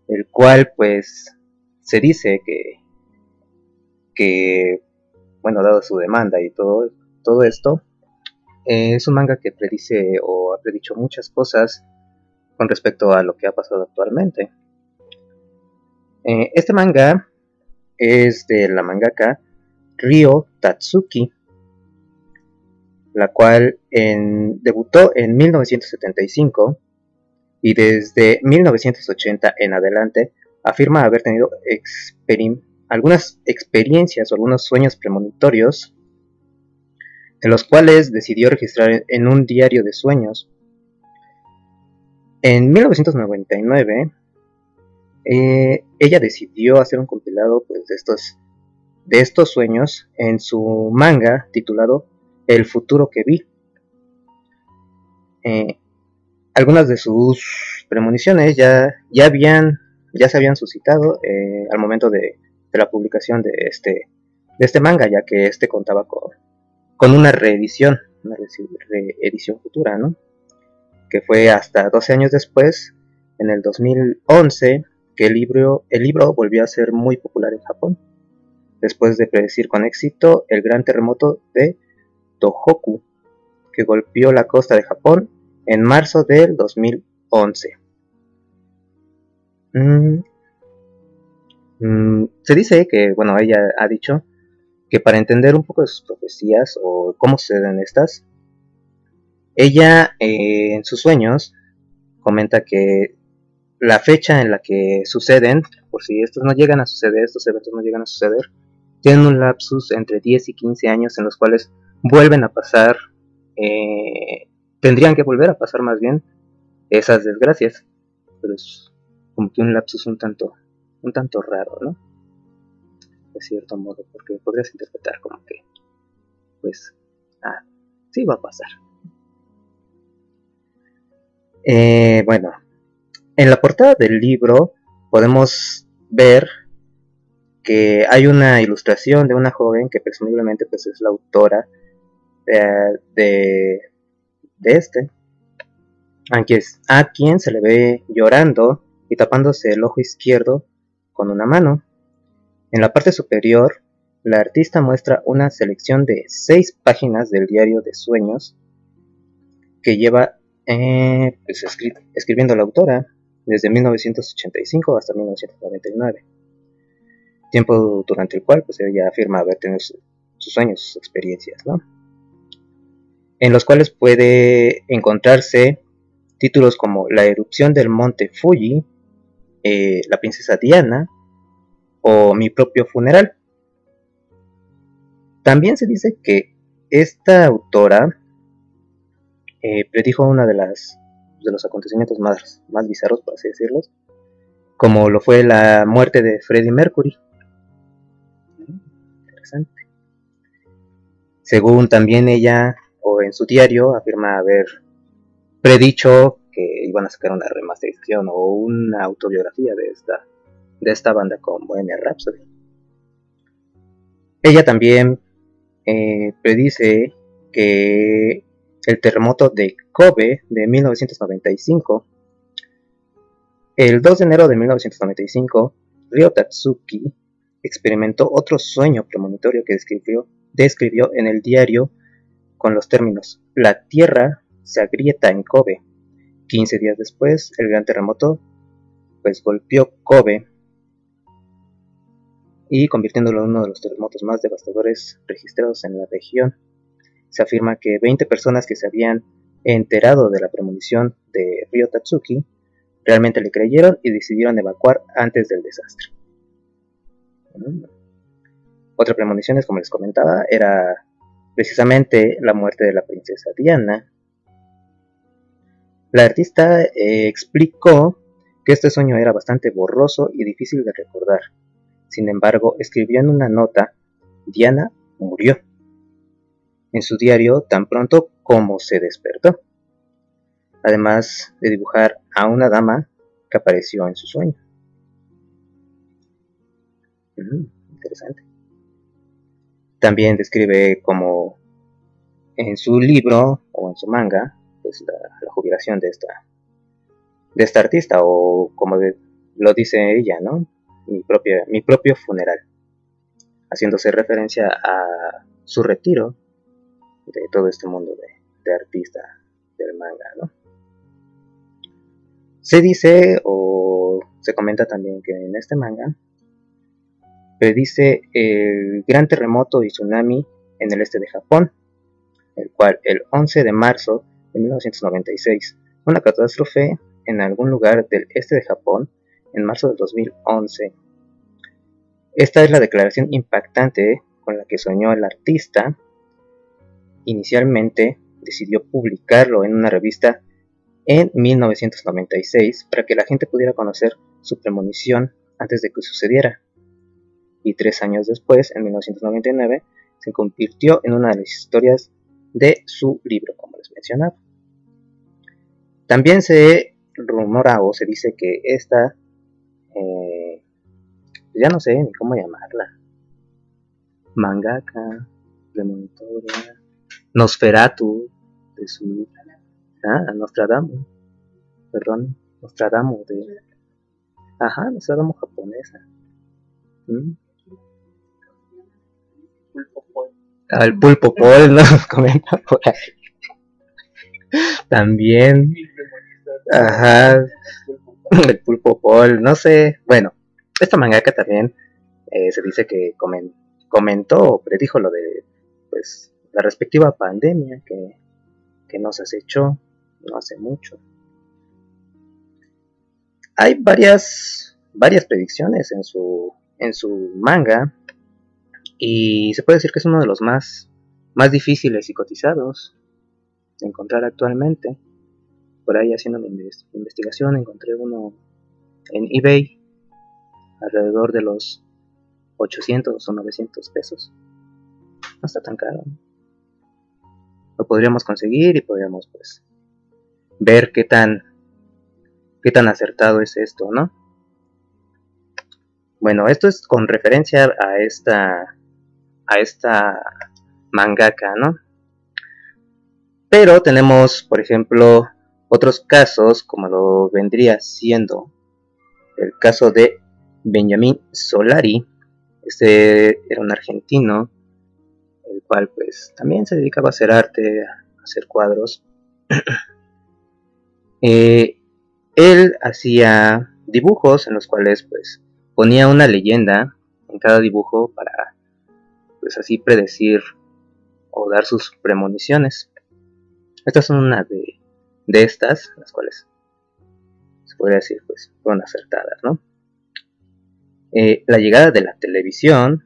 [0.08, 1.36] el cual pues
[1.82, 2.80] se dice que,
[4.16, 4.84] que
[5.42, 6.92] bueno, dado su demanda y todo,
[7.24, 7.82] todo esto,
[8.66, 11.84] eh, es un manga que predice o ha predicho muchas cosas
[12.58, 14.52] con respecto a lo que ha pasado actualmente.
[16.24, 17.28] Eh, este manga
[17.98, 19.40] es de la mangaka
[19.98, 21.32] Ryo Tatsuki,
[23.14, 26.80] la cual debutó en 1975
[27.62, 30.34] y desde 1980 en adelante
[30.64, 31.52] afirma haber tenido
[32.90, 35.94] algunas experiencias o algunos sueños premonitorios
[37.44, 40.50] en los cuales decidió registrar en un diario de sueños.
[42.42, 44.12] En 1999,
[45.26, 48.40] eh, ella decidió hacer un compilado pues, de, estos,
[49.06, 52.06] de estos sueños en su manga titulado
[52.48, 53.46] El futuro que vi.
[55.44, 55.78] Eh,
[56.54, 59.80] algunas de sus premoniciones ya, ya, habían,
[60.14, 62.40] ya se habían suscitado eh, al momento de,
[62.72, 64.08] de, la publicación de este,
[64.60, 66.32] de este manga, ya que este contaba con,
[66.98, 68.36] con una reedición, una
[68.90, 70.16] reedición futura, ¿no?
[71.10, 72.94] Que fue hasta 12 años después,
[73.40, 74.84] en el 2011,
[75.16, 78.00] que el libro, el libro volvió a ser muy popular en Japón,
[78.82, 81.78] después de predecir con éxito el gran terremoto de
[82.40, 83.02] Tohoku,
[83.72, 85.30] que golpeó la costa de Japón
[85.66, 87.78] en marzo del 2011.
[89.74, 90.20] Mm,
[91.80, 94.24] mm, se dice que, bueno, ella ha dicho
[94.94, 98.24] que para entender un poco de sus profecías o cómo suceden estas,
[99.56, 101.56] ella eh, en sus sueños
[102.20, 103.16] comenta que
[103.80, 107.74] la fecha en la que suceden, por si estos no llegan a suceder, estos eventos
[107.74, 108.52] no llegan a suceder,
[109.02, 111.72] tienen un lapsus entre 10 y 15 años en los cuales
[112.04, 112.96] vuelven a pasar,
[113.56, 114.48] eh,
[114.80, 116.22] tendrían que volver a pasar más bien
[116.92, 117.84] esas desgracias,
[118.44, 118.92] pero es
[119.34, 120.54] como que un lapsus un tanto,
[121.02, 122.13] un tanto raro, ¿no?
[123.34, 125.64] De cierto modo, porque podrías interpretar como que,
[126.62, 126.94] pues,
[127.44, 127.64] ah,
[128.12, 128.70] sí va a pasar.
[131.66, 132.52] Eh, bueno,
[133.36, 134.74] en la portada del libro
[135.10, 136.48] podemos ver
[137.64, 141.66] que hay una ilustración de una joven que presumiblemente pues, es la autora
[142.46, 143.80] de, de,
[144.58, 145.10] de este,
[146.32, 150.66] a quien, a quien se le ve llorando y tapándose el ojo izquierdo
[151.14, 151.84] con una mano.
[152.74, 153.82] En la parte superior,
[154.24, 158.58] la artista muestra una selección de seis páginas del diario de sueños
[159.82, 163.06] que lleva eh, pues, escri- escribiendo la autora
[163.46, 166.26] desde 1985 hasta 1999,
[167.52, 170.00] tiempo durante el cual pues, ella afirma haber tenido su-
[170.38, 171.80] sus sueños, sus experiencias, ¿no?
[173.40, 175.82] en los cuales puede encontrarse
[176.40, 178.84] títulos como La erupción del monte Fuji,
[179.64, 181.08] eh, La princesa Diana
[182.04, 183.34] o Mi propio funeral.
[185.42, 186.56] También se dice que
[186.90, 188.16] esta autora
[189.62, 191.00] eh, predijo una de las
[191.44, 193.82] de los acontecimientos más, más bizarros, por así decirlo,
[194.78, 197.18] como lo fue la muerte de Freddie Mercury.
[199.20, 199.90] Interesante.
[201.42, 204.66] Según también ella, o en su diario, afirma haber
[205.62, 210.26] predicho que iban a sacar una remasterización o una autobiografía de esta,
[210.84, 212.42] de esta banda con Bohemian Rhapsody.
[214.42, 215.20] Ella también
[215.86, 217.14] eh, predice
[217.52, 218.46] que
[218.86, 222.06] el terremoto de Kobe de 1995,
[223.78, 225.74] el 2 de enero de 1995,
[226.12, 227.14] Ryo Tatsuki
[227.64, 231.90] experimentó otro sueño premonitorio que describió, describió en el diario
[232.58, 235.82] con los términos La Tierra se agrieta en Kobe.
[236.48, 238.40] 15 días después, el gran terremoto
[239.22, 240.48] pues golpeó Kobe
[242.70, 246.56] y convirtiéndolo en uno de los terremotos más devastadores registrados en la región.
[247.30, 249.24] Se afirma que 20 personas que se habían
[249.64, 252.46] enterado de la premonición de Ryo Tatsuki
[253.06, 256.08] realmente le creyeron y decidieron evacuar antes del desastre.
[257.56, 257.84] Mm.
[258.96, 261.06] Otra premonición, como les comentaba, era
[261.56, 264.12] precisamente la muerte de la princesa Diana.
[266.12, 268.20] La artista eh, explicó
[268.66, 271.42] que este sueño era bastante borroso y difícil de recordar.
[272.14, 273.96] Sin embargo, escribió en una nota,
[274.46, 275.58] Diana murió.
[276.92, 279.60] En su diario, tan pronto como se despertó.
[280.84, 283.10] Además de dibujar a una dama
[283.50, 284.54] que apareció en su sueño.
[287.36, 288.44] Mm, interesante.
[289.98, 291.58] También describe como
[292.58, 295.14] en su libro o en su manga, pues la,
[295.44, 296.46] la jubilación de esta,
[297.56, 298.98] de esta artista, o como
[299.56, 300.68] lo dice ella, ¿no?
[301.08, 302.60] Mi, propia, mi propio funeral,
[303.70, 306.36] haciéndose referencia a su retiro
[307.26, 309.20] de todo este mundo de, de artista
[309.78, 310.52] del manga, ¿no?
[312.62, 316.16] Se dice o se comenta también que en este manga
[317.60, 320.46] predice el gran terremoto y tsunami
[320.80, 321.72] en el este de Japón,
[322.56, 328.56] el cual el 11 de marzo de 1996, una catástrofe en algún lugar del este
[328.56, 329.10] de Japón
[329.54, 330.94] en marzo del 2011.
[332.36, 335.98] Esta es la declaración impactante con la que soñó el artista.
[337.26, 340.42] Inicialmente decidió publicarlo en una revista
[341.06, 346.62] en 1996 para que la gente pudiera conocer su premonición antes de que sucediera.
[347.64, 349.84] Y tres años después, en 1999,
[350.20, 352.12] se convirtió en una de las historias
[352.54, 354.36] de su libro, como les mencionaba.
[356.08, 359.16] También se rumora o se dice que esta,
[359.96, 360.64] eh,
[361.54, 363.00] ya no sé ni cómo llamarla,
[364.36, 365.28] mangaka,
[365.74, 366.82] premonitora,
[367.34, 368.30] Nosferatu,
[368.76, 369.28] de su,
[370.04, 371.06] ah, Nostradamus,
[371.92, 373.60] perdón, Nostradamus de,
[374.60, 376.00] ajá, Nostradamus japonesa.
[377.08, 377.34] ¿Mm?
[380.74, 382.94] al pulpo Paul nos comenta por ahí.
[384.88, 385.74] También,
[386.72, 387.44] ajá,
[388.50, 390.34] el pulpo Paul, no sé, bueno,
[390.80, 391.74] esta mangaka también
[392.32, 393.54] eh, se dice que comen-
[393.90, 395.46] comentó o predijo lo de,
[395.90, 398.18] pues, la respectiva pandemia que,
[398.88, 399.78] que nos acechó
[400.30, 401.00] no hace mucho.
[403.56, 407.94] Hay varias, varias predicciones en su, en su manga
[408.98, 410.90] y se puede decir que es uno de los más,
[411.36, 412.96] más difíciles y cotizados
[413.80, 414.98] de encontrar actualmente.
[415.86, 418.34] Por ahí haciendo mi inves- investigación encontré uno
[419.12, 419.80] en eBay
[420.82, 421.84] alrededor de los
[422.58, 424.32] 800 o 900 pesos.
[425.42, 426.04] No está tan caro.
[427.78, 429.64] Lo podríamos conseguir y podríamos pues
[430.60, 431.44] ver qué tan
[432.62, 434.12] qué tan acertado es esto, ¿no?
[436.22, 438.78] Bueno, esto es con referencia a esta
[439.48, 440.24] a esta
[440.92, 441.76] mangaka, ¿no?
[443.50, 445.28] Pero tenemos, por ejemplo,
[445.76, 448.52] otros casos como lo vendría siendo
[449.38, 450.20] el caso de
[450.64, 452.06] Benjamin Solari.
[452.62, 454.52] Este era un argentino,
[455.52, 459.04] el cual pues también se dedicaba a hacer arte, a hacer cuadros.
[461.26, 461.80] Eh,
[462.36, 465.42] él hacía dibujos en los cuales pues
[465.74, 466.98] ponía una leyenda
[467.30, 468.58] en cada dibujo para
[469.40, 470.42] pues así predecir
[471.32, 472.92] o dar sus premoniciones.
[473.86, 474.83] Estas son una de,
[475.28, 476.48] de estas, las cuales
[477.66, 479.60] se podría decir pues fueron acertadas, ¿no?
[481.16, 483.06] Eh, la llegada de la televisión,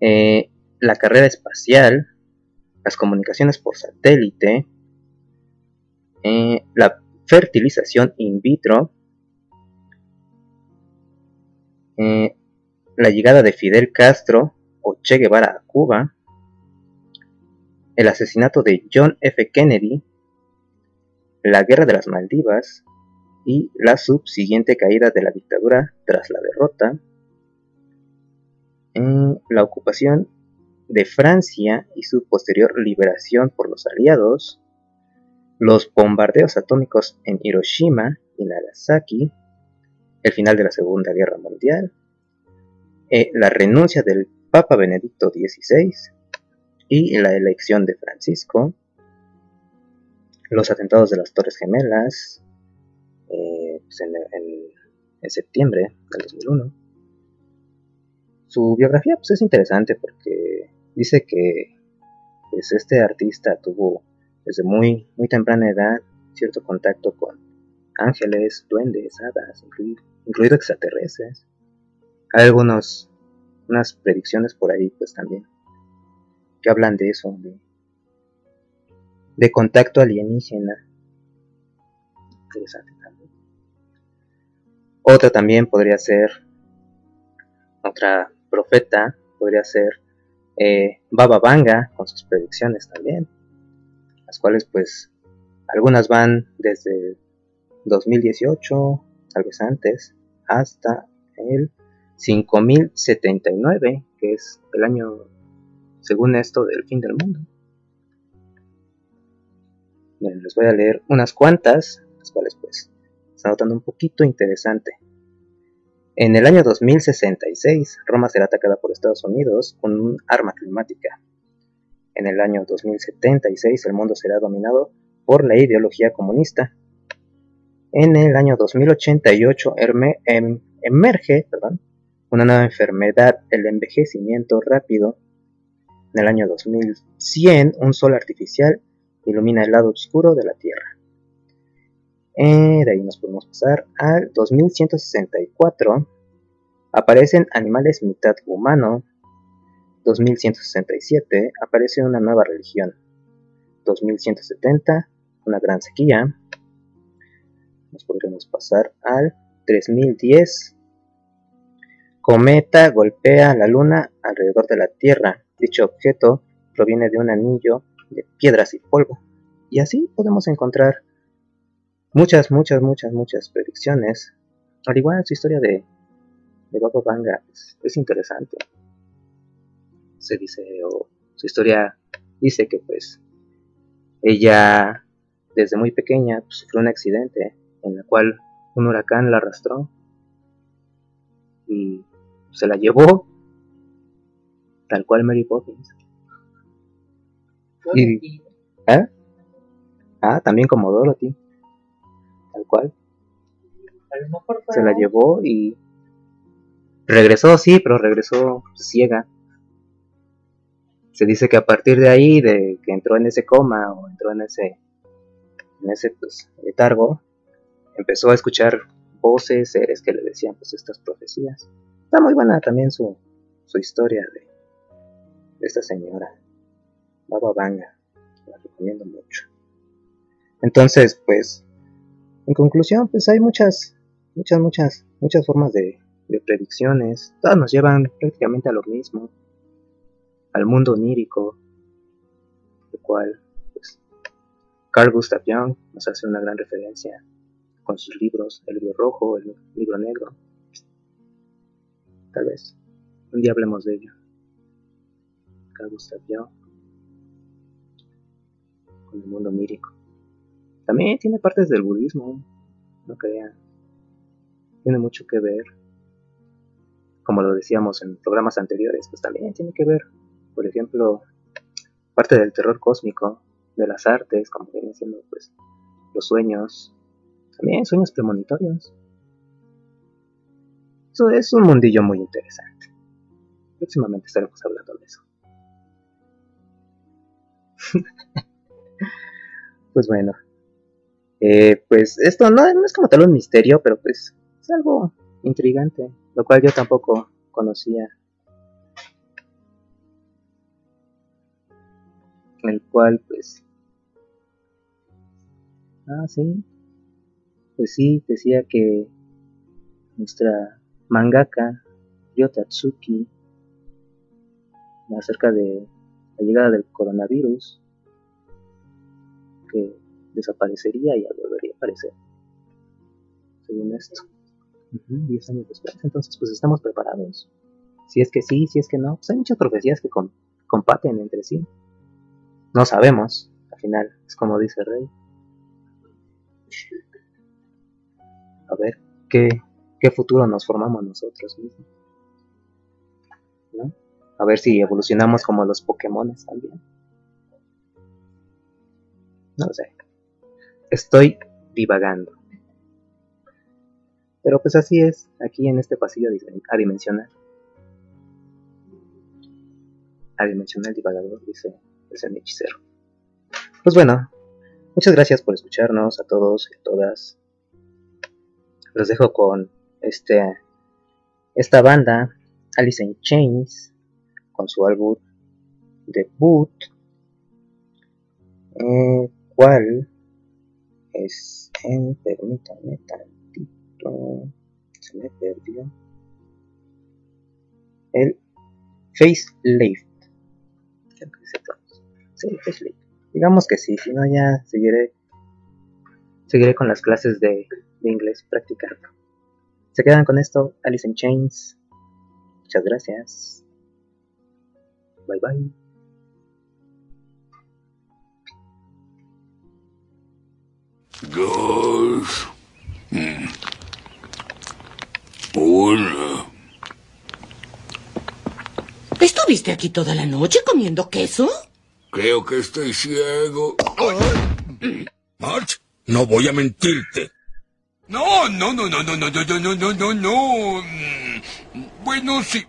[0.00, 0.50] eh,
[0.80, 2.08] la carrera espacial,
[2.84, 4.66] las comunicaciones por satélite,
[6.22, 8.92] eh, la fertilización in vitro,
[12.96, 16.14] la llegada de Fidel Castro o Che Guevara a Cuba,
[17.96, 19.50] el asesinato de John F.
[19.50, 20.04] Kennedy,
[21.42, 22.84] la guerra de las Maldivas
[23.44, 26.98] y la subsiguiente caída de la dictadura tras la derrota,
[28.94, 30.28] eh, la ocupación
[30.88, 34.60] de Francia y su posterior liberación por los aliados,
[35.58, 39.32] los bombardeos atómicos en Hiroshima y Nagasaki,
[40.22, 41.92] el final de la Segunda Guerra Mundial,
[43.10, 45.92] eh, la renuncia del Papa Benedicto XVI
[46.88, 48.74] y la elección de Francisco,
[50.50, 52.42] los atentados de las Torres Gemelas
[53.28, 56.72] eh, pues en, septiembre del 2001.
[58.46, 61.76] Su biografía pues, es interesante porque dice que
[62.50, 64.02] pues, este artista tuvo
[64.46, 65.98] desde muy, muy temprana edad
[66.32, 67.38] cierto contacto con
[67.98, 69.62] ángeles, duendes, hadas,
[70.24, 71.46] incluido, extraterrestres.
[72.32, 73.10] Hay algunos,
[74.02, 75.46] predicciones por ahí pues también
[76.62, 77.54] que hablan de eso, de,
[79.38, 80.84] de contacto alienígena.
[82.42, 83.30] Interesante también.
[85.02, 86.28] Otra también podría ser,
[87.84, 90.02] otra profeta, podría ser
[90.56, 93.28] eh, Baba Vanga con sus predicciones también,
[94.26, 95.12] las cuales pues
[95.68, 97.16] algunas van desde
[97.84, 100.16] 2018, tal vez antes,
[100.48, 101.06] hasta
[101.36, 101.70] el
[102.16, 105.28] 5079, que es el año,
[106.00, 107.38] según esto, del fin del mundo.
[110.20, 112.90] Les voy a leer unas cuantas, las cuales pues
[113.34, 114.92] están notando un poquito interesante.
[116.16, 121.20] En el año 2066, Roma será atacada por Estados Unidos con un arma climática.
[122.14, 124.90] En el año 2076, el mundo será dominado
[125.24, 126.74] por la ideología comunista.
[127.92, 131.80] En el año 2088 erme- em- emerge perdón,
[132.30, 135.16] una nueva enfermedad, el envejecimiento rápido.
[136.14, 138.80] En el año 2100, un sol artificial
[139.28, 140.96] ilumina el lado oscuro de la Tierra.
[142.34, 146.08] Eh, de ahí nos podemos pasar al 2164.
[146.92, 149.02] Aparecen animales mitad humano.
[150.04, 151.52] 2167.
[151.62, 152.94] Aparece una nueva religión.
[153.84, 155.10] 2170.
[155.44, 156.38] Una gran sequía.
[157.92, 159.34] Nos podremos pasar al
[159.66, 160.76] 3010.
[162.22, 165.44] Cometa golpea la luna alrededor de la Tierra.
[165.58, 166.42] Dicho objeto
[166.74, 169.18] proviene de un anillo de piedras y polvo.
[169.70, 171.02] Y así podemos encontrar
[172.12, 174.34] muchas, muchas, muchas, muchas predicciones.
[174.86, 175.84] Al igual su historia de,
[176.70, 178.56] de Baba Vanga es, es interesante.
[180.18, 181.98] Se dice, o su historia
[182.40, 183.20] dice que pues
[184.22, 185.04] ella
[185.54, 188.38] desde muy pequeña pues, sufrió un accidente en el cual
[188.74, 189.90] un huracán la arrastró
[191.66, 192.04] y
[192.50, 193.26] se la llevó
[194.88, 195.94] tal cual Mary Poppins.
[197.94, 198.42] Y,
[198.86, 199.06] ¿eh?
[200.20, 201.34] Ah, también como Dorothy.
[202.52, 202.92] Tal cual.
[204.70, 205.76] Se la llevó y
[207.06, 209.26] regresó, sí, pero regresó ciega.
[211.12, 214.32] Se dice que a partir de ahí, de que entró en ese coma o entró
[214.32, 214.78] en ese,
[215.82, 217.20] en ese pues, letargo,
[217.96, 218.78] empezó a escuchar
[219.20, 221.68] voces, seres que le decían pues estas profecías.
[222.04, 223.16] Está muy buena también su,
[223.66, 224.40] su historia de,
[225.58, 226.28] de esta señora,
[227.28, 227.96] Baba Vanga.
[228.46, 229.46] La recomiendo mucho.
[230.62, 231.64] Entonces, pues,
[232.46, 233.96] en conclusión, pues hay muchas,
[234.34, 235.98] muchas, muchas, muchas formas de,
[236.28, 237.34] de predicciones.
[237.40, 239.30] Todas nos llevan prácticamente a lo mismo,
[240.52, 241.56] al mundo onírico,
[242.92, 243.40] el cual,
[243.72, 244.00] pues,
[244.90, 247.22] Carl Gustav Jung nos hace una gran referencia
[247.84, 250.34] con sus libros, el libro rojo, el libro negro.
[252.32, 252.76] Tal vez
[253.32, 254.12] un día hablemos de ello.
[255.72, 256.50] Carl Gustav Jung,
[259.10, 259.94] con el mundo mírico.
[260.86, 262.42] También tiene partes del budismo,
[263.06, 263.54] no crean.
[264.82, 265.64] Tiene mucho que ver.
[267.22, 270.00] Como lo decíamos en programas anteriores, pues también tiene que ver,
[270.54, 271.22] por ejemplo,
[272.14, 273.42] parte del terror cósmico,
[273.76, 275.52] de las artes, como vienen siendo pues
[276.14, 276.94] los sueños,
[277.56, 278.94] también sueños premonitorios.
[281.12, 282.94] Eso es un mundillo muy interesante.
[283.78, 285.22] Próximamente estaremos hablando de eso.
[289.92, 290.32] pues bueno,
[291.40, 295.12] eh, pues esto no, no, es como tal un misterio, pero pues es algo
[295.42, 298.08] intrigante, lo cual yo tampoco conocía.
[302.62, 303.64] El cual pues...
[306.06, 306.64] Ah, sí.
[307.76, 309.08] Pues sí, decía que
[310.16, 311.84] nuestra mangaka
[312.36, 313.28] Yotatsuki
[315.16, 315.86] acerca de
[316.38, 317.80] la llegada del coronavirus
[319.68, 319.96] que
[320.34, 322.12] desaparecería y volvería a aparecer.
[323.62, 324.22] Según esto.
[325.08, 325.96] 10 años después.
[326.02, 327.50] Entonces pues estamos preparados.
[328.08, 330.08] Si es que sí, si es que no pues hay muchas profecías que
[330.66, 331.66] comparten entre sí.
[332.74, 333.50] No sabemos.
[333.72, 335.10] Al final es como dice el rey.
[338.70, 338.98] A ver
[339.28, 339.48] qué,
[340.00, 341.86] qué futuro nos formamos nosotros mismos
[343.72, 343.92] ¿no?
[344.38, 346.80] A ver si evolucionamos como los Pokémon también.
[349.58, 349.92] No sé.
[350.90, 351.38] Estoy
[351.74, 352.32] divagando.
[354.42, 356.30] Pero pues así es, aquí en este pasillo
[356.70, 357.28] adimensional.
[360.38, 361.74] Adimensional divagador, dice
[362.10, 362.78] el hechicero.
[363.82, 364.30] Pues bueno,
[364.94, 367.38] muchas gracias por escucharnos a todos y a todas.
[368.94, 369.70] Los dejo con
[370.00, 370.40] este
[371.54, 372.30] esta banda,
[372.76, 373.92] Alice in Chains,
[374.52, 375.16] con su álbum
[376.06, 376.70] debut,
[378.76, 380.08] eh, cual
[381.14, 384.52] es en, permítanme tantito,
[385.00, 385.90] se me perdió,
[388.12, 388.38] el
[389.18, 390.06] Facelift.
[392.34, 392.96] Sí, Facelift.
[393.32, 395.12] Digamos que sí, si no ya seguiré,
[396.46, 397.66] seguiré con las clases de,
[398.00, 399.08] de inglés practicando.
[399.90, 401.76] Se quedan con esto, Alice in Chains.
[402.62, 403.64] Muchas gracias.
[405.26, 405.87] Bye bye.
[411.22, 412.48] Dos.
[413.10, 413.48] Mm.
[415.54, 416.46] Una.
[419.20, 421.48] ¿Estuviste aquí toda la noche comiendo queso?
[422.10, 423.76] Creo que estoy ciego.
[425.38, 427.30] March, no voy a mentirte.
[428.06, 430.82] No, no, no, no, no, no, no, no, no, no, no, no.
[430.82, 432.64] Mm, Bueno, sí.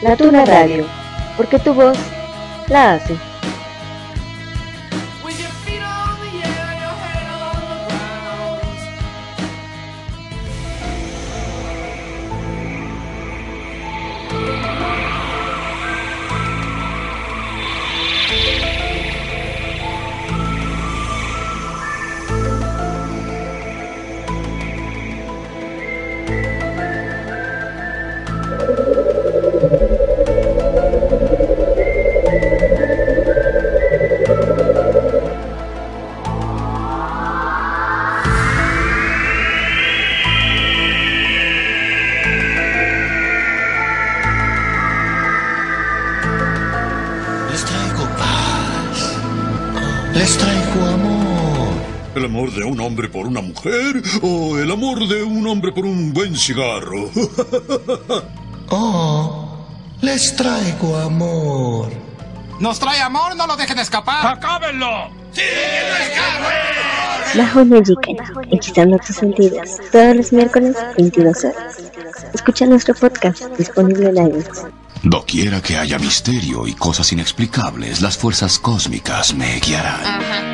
[0.00, 0.86] La Tuna Radio,
[1.36, 1.98] porque tu voz
[2.68, 3.33] la hace.
[52.94, 57.10] Hombre por una mujer o el amor de un hombre por un buen cigarro?
[58.70, 59.66] Oh,
[60.00, 61.92] les traigo amor.
[62.60, 63.36] ¿Nos trae amor?
[63.36, 64.26] No lo dejen escapar.
[64.26, 65.10] ¡Acábenlo!
[65.32, 65.42] ¡Sí,
[67.36, 68.16] Bajo Magican,
[68.50, 71.76] hechizando tus sentidos, todos los miércoles 22 horas.
[72.32, 74.64] Escucha nuestro podcast disponible en iTunes.
[75.02, 80.53] Doquiera que haya misterio y cosas inexplicables, las fuerzas cósmicas me guiarán.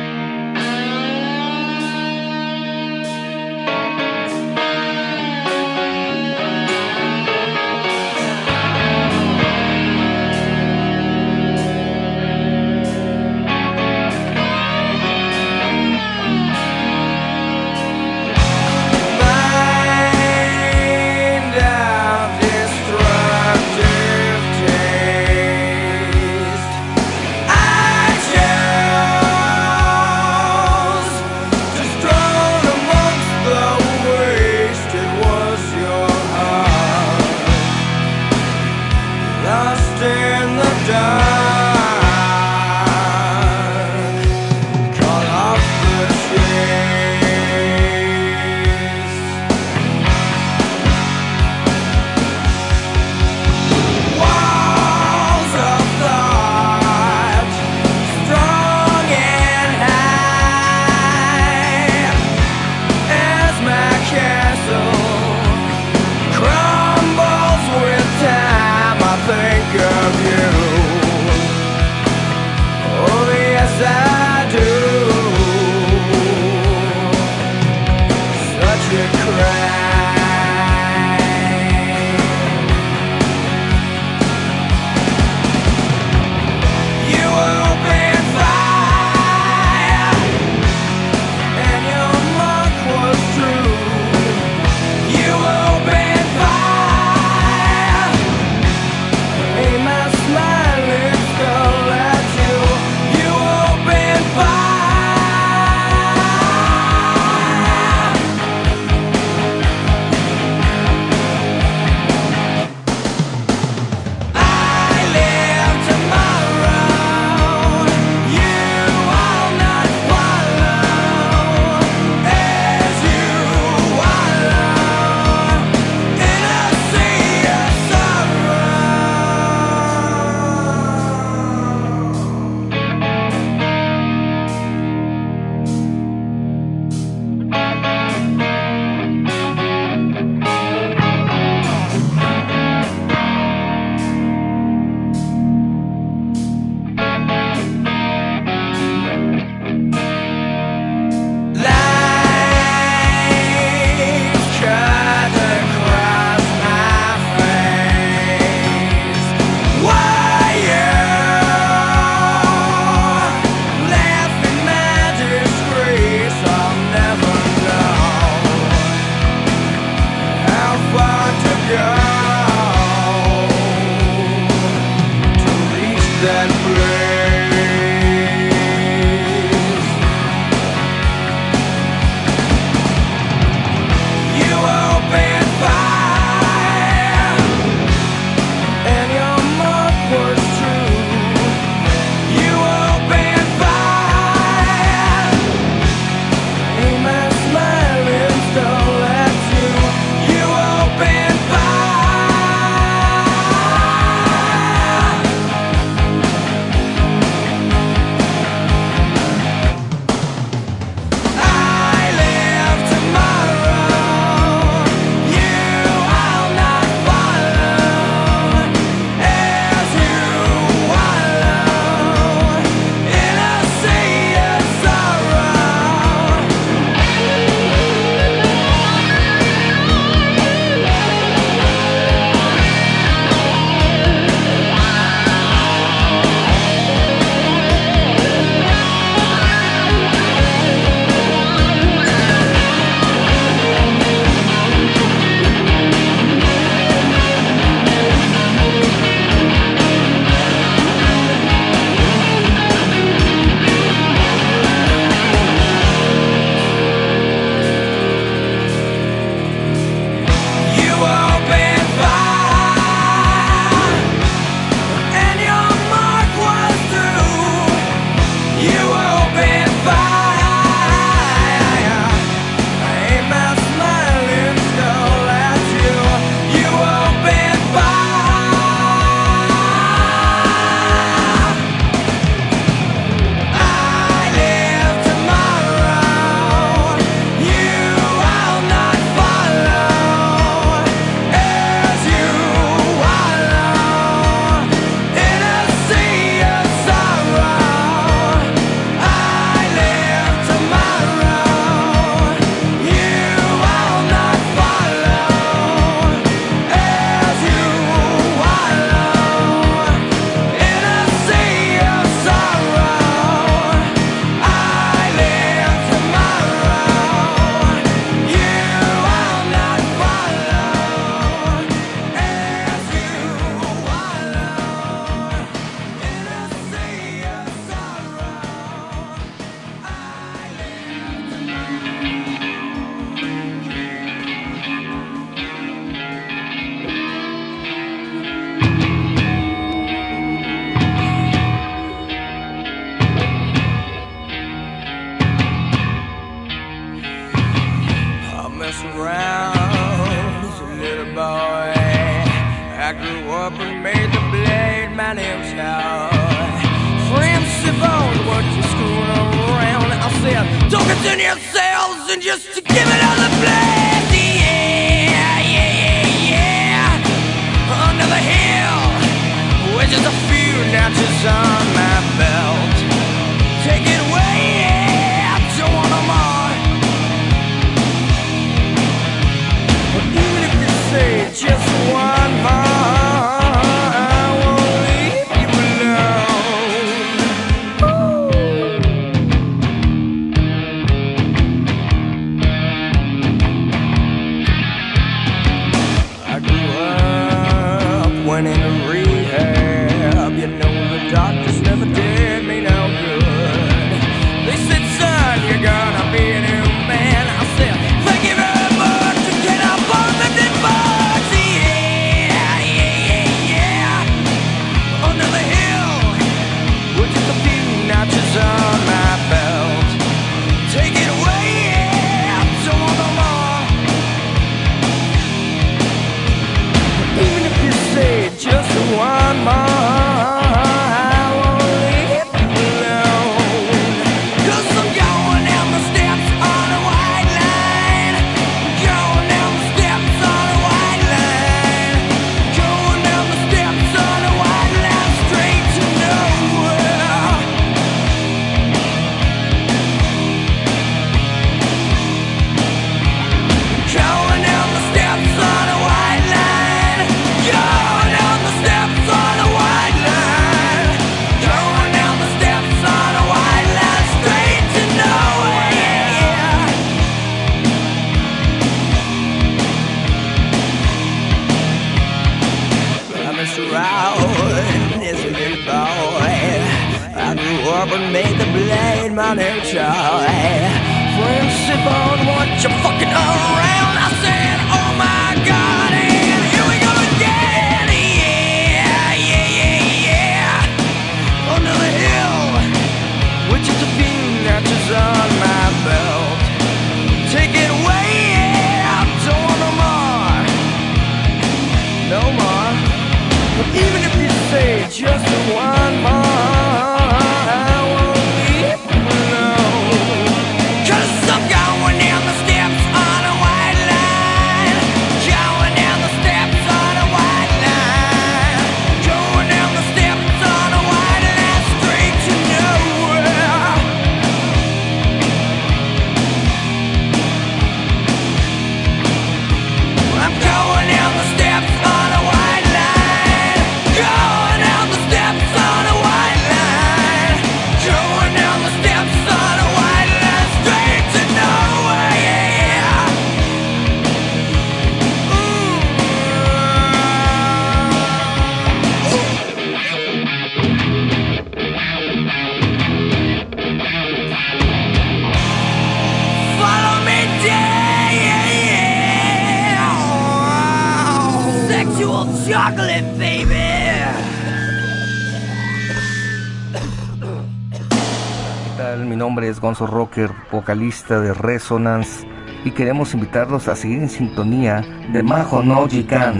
[570.61, 572.27] vocalista de Resonance,
[572.63, 576.35] y queremos invitarlos a seguir en sintonía de Majo no Jikan,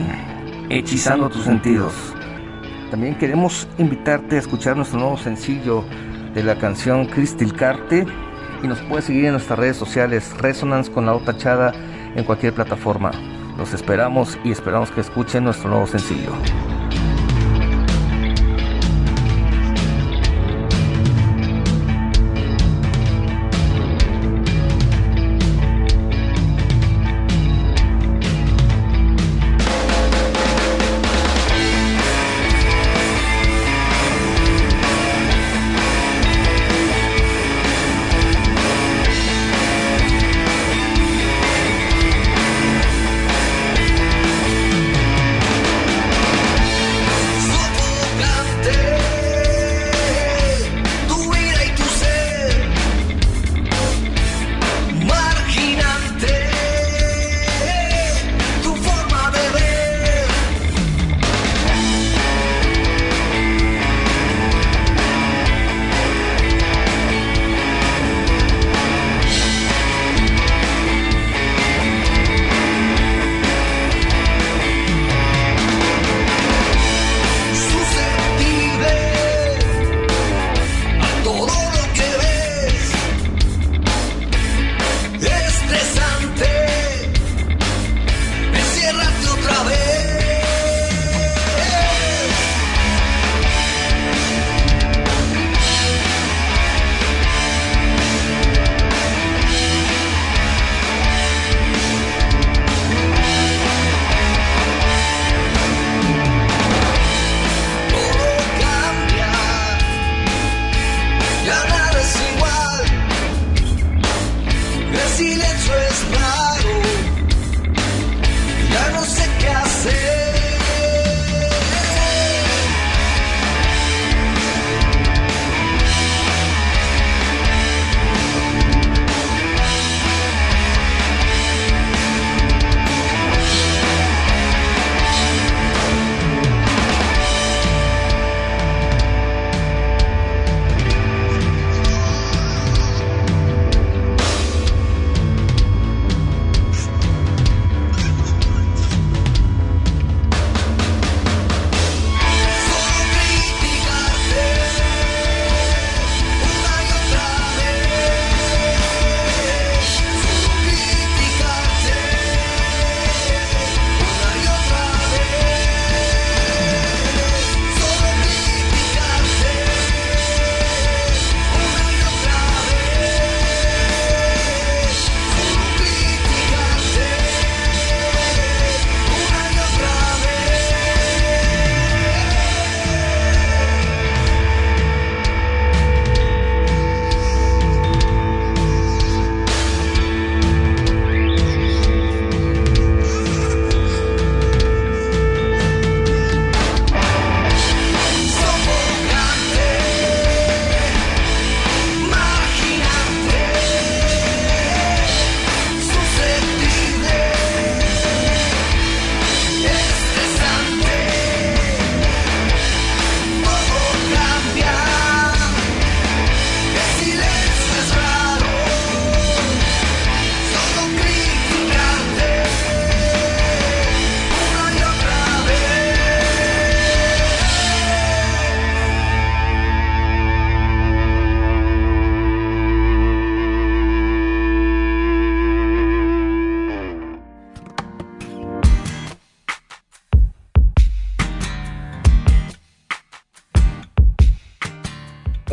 [0.70, 1.94] Hechizando tus sentidos.
[2.92, 5.84] También queremos invitarte a escuchar nuestro nuevo sencillo
[6.36, 8.06] de la canción Cristil Carte
[8.62, 11.74] y nos puedes seguir en nuestras redes sociales Resonance con la O tachada
[12.16, 13.10] en cualquier plataforma.
[13.58, 16.32] Los esperamos y esperamos que escuchen nuestro nuevo sencillo.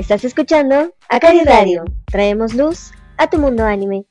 [0.09, 1.85] Estás escuchando Akari Radio.
[2.07, 4.08] Traemos luz a tu mundo anime.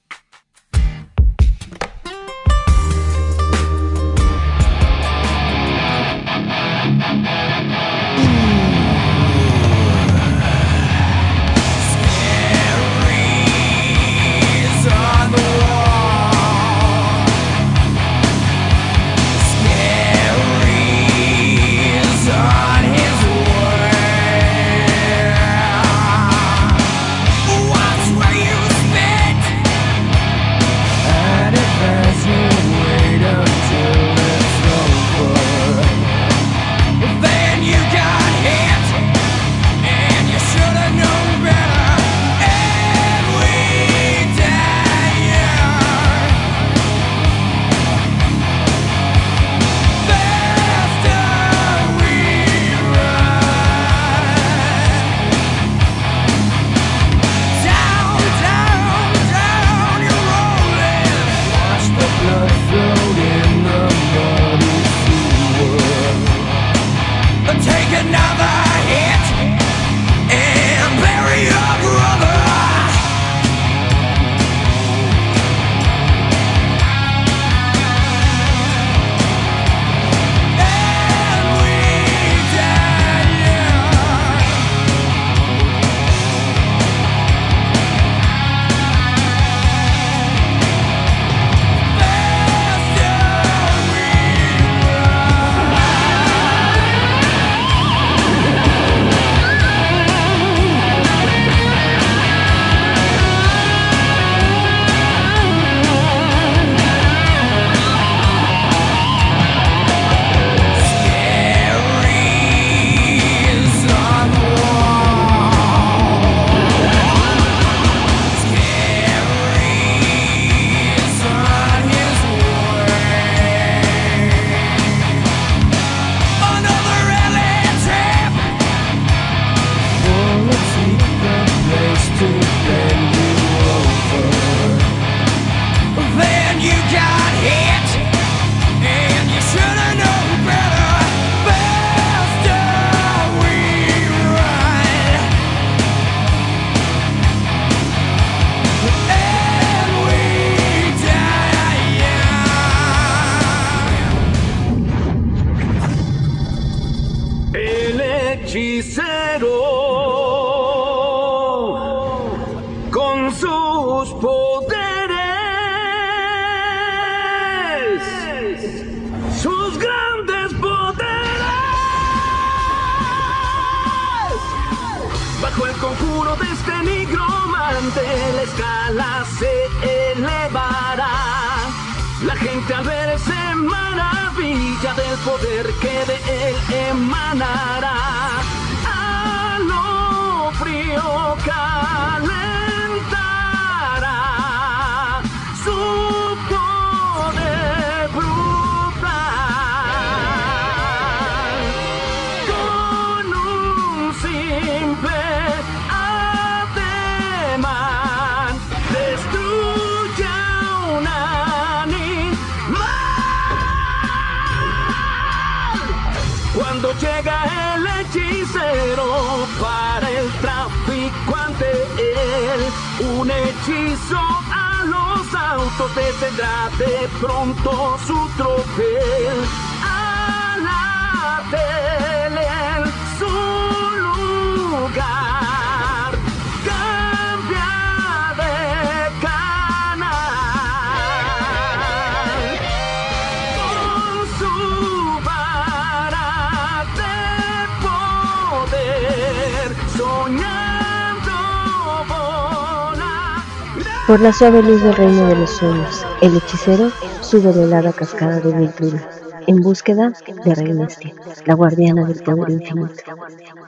[254.20, 258.52] La suave luz del reino de los sueños, el hechicero sube la helada cascada de
[258.52, 259.08] Viltrula,
[259.46, 260.12] en búsqueda
[260.44, 261.14] de Reinestia,
[261.46, 263.04] la guardiana del poder infinito.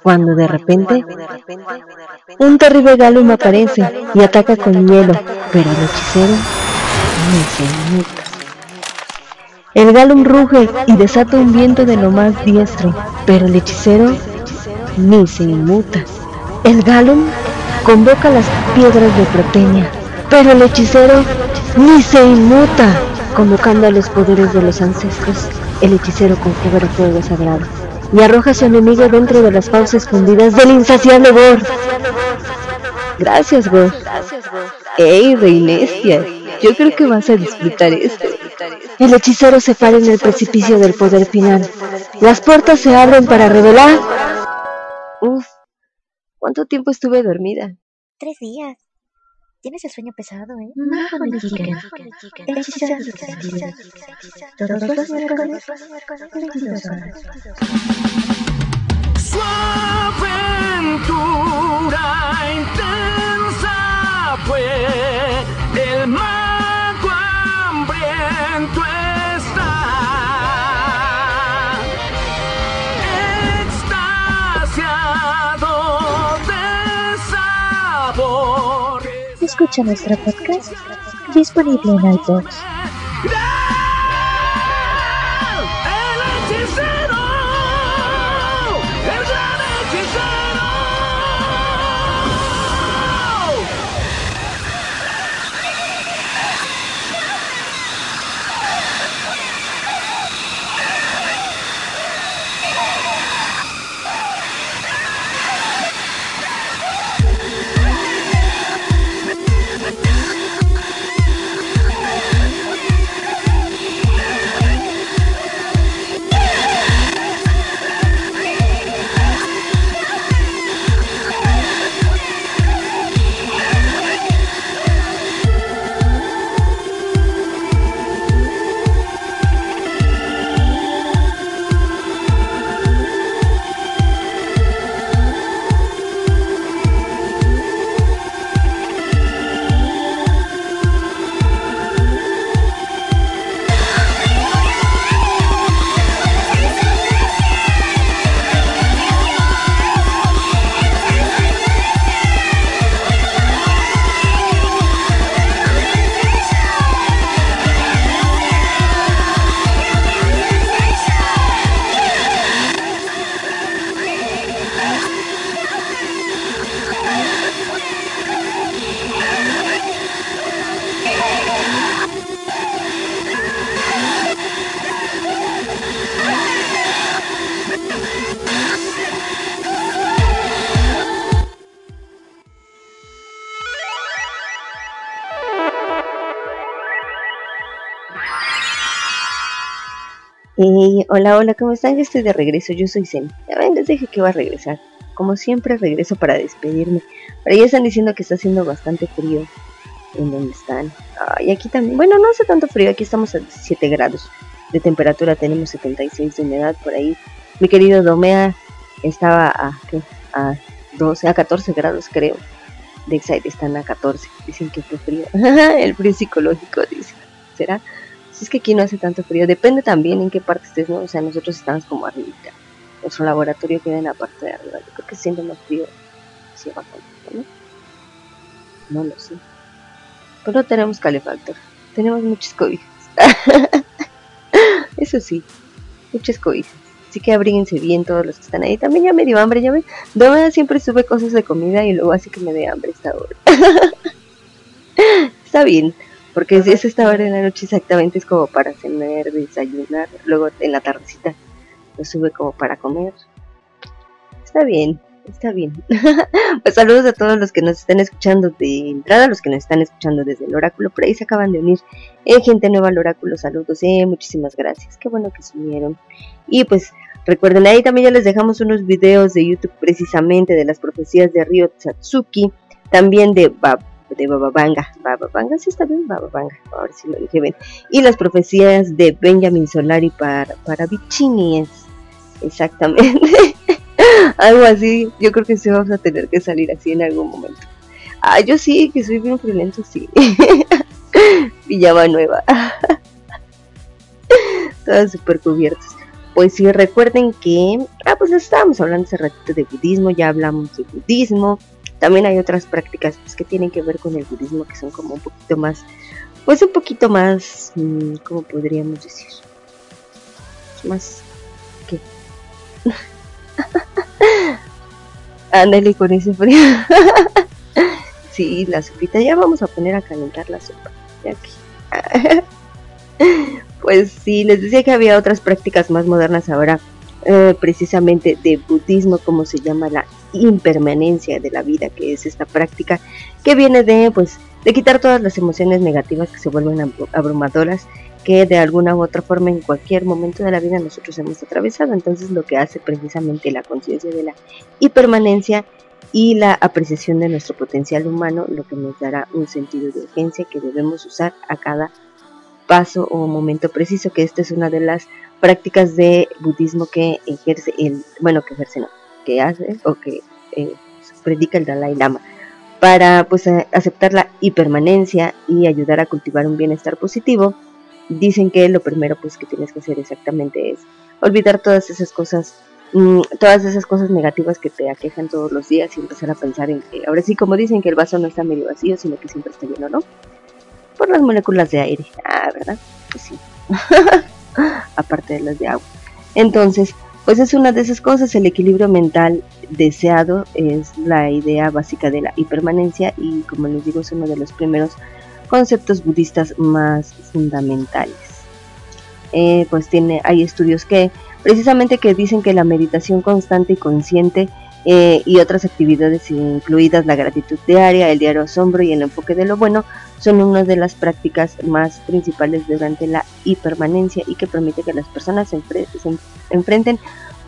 [0.01, 1.05] Cuando de repente,
[2.39, 5.13] un terrible Galum aparece y ataca con hielo,
[5.51, 6.33] pero el hechicero
[7.29, 8.23] no se inmuta.
[9.75, 12.95] El Galum ruge y desata un viento de lo más diestro,
[13.27, 14.15] pero el hechicero
[14.97, 16.03] ni se inmuta.
[16.63, 17.25] El Galum
[17.83, 18.45] convoca las
[18.75, 19.98] piedras de Proteña,
[20.29, 21.23] pero el hechicero
[21.77, 23.01] ni se inmuta.
[23.35, 25.47] Convocando a los poderes de los ancestros,
[25.81, 27.65] el hechicero conjuga el fuego sagrado
[28.11, 31.59] y arroja a su enemigo dentro de las fauces fundidas del insaciable Gor.
[33.19, 33.93] Gracias, Gor.
[34.97, 36.25] ¡Ey, Reinestia!
[36.61, 38.27] Yo creo que vas a disfrutar esto.
[38.97, 41.65] El hechicero se para en el precipicio del poder final.
[42.19, 43.97] Las puertas se abren para revelar.
[45.21, 45.45] Uf,
[46.37, 47.75] ¿cuánto tiempo estuve dormida?
[48.17, 48.88] Tres días.
[49.61, 50.71] Tienes el sueño pesado, ¿eh?
[50.75, 51.63] Majo Mexica.
[52.47, 53.73] Hechizando tus sentidos.
[54.57, 55.65] Todos los miércoles,
[56.33, 57.21] 22 horas.
[59.21, 59.39] Su
[60.21, 61.35] aventura
[62.55, 64.63] intensa fue
[65.75, 66.07] el
[79.69, 80.71] Escucha nuestro podcast
[81.35, 83.58] disponible en iTunes.
[190.61, 191.95] Hey, hola, hola, ¿cómo están?
[191.95, 193.31] Ya estoy de regreso, yo soy Zen.
[193.47, 194.77] Ya ven, les dije que iba a regresar.
[195.13, 197.01] Como siempre, regreso para despedirme.
[197.45, 199.47] Pero ya están diciendo que está haciendo bastante frío
[200.15, 200.91] en donde están.
[201.17, 204.29] Ah, y aquí también, bueno, no hace tanto frío, aquí estamos a 17 grados
[204.73, 207.15] de temperatura, tenemos 76 de humedad por ahí.
[207.61, 208.53] Mi querido Domea
[209.01, 210.01] estaba a, ¿qué?
[210.33, 210.55] a
[210.97, 212.35] 12, a 14 grados creo.
[213.07, 214.27] Lakeside están a 14.
[214.45, 215.23] Dicen que fue frío.
[215.77, 217.13] el frío psicológico, dice.
[217.55, 217.79] ¿Será?
[218.39, 219.45] Si es que aquí no hace tanto frío.
[219.45, 220.99] Depende también en qué parte estés, ¿no?
[220.99, 222.29] O sea, nosotros estamos como arriba.
[223.01, 224.79] Nuestro laboratorio queda en la parte de arriba.
[224.79, 225.85] Yo creo que siente más frío
[226.55, 226.87] hacia abajo,
[227.33, 227.43] ¿no?
[228.91, 229.35] No lo sé.
[230.45, 231.57] Pero no tenemos calefactor.
[231.93, 232.87] Tenemos muchas cobijas.
[234.95, 235.43] Eso sí,
[236.13, 236.71] muchas cobijas.
[237.09, 238.77] Así que abríguense bien todos los que están ahí.
[238.77, 239.73] También ya me dio hambre, ya.
[240.13, 243.35] Doma siempre sube cosas de comida y luego hace que me dé hambre esta hora.
[245.43, 245.93] Está bien,
[246.33, 250.49] porque si es esta hora de la noche exactamente es como para cenar, desayunar, luego
[250.59, 251.33] en la tardecita
[251.97, 253.13] lo sube como para comer.
[254.43, 255.83] Está bien, está bien.
[256.63, 259.81] pues saludos a todos los que nos están escuchando de entrada, los que nos están
[259.81, 261.79] escuchando desde el oráculo, por ahí se acaban de unir.
[262.25, 265.97] Eh, gente nueva al oráculo, saludos, eh, muchísimas gracias, qué bueno que se unieron.
[266.47, 266.93] Y pues
[267.25, 271.43] recuerden, ahí también ya les dejamos unos videos de YouTube precisamente de las profecías de
[271.45, 272.51] Ryo Satsuki,
[272.89, 277.55] también de Bab de Bababanga, Bababanga, sí está bien, Bababanga, ahora sí lo dije bien,
[277.89, 281.69] y las profecías de Benjamin Solari para, para es
[282.41, 283.55] exactamente,
[284.37, 287.59] algo así, yo creo que sí vamos a tener que salir así en algún momento.
[288.21, 290.09] Ah, yo sí, que soy bien friolento, sí.
[291.67, 292.43] Villaba Nueva.
[294.85, 295.95] Todas super cubiertas.
[296.33, 300.83] Pues sí, recuerden que, ah, pues estábamos hablando hace ratito de budismo, ya hablamos de
[300.83, 301.59] budismo.
[301.99, 305.15] También hay otras prácticas pues, que tienen que ver con el budismo que son como
[305.15, 305.83] un poquito más,
[306.45, 309.27] pues un poquito más, mmm, ¿cómo podríamos decir?
[310.83, 311.21] Más,
[311.87, 311.99] ¿qué?
[315.51, 316.57] Ándale con ese frío.
[318.31, 320.91] sí, la sopita, ya vamos a poner a calentar la sopa.
[321.23, 321.51] De aquí.
[323.81, 326.79] pues sí, les decía que había otras prácticas más modernas ahora,
[327.25, 332.45] eh, precisamente de budismo, como se llama la impermanencia de la vida, que es esta
[332.45, 332.99] práctica
[333.43, 337.87] que viene de, pues, de quitar todas las emociones negativas que se vuelven abrumadoras,
[338.23, 341.93] que de alguna u otra forma en cualquier momento de la vida nosotros hemos atravesado.
[341.93, 344.35] Entonces lo que hace precisamente la conciencia de la
[344.79, 345.65] impermanencia
[346.11, 350.45] y la apreciación de nuestro potencial humano, lo que nos dará un sentido de urgencia
[350.49, 351.91] que debemos usar a cada
[352.67, 355.07] paso o momento preciso, que esta es una de las
[355.39, 358.87] prácticas de budismo que ejerce el, bueno, que ejerce no,
[359.25, 360.73] que hace o que eh,
[361.23, 362.21] predica el Dalai Lama
[362.79, 367.53] para pues aceptar la impermanencia y ayudar a cultivar un bienestar positivo.
[368.07, 370.79] Dicen que lo primero pues que tienes que hacer exactamente es
[371.19, 372.55] olvidar todas esas cosas
[372.93, 376.69] mm, todas esas cosas negativas que te aquejan todos los días y empezar a pensar
[376.69, 379.27] en que ahora sí como dicen que el vaso no está medio vacío sino que
[379.27, 379.99] siempre está lleno no
[380.97, 382.05] por las moléculas de aire.
[382.23, 382.77] Ah verdad
[383.11, 383.35] pues sí
[384.95, 385.85] aparte de las de agua
[386.35, 386.93] entonces
[387.29, 392.21] pues es una de esas cosas, el equilibrio mental deseado es la idea básica de
[392.21, 394.93] la hipermanencia y como les digo es uno de los primeros
[395.47, 398.15] conceptos budistas más fundamentales.
[399.31, 401.11] Eh, pues tiene, hay estudios que
[401.43, 404.49] precisamente que dicen que la meditación constante y consciente
[404.85, 409.45] eh, y otras actividades incluidas la gratitud diaria, el diario asombro y el enfoque de
[409.45, 409.83] lo bueno
[410.19, 415.07] son una de las prácticas más principales durante la hipermanencia y que permite que las
[415.07, 415.61] personas se,
[416.49, 416.99] enfrenten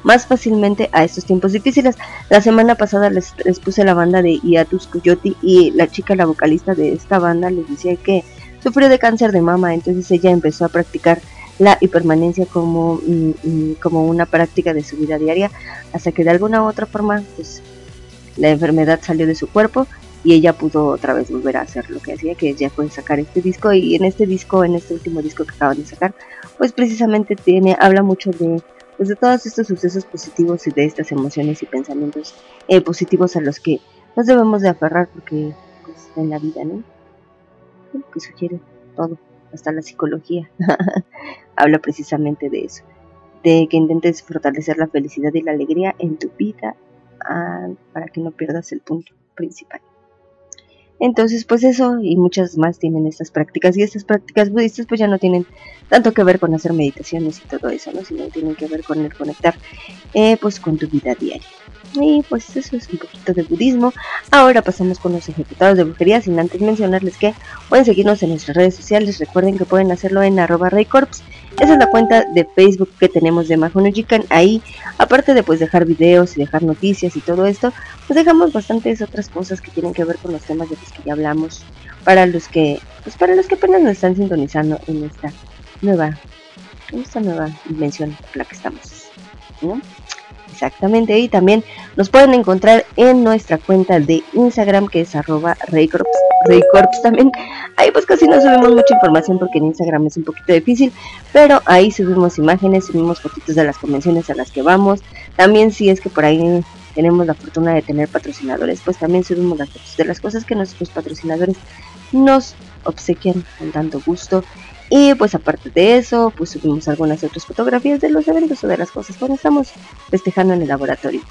[0.03, 1.95] más fácilmente a estos tiempos difíciles.
[2.29, 6.25] La semana pasada les, les puse la banda de Iatus Coyote y la chica, la
[6.25, 8.23] vocalista de esta banda, les decía que
[8.61, 11.21] sufrió de cáncer de mama, entonces ella empezó a practicar
[11.61, 15.51] la hipermanencia como, mm, mm, como una práctica de su vida diaria,
[15.93, 17.61] hasta que de alguna u otra forma pues,
[18.35, 19.85] la enfermedad salió de su cuerpo
[20.23, 23.19] y ella pudo otra vez volver a hacer lo que hacía, que ya fue sacar
[23.19, 26.15] este disco y en este disco, en este último disco que acaban de sacar,
[26.57, 28.59] pues precisamente tiene, habla mucho de
[28.97, 32.33] pues de todos estos sucesos positivos y de estas emociones y pensamientos
[32.67, 33.79] eh, positivos a los que
[34.15, 35.53] nos debemos de aferrar porque
[35.85, 36.83] pues, en la vida, ¿no?
[38.11, 38.59] Que sugiere
[38.95, 39.17] todo,
[39.53, 40.49] hasta la psicología
[41.55, 42.83] habla precisamente de eso,
[43.43, 46.75] de que intentes fortalecer la felicidad y la alegría en tu vida
[47.27, 49.81] ah, para que no pierdas el punto principal.
[50.99, 55.07] Entonces, pues eso y muchas más tienen estas prácticas y estas prácticas budistas pues ya
[55.07, 55.47] no tienen
[55.89, 58.03] tanto que ver con hacer meditaciones y todo eso, ¿no?
[58.03, 59.55] Sino tienen que ver con el conectar
[60.13, 61.47] eh, pues con tu vida diaria.
[61.93, 63.93] Y pues eso es un poquito de budismo.
[64.31, 67.33] Ahora pasamos con los ejecutados de brujería, sin antes mencionarles que
[67.67, 69.19] pueden seguirnos en nuestras redes sociales.
[69.19, 71.23] Recuerden que pueden hacerlo en arroba raycorps.
[71.59, 74.23] Esa es la cuenta de Facebook que tenemos de Mahonojikan.
[74.29, 74.61] Ahí,
[74.97, 77.73] aparte de pues dejar videos y dejar noticias y todo esto,
[78.07, 81.03] pues dejamos bastantes otras cosas que tienen que ver con los temas de los que
[81.05, 81.63] ya hablamos.
[82.05, 85.31] Para los que, pues para los que apenas nos están sintonizando en esta
[85.81, 86.17] nueva,
[86.91, 89.01] en esta nueva dimensión en la que estamos.
[89.61, 89.79] ¿no?
[90.51, 91.63] Exactamente, y también
[91.95, 97.31] nos pueden encontrar en nuestra cuenta de Instagram que es arroba Raycorps, también.
[97.77, 100.91] Ahí pues casi no subimos mucha información porque en Instagram es un poquito difícil,
[101.31, 105.01] pero ahí subimos imágenes, subimos fotitos de las convenciones a las que vamos.
[105.35, 106.63] También si es que por ahí
[106.93, 110.55] tenemos la fortuna de tener patrocinadores, pues también subimos las fotos de las cosas que
[110.55, 111.55] nuestros patrocinadores
[112.11, 114.43] nos obsequian con tanto gusto.
[114.93, 118.75] Y pues aparte de eso, pues subimos algunas otras fotografías de los eventos o de
[118.75, 119.69] las cosas cuando estamos
[120.09, 121.21] festejando en el laboratorio.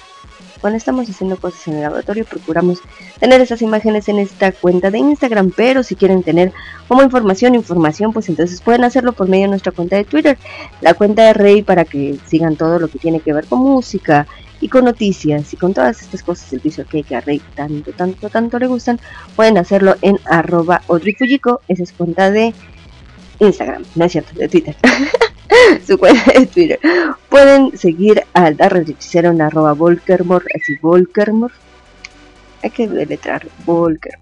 [0.62, 2.80] Cuando estamos haciendo cosas en el laboratorio, procuramos
[3.18, 5.52] tener esas imágenes en esta cuenta de Instagram.
[5.55, 6.55] Pero si quieren tener
[6.89, 10.39] como información, información, pues entonces pueden hacerlo por medio de nuestra cuenta de Twitter.
[10.80, 14.26] La cuenta de Rey para que sigan todo lo que tiene que ver con música
[14.62, 18.30] y con noticias y con todas estas cosas del visual que a Rey tanto, tanto,
[18.30, 18.98] tanto le gustan.
[19.36, 20.80] Pueden hacerlo en arroba.
[21.68, 22.55] Esa es cuenta de
[23.41, 24.77] Instagram, no es cierto, de Twitter.
[25.86, 26.78] su cuenta de Twitter.
[27.28, 31.55] Pueden seguir al Hechicero en arroba Volkermore, así Volkermore.
[32.62, 34.19] Hay que deletrar Volker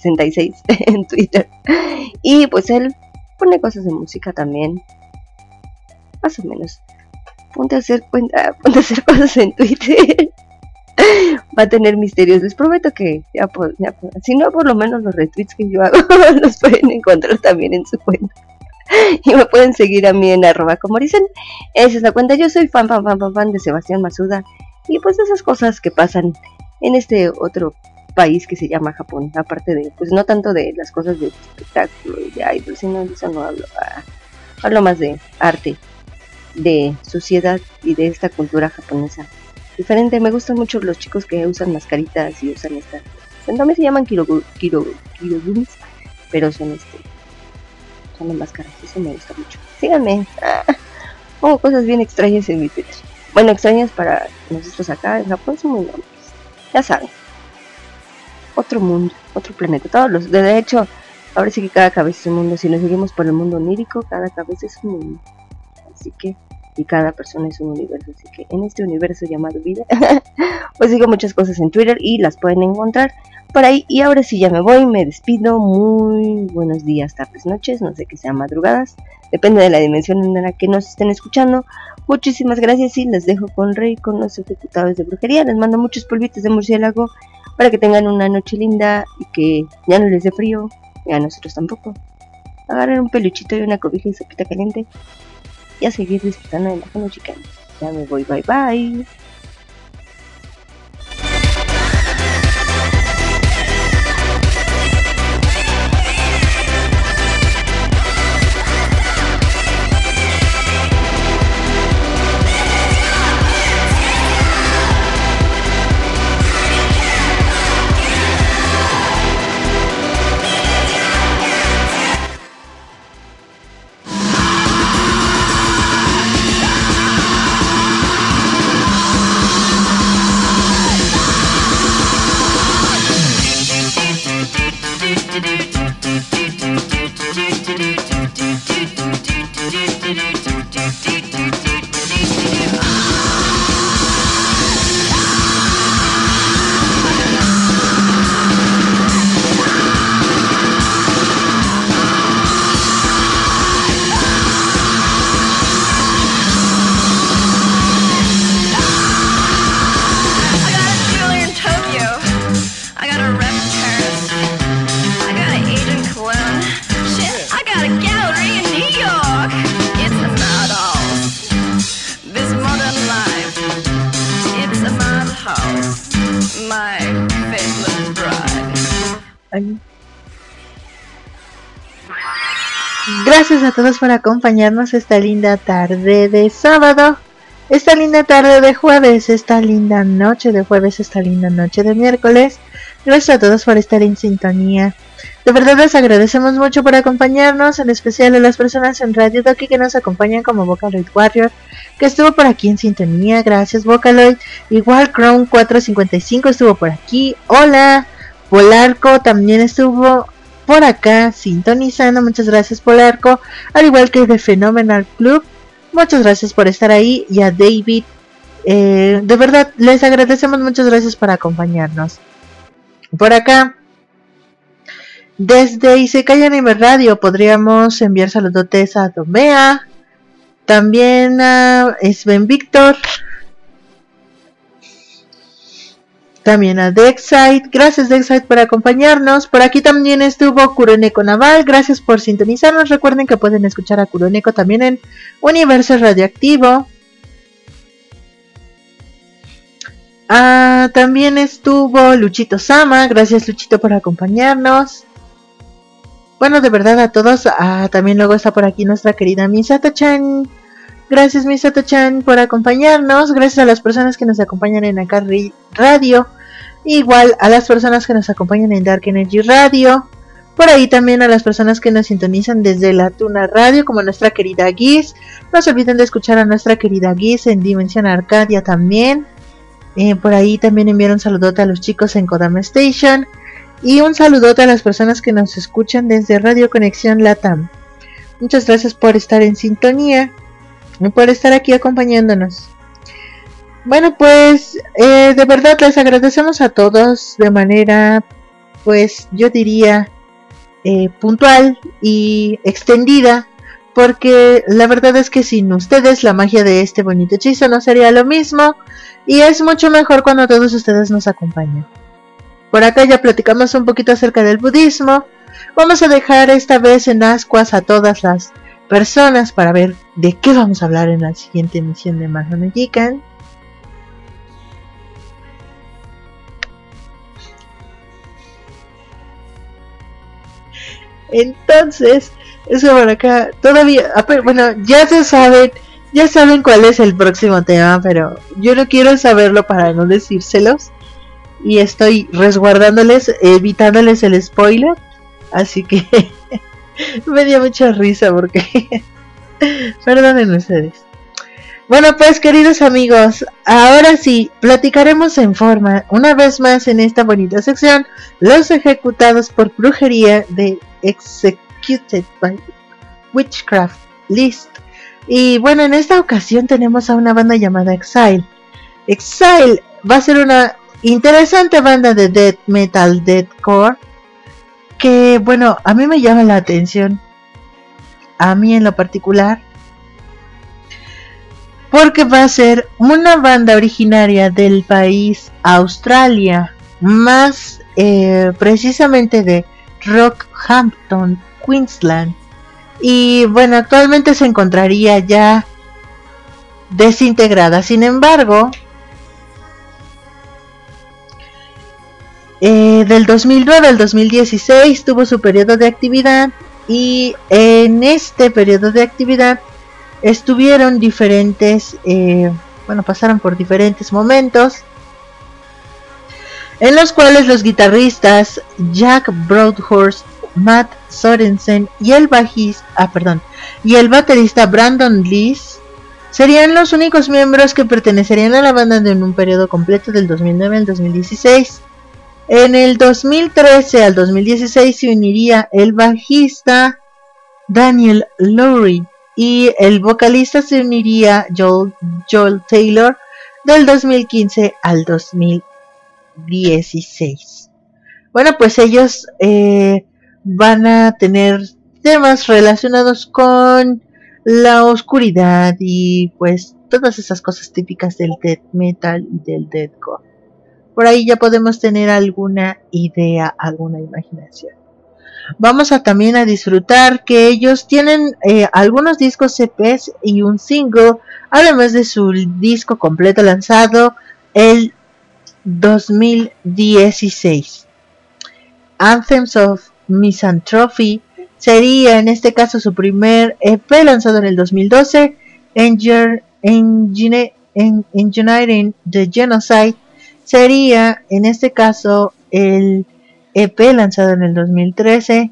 [0.00, 0.54] 66
[0.86, 1.48] en Twitter.
[2.22, 2.94] Y pues él
[3.38, 4.82] pone cosas de música también.
[6.22, 6.80] Más o menos.
[7.54, 10.30] Ponte a hacer cuenta, ponte a hacer cosas en Twitter.
[11.58, 12.42] Va a tener misterios.
[12.42, 15.98] Les prometo que ya, ya, si no por lo menos los retweets que yo hago
[16.42, 18.34] los pueden encontrar también en su cuenta.
[19.24, 21.22] y me pueden seguir a mí en arroba como dicen.
[21.74, 22.34] Esa es la cuenta.
[22.34, 24.44] Yo soy fan, fan, fan, fan, fan de Sebastián Masuda.
[24.88, 26.32] Y pues esas cosas que pasan
[26.80, 27.74] en este otro
[28.14, 29.30] país que se llama Japón.
[29.36, 33.14] Aparte de, pues no tanto de las cosas de espectáculo y de idol, sino de
[33.14, 33.64] eso no hablo.
[33.80, 34.02] Ah,
[34.62, 35.76] hablo más de arte,
[36.54, 39.26] de sociedad y de esta cultura japonesa.
[39.76, 43.02] Diferente, me gustan mucho los chicos que usan mascaritas y usan estas.
[43.46, 44.44] Me se llaman kiroguns,
[46.30, 47.09] pero son este
[48.28, 49.58] las máscaras, eso me gusta mucho.
[49.78, 50.26] Síganme,
[51.40, 52.94] pongo cosas bien extrañas en mi Twitter.
[53.32, 56.06] Bueno, extrañas para nosotros acá en Japón son muy normales.
[56.74, 57.08] Ya saben.
[58.54, 59.88] Otro mundo, otro planeta.
[59.88, 60.86] Todos los, de hecho,
[61.34, 62.56] ahora sí que cada cabeza es un mundo.
[62.56, 65.20] Si nos seguimos por el mundo onírico, cada cabeza es un mundo.
[65.94, 66.36] Así que,
[66.76, 68.10] y cada persona es un universo.
[68.16, 69.84] Así que en este universo llamado vida,
[70.78, 73.12] pues digo muchas cosas en Twitter y las pueden encontrar
[73.50, 73.84] por ahí.
[73.88, 75.58] Y ahora sí ya me voy, me despido.
[75.58, 78.96] Muy buenos días, tardes, noches, no sé que sean madrugadas.
[79.32, 81.64] Depende de la dimensión en la que nos estén escuchando.
[82.06, 85.44] Muchísimas gracias y les dejo con Rey, con los ejecutados de brujería.
[85.44, 87.08] Les mando muchos polvitos de murciélago
[87.56, 90.68] para que tengan una noche linda y que ya no les dé frío,
[91.06, 91.94] y a nosotros tampoco.
[92.68, 94.86] Agarren un peluchito y una cobija y sopita caliente
[95.80, 97.20] y a seguir disfrutando de la noche
[97.80, 99.06] Ya me voy, bye bye.
[183.70, 187.16] A todos por acompañarnos esta linda tarde de sábado,
[187.68, 192.58] esta linda tarde de jueves, esta linda noche de jueves, esta linda noche de miércoles.
[193.06, 194.96] Gracias a todos por estar en sintonía.
[195.44, 199.68] De verdad les agradecemos mucho por acompañarnos, en especial a las personas en Radio Doki
[199.68, 201.52] que nos acompañan como Vocaloid Warrior,
[201.96, 203.44] que estuvo por aquí en sintonía.
[203.44, 204.36] Gracias Vocaloid.
[204.68, 207.36] Igual Chrome 455 estuvo por aquí.
[207.46, 208.08] Hola.
[208.48, 210.26] Polarco también estuvo
[210.70, 212.22] por acá sintonizando.
[212.22, 213.40] Muchas gracias Polarco.
[213.72, 215.42] Al igual que de Phenomenal Club.
[215.92, 217.26] Muchas gracias por estar ahí.
[217.28, 218.04] Y a David.
[218.64, 220.60] Eh, de verdad, les agradecemos.
[220.60, 222.20] Muchas gracias por acompañarnos.
[223.18, 223.74] Por acá.
[225.38, 229.88] Desde Isekai Anime Radio podríamos enviar saludotes a Domea.
[230.66, 232.96] También a Sven Víctor.
[236.50, 237.68] También a Dexite.
[237.70, 239.46] Gracias Dexite por acompañarnos.
[239.46, 241.62] Por aquí también estuvo Kuroneko Naval.
[241.62, 242.88] Gracias por sintonizarnos.
[242.88, 245.00] Recuerden que pueden escuchar a Kuroneko también en
[245.40, 246.88] Universo Radioactivo.
[250.28, 253.06] Ah, también estuvo Luchito Sama.
[253.06, 255.04] Gracias Luchito por acompañarnos.
[256.40, 257.46] Bueno, de verdad a todos.
[257.46, 260.48] Ah, también luego está por aquí nuestra querida Misato-chan.
[261.08, 263.30] Gracias Misato-chan por acompañarnos.
[263.30, 266.26] Gracias a las personas que nos acompañan en Akari Radio.
[266.84, 270.08] Igual a las personas que nos acompañan en Dark Energy Radio.
[270.56, 274.30] Por ahí también a las personas que nos sintonizan desde la Tuna Radio, como nuestra
[274.30, 275.14] querida Giz.
[275.52, 279.26] No se olviden de escuchar a nuestra querida Giz en Dimensión Arcadia también.
[279.96, 283.26] Eh, por ahí también enviaron un saludote a los chicos en Kodama Station.
[283.82, 287.68] Y un saludote a las personas que nos escuchan desde Radio Conexión Latam.
[288.40, 290.32] Muchas gracias por estar en sintonía
[291.08, 292.68] por estar aquí acompañándonos.
[293.84, 298.22] Bueno, pues eh, de verdad les agradecemos a todos de manera,
[298.84, 300.10] pues yo diría,
[300.84, 303.48] eh, puntual y extendida,
[303.94, 308.10] porque la verdad es que sin ustedes la magia de este bonito hechizo no sería
[308.10, 308.76] lo mismo
[309.26, 311.86] y es mucho mejor cuando todos ustedes nos acompañan.
[312.70, 315.24] Por acá ya platicamos un poquito acerca del budismo.
[315.74, 318.52] Vamos a dejar esta vez en ascuas a todas las
[318.88, 323.22] personas para ver de qué vamos a hablar en la siguiente emisión de Majo Mexican.
[331.32, 332.32] Entonces,
[332.66, 334.12] eso por acá, todavía,
[334.44, 335.72] bueno, ya se saben,
[336.12, 340.90] ya saben cuál es el próximo tema, pero yo no quiero saberlo para no decírselos.
[341.62, 344.94] Y estoy resguardándoles, evitándoles el spoiler.
[345.52, 346.06] Así que
[347.26, 349.02] me dio mucha risa porque...
[350.04, 351.09] Perdonen ustedes.
[351.90, 357.60] Bueno, pues queridos amigos, ahora sí, platicaremos en forma, una vez más en esta bonita
[357.62, 358.06] sección,
[358.38, 362.56] los ejecutados por brujería de Executed by
[363.32, 364.68] Witchcraft List.
[365.26, 368.44] Y bueno, en esta ocasión tenemos a una banda llamada Exile.
[369.08, 373.96] Exile va a ser una interesante banda de death metal, deathcore,
[374.96, 377.20] que bueno, a mí me llama la atención,
[378.38, 379.60] a mí en lo particular,
[381.90, 389.64] porque va a ser una banda originaria del país Australia, más eh, precisamente de
[390.04, 392.34] Rockhampton, Queensland.
[393.00, 395.66] Y bueno, actualmente se encontraría ya
[396.90, 397.82] desintegrada.
[397.82, 398.70] Sin embargo,
[402.60, 406.50] Eh, del 2009 al 2016 tuvo su periodo de actividad
[406.88, 409.60] y en este periodo de actividad
[410.22, 412.50] estuvieron diferentes, eh,
[412.86, 414.82] bueno, pasaron por diferentes momentos
[416.80, 418.60] en los cuales los guitarristas
[418.92, 420.24] Jack Broadhurst,
[420.54, 423.40] Matt Sorensen y el bajista, ah, perdón,
[423.84, 425.78] y el baterista Brandon Lees
[426.30, 430.76] serían los únicos miembros que pertenecerían a la banda en un periodo completo del 2009
[430.78, 431.80] al 2016.
[432.48, 436.98] En el 2013 al 2016 se uniría el bajista
[437.68, 439.06] Daniel Lowry
[439.42, 441.94] y el vocalista se uniría Joel,
[442.68, 443.16] Taylor
[443.64, 447.70] del 2015 al 2016.
[448.34, 450.04] Bueno, pues ellos eh,
[450.44, 451.62] van a tener
[452.02, 454.02] temas relacionados con
[454.44, 460.28] la oscuridad y pues todas esas cosas típicas del death metal y del deathcore
[460.94, 464.74] por ahí ya podemos tener alguna idea, alguna imaginación.
[465.58, 471.16] Vamos a también a disfrutar que ellos tienen eh, algunos discos CPs y un single,
[471.50, 474.16] además de su disco completo lanzado
[474.54, 474.94] el
[475.64, 477.86] 2016.
[478.98, 481.20] Anthems of Misanthropy
[481.58, 485.36] sería en este caso su primer EP lanzado en el 2012,
[485.74, 486.42] Engineering
[489.10, 489.94] the Genocide
[490.44, 493.06] sería en este caso el
[493.54, 495.50] EP lanzado en el 2013.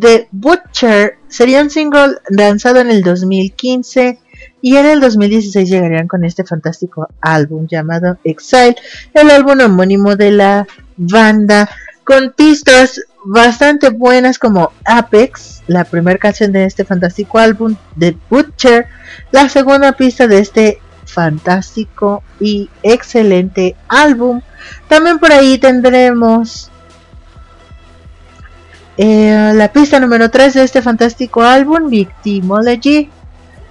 [0.00, 4.18] The Butcher sería un single lanzado en el 2015
[4.62, 8.76] y en el 2016 llegarían con este fantástico álbum llamado Exile,
[9.12, 10.66] el álbum homónimo de la
[10.96, 11.68] banda
[12.04, 18.86] con pistas bastante buenas como Apex, la primera canción de este fantástico álbum, The Butcher,
[19.32, 24.42] la segunda pista de este fantástico y excelente álbum.
[24.88, 26.70] También por ahí tendremos
[28.96, 33.10] eh, la pista número 3 de este fantástico álbum, Victimology,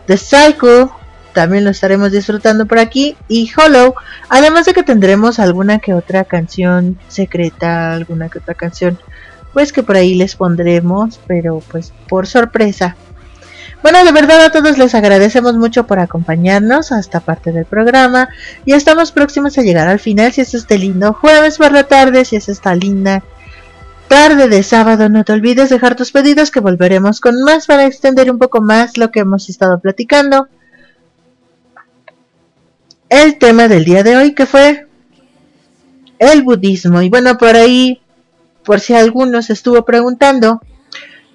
[0.06, 0.90] The Cycle,
[1.34, 3.18] también lo estaremos disfrutando por aquí.
[3.28, 3.96] Y Hollow,
[4.30, 9.00] además de que tendremos alguna que otra canción secreta, alguna que otra canción,
[9.52, 12.96] pues que por ahí les pondremos, pero pues por sorpresa.
[13.82, 18.30] Bueno, de verdad a todos les agradecemos mucho por acompañarnos a esta parte del programa.
[18.66, 20.32] Ya estamos próximos a llegar al final.
[20.32, 23.24] Si es este lindo jueves por la tarde, si es esta linda
[24.14, 28.30] tarde de sábado, no te olvides dejar tus pedidos que volveremos con más para extender
[28.30, 30.48] un poco más lo que hemos estado platicando.
[33.10, 34.86] El tema del día de hoy que fue
[36.20, 37.02] el budismo.
[37.02, 38.04] Y bueno, por ahí,
[38.64, 40.62] por si alguno se estuvo preguntando,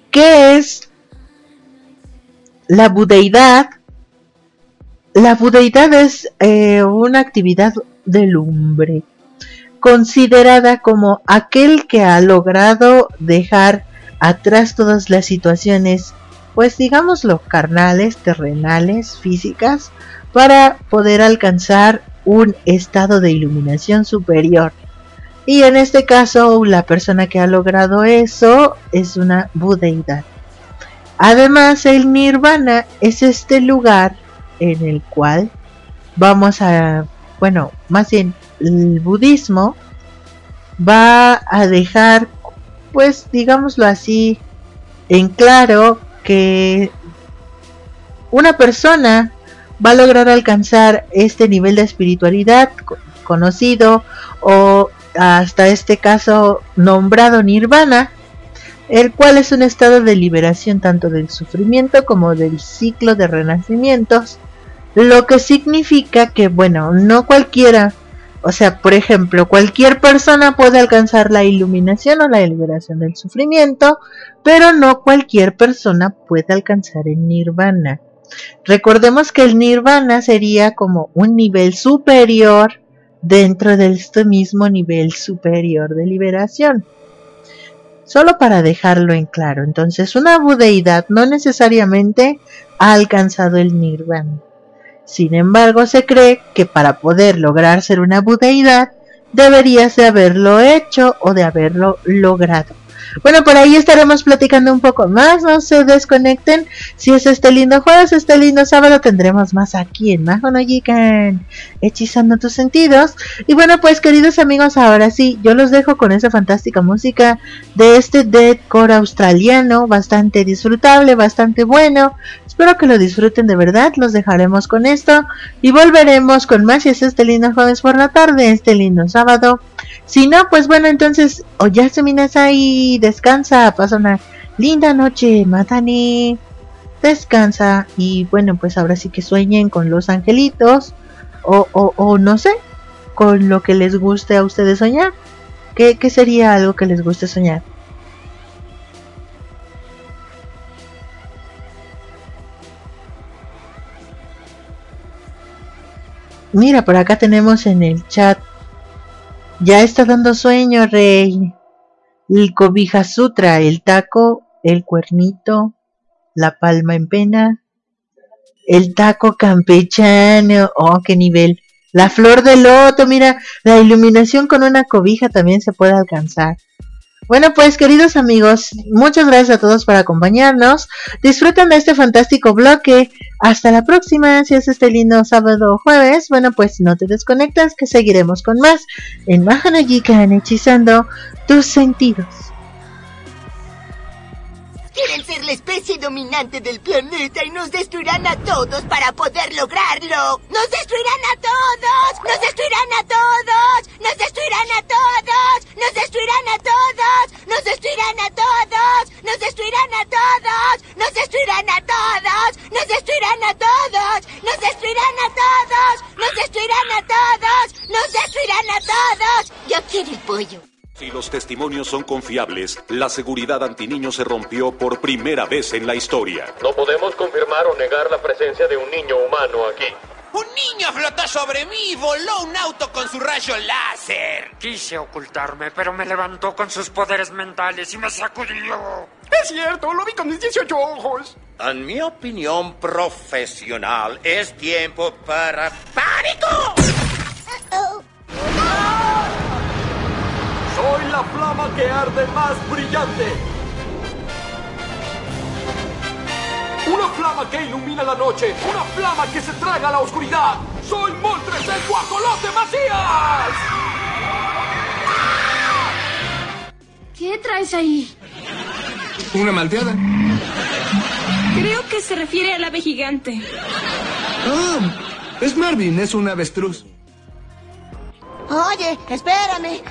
[0.09, 0.89] ¿qué es
[2.69, 3.71] la budeidad?
[5.13, 7.73] La budeidad es eh, una actividad
[8.05, 9.03] de lumbre
[9.79, 13.85] considerada como aquel que ha logrado dejar
[14.19, 16.13] atrás todas las situaciones,
[16.55, 19.91] pues digámoslo, carnales, terrenales, físicas,
[20.33, 24.73] para poder alcanzar un estado de iluminación superior.
[25.45, 30.23] Y en este caso, la persona que ha logrado eso es una budeidad.
[31.17, 34.15] Además, el nirvana es este lugar
[34.59, 35.49] en el cual
[36.15, 37.05] vamos a,
[37.39, 39.75] bueno, más bien el budismo
[40.79, 42.27] va a dejar,
[42.91, 44.39] pues digámoslo así,
[45.09, 46.91] en claro que
[48.31, 49.33] una persona
[49.83, 52.71] va a lograr alcanzar este nivel de espiritualidad
[53.23, 54.03] conocido
[54.41, 58.11] o hasta este caso nombrado nirvana,
[58.87, 64.39] el cual es un estado de liberación tanto del sufrimiento como del ciclo de renacimientos,
[64.95, 67.93] lo que significa que bueno, no cualquiera
[68.41, 73.99] o sea, por ejemplo, cualquier persona puede alcanzar la iluminación o la liberación del sufrimiento,
[74.43, 77.99] pero no cualquier persona puede alcanzar el nirvana.
[78.63, 82.79] Recordemos que el nirvana sería como un nivel superior
[83.21, 86.85] dentro de este mismo nivel superior de liberación.
[88.05, 92.39] Solo para dejarlo en claro, entonces una budeidad no necesariamente
[92.79, 94.39] ha alcanzado el nirvana.
[95.09, 98.91] Sin embargo, se cree que para poder lograr ser una budeidad,
[99.33, 102.75] deberías de haberlo hecho o de haberlo logrado.
[103.23, 106.67] Bueno, por ahí estaremos platicando un poco más, no se desconecten.
[106.95, 110.59] Si es este lindo jueves, este lindo sábado, tendremos más aquí en Majo no
[111.81, 113.15] hechizando tus sentidos.
[113.47, 117.39] Y bueno, pues queridos amigos, ahora sí, yo los dejo con esa fantástica música
[117.75, 122.15] de este deadcore australiano, bastante disfrutable, bastante bueno.
[122.45, 125.25] Espero que lo disfruten de verdad, los dejaremos con esto
[125.61, 129.61] y volveremos con más si es este lindo jueves por la tarde, este lindo sábado.
[130.05, 131.89] Si no, pues bueno, entonces, o ya
[132.35, 134.19] ahí, descansa, pasa una
[134.57, 136.39] linda noche, Matani,
[137.01, 140.95] descansa y bueno, pues ahora sí que sueñen con los angelitos
[141.43, 142.51] o, o, o no sé,
[143.13, 145.13] con lo que les guste a ustedes soñar.
[145.75, 147.63] ¿Qué, ¿Qué sería algo que les guste soñar?
[156.51, 158.39] Mira, por acá tenemos en el chat.
[159.61, 161.53] Ya está dando sueño, rey.
[162.29, 165.73] El cobija sutra, el taco, el cuernito,
[166.33, 167.63] la palma en pena,
[168.67, 170.69] el taco campechano.
[170.77, 171.59] Oh, qué nivel.
[171.91, 176.55] La flor de loto, mira, la iluminación con una cobija también se puede alcanzar.
[177.29, 180.89] Bueno, pues queridos amigos, muchas gracias a todos por acompañarnos.
[181.21, 183.11] Disfruten de este fantástico bloque.
[183.39, 186.27] Hasta la próxima, si es este lindo sábado o jueves.
[186.29, 188.83] Bueno, pues no te desconectas, que seguiremos con más
[189.27, 191.07] en Mahanagikan hechizando
[191.47, 192.48] tus sentidos.
[194.99, 200.41] Quieren ser la especie dominante del planeta y nos destruirán a todos para poder lograrlo.
[200.49, 202.11] ¡Nos destruirán a todos!
[202.27, 203.79] ¡Nos destruirán a todos!
[204.01, 205.59] ¡Nos destruirán a todos!
[205.77, 207.47] ¡Nos destruirán a todos!
[207.47, 209.23] ¡Nos destruirán a todos!
[209.23, 210.81] ¡Nos destruirán a todos!
[210.97, 212.57] ¡Nos destruirán a todos!
[212.59, 214.19] ¡Nos destruirán a todos!
[214.43, 215.95] ¡Nos destruirán a todos!
[216.19, 217.65] ¡Nos destruirán a todos!
[217.87, 219.53] ¡Nos destruirán a todos!
[219.69, 220.78] Yo quiero el pollo.
[220.99, 225.95] Si los testimonios son confiables, la seguridad antiniño se rompió por primera vez en la
[225.95, 226.53] historia.
[226.61, 229.85] No podemos confirmar o negar la presencia de un niño humano aquí.
[230.33, 234.51] Un niño flotó sobre mí y voló un auto con su rayo láser.
[234.59, 239.07] Quise ocultarme, pero me levantó con sus poderes mentales y me sacudió.
[239.31, 241.37] Es cierto, lo vi con mis 18 ojos.
[241.61, 245.71] En mi opinión profesional, es tiempo para...
[245.93, 246.75] ¡Pánico!
[250.79, 253.25] Soy la flama que arde más brillante.
[256.87, 258.55] Una flama que ilumina la noche.
[258.71, 260.55] Una flama que se traga la oscuridad.
[260.87, 263.55] Soy Moltres el Guajolote Macías.
[267.17, 268.15] ¿Qué traes ahí?
[269.33, 269.93] Una malteada.
[271.59, 273.41] Creo que se refiere al ave gigante.
[274.47, 276.85] Ah, es Marvin, es un avestruz.
[278.49, 279.81] Oye, espérame.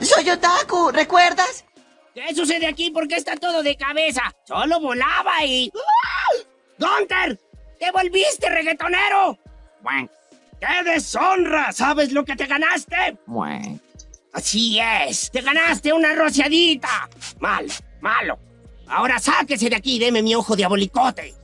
[0.00, 1.64] Soy Otaku, ¿recuerdas?
[2.14, 2.90] ¿Qué sucede aquí?
[2.90, 4.22] ¿Por qué está todo de cabeza?
[4.44, 5.70] Solo volaba y...
[6.78, 7.38] ¡Gunter!
[7.78, 9.38] ¡Te volviste, reggaetonero!
[10.60, 11.72] ¡Qué deshonra!
[11.72, 13.18] ¿Sabes lo que te ganaste?
[14.32, 17.08] Así es, te ganaste una rociadita.
[17.38, 18.38] Malo, malo.
[18.88, 21.34] Ahora sáquese de aquí y deme mi ojo diabolicote.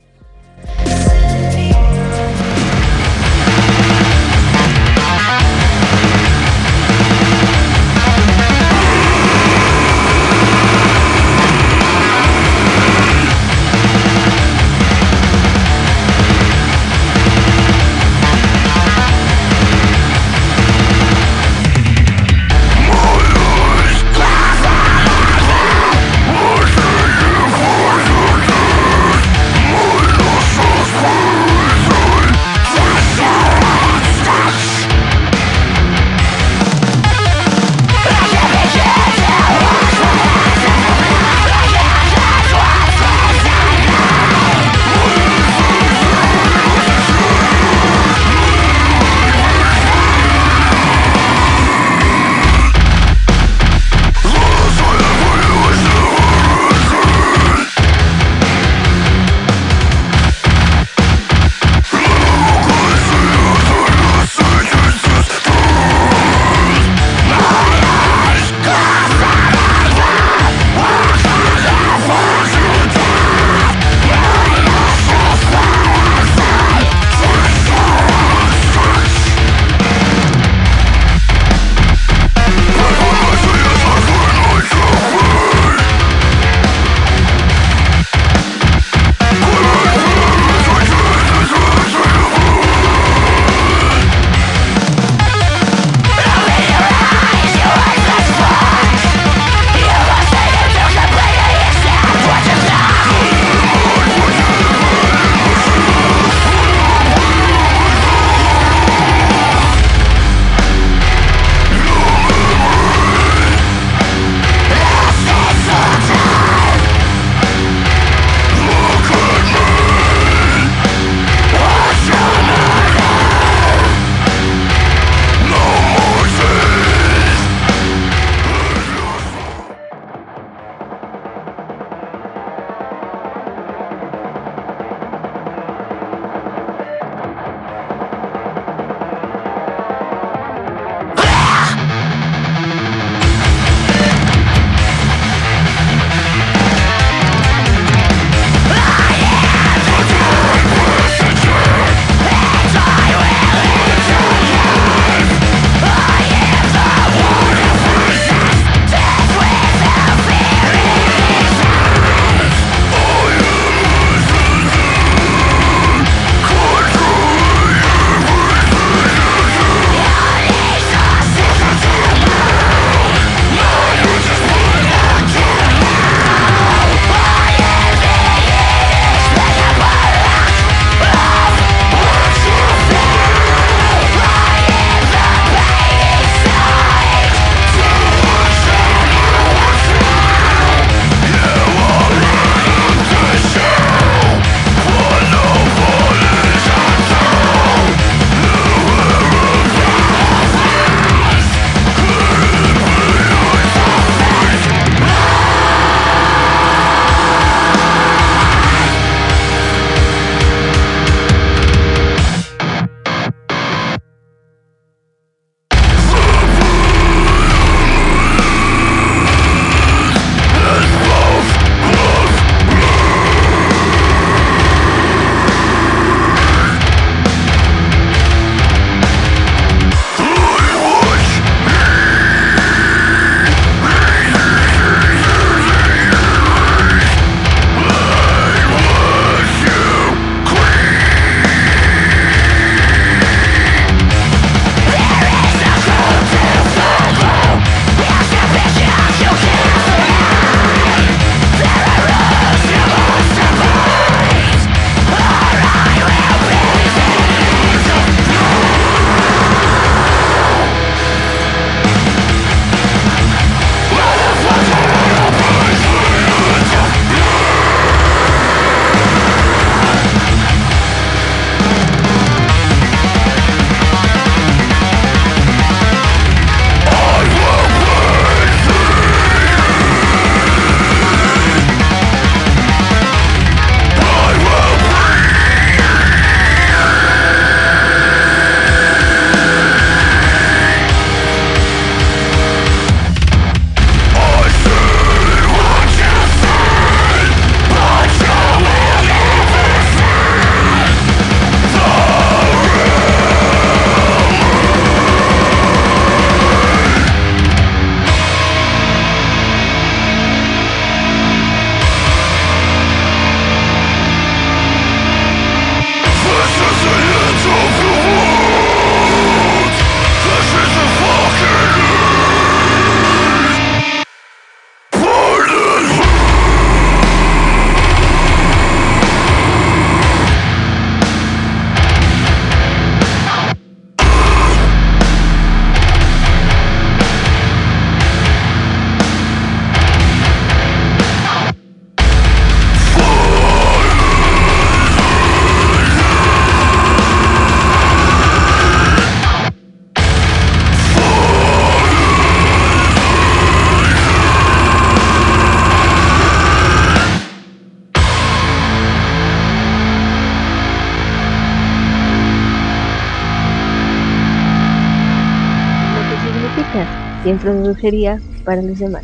[367.43, 369.03] Brujería para los demás.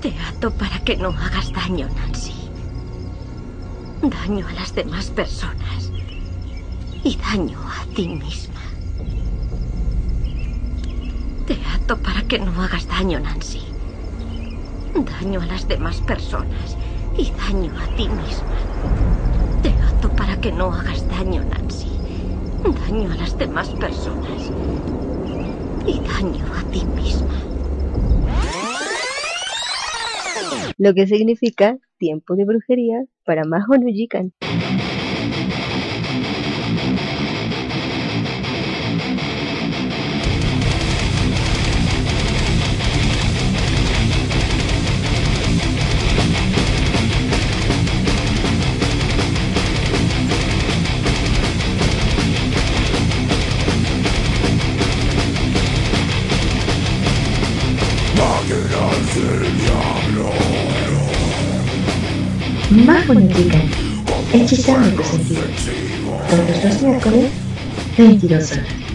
[0.00, 2.34] Te ato para que no hagas daño, Nancy.
[4.00, 5.90] Daño a las demás personas.
[7.02, 8.60] Y daño a ti misma.
[11.46, 13.62] Te ato para que no hagas daño, Nancy.
[14.94, 16.76] Daño a las demás personas.
[17.16, 19.27] Y daño a ti misma.
[20.42, 21.88] Que no hagas daño, Nancy.
[22.62, 24.52] Daño a las demás personas.
[25.84, 27.34] Y daño a ti misma.
[30.76, 34.32] Lo que significa tiempo de brujería para Majo no.
[62.88, 63.68] No Jikan.
[64.32, 65.44] Hechizando tus sentidos.
[66.30, 67.30] Todos los miércoles,
[67.98, 68.87] 22 horas.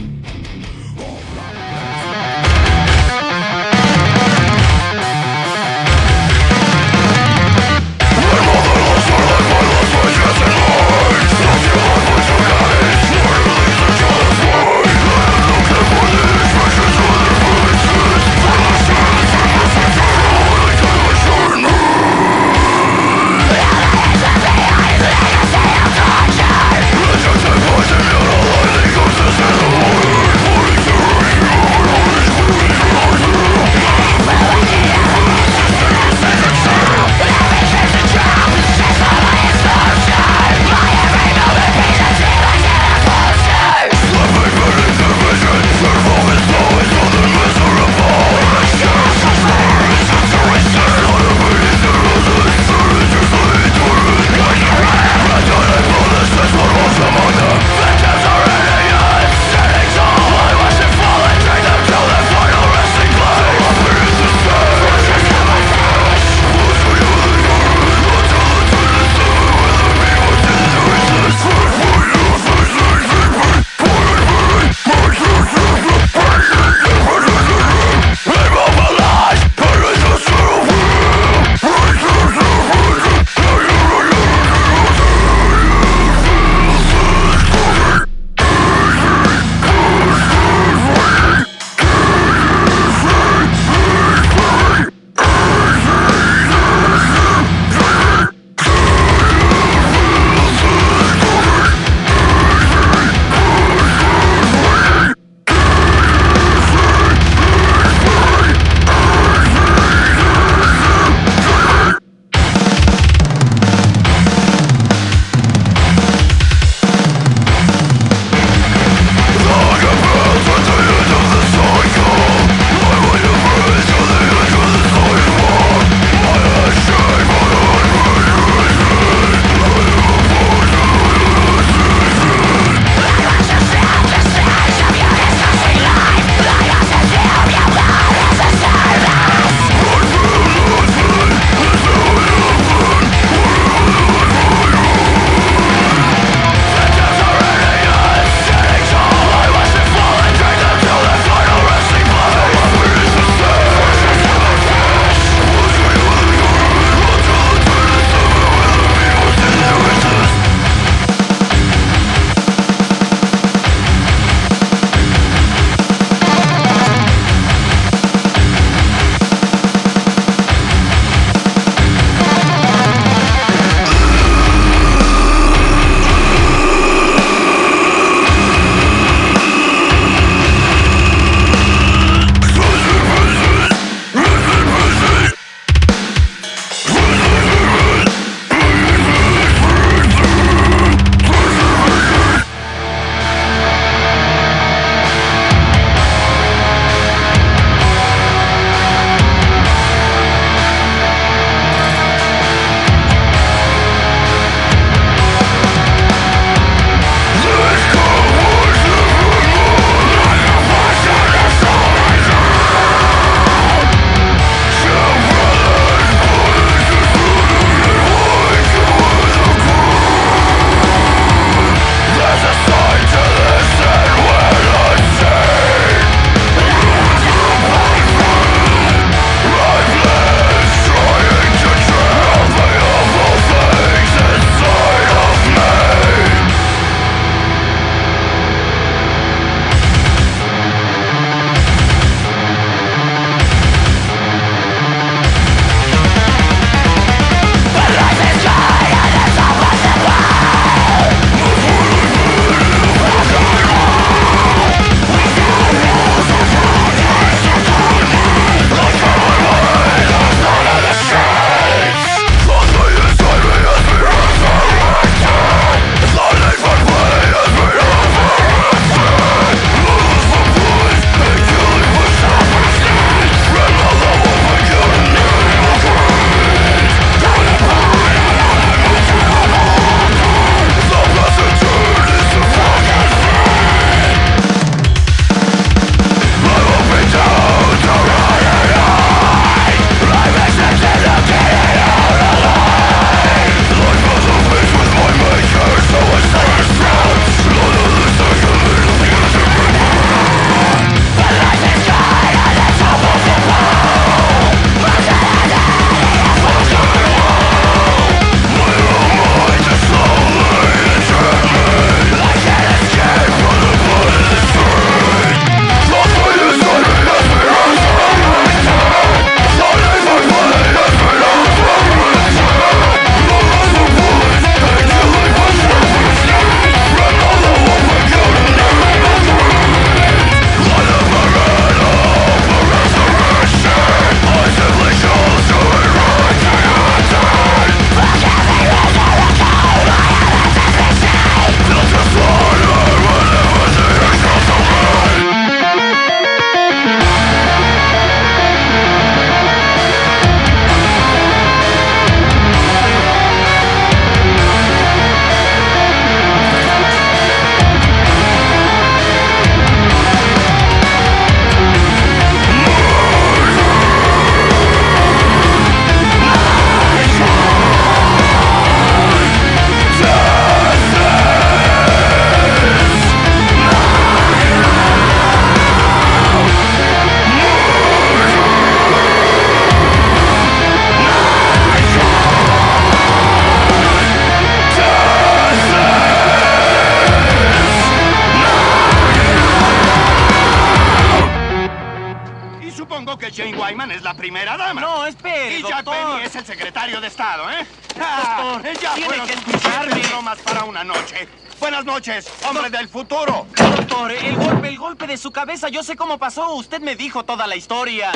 [405.96, 406.54] Cómo pasó.
[406.56, 408.12] Usted me dijo toda la historia.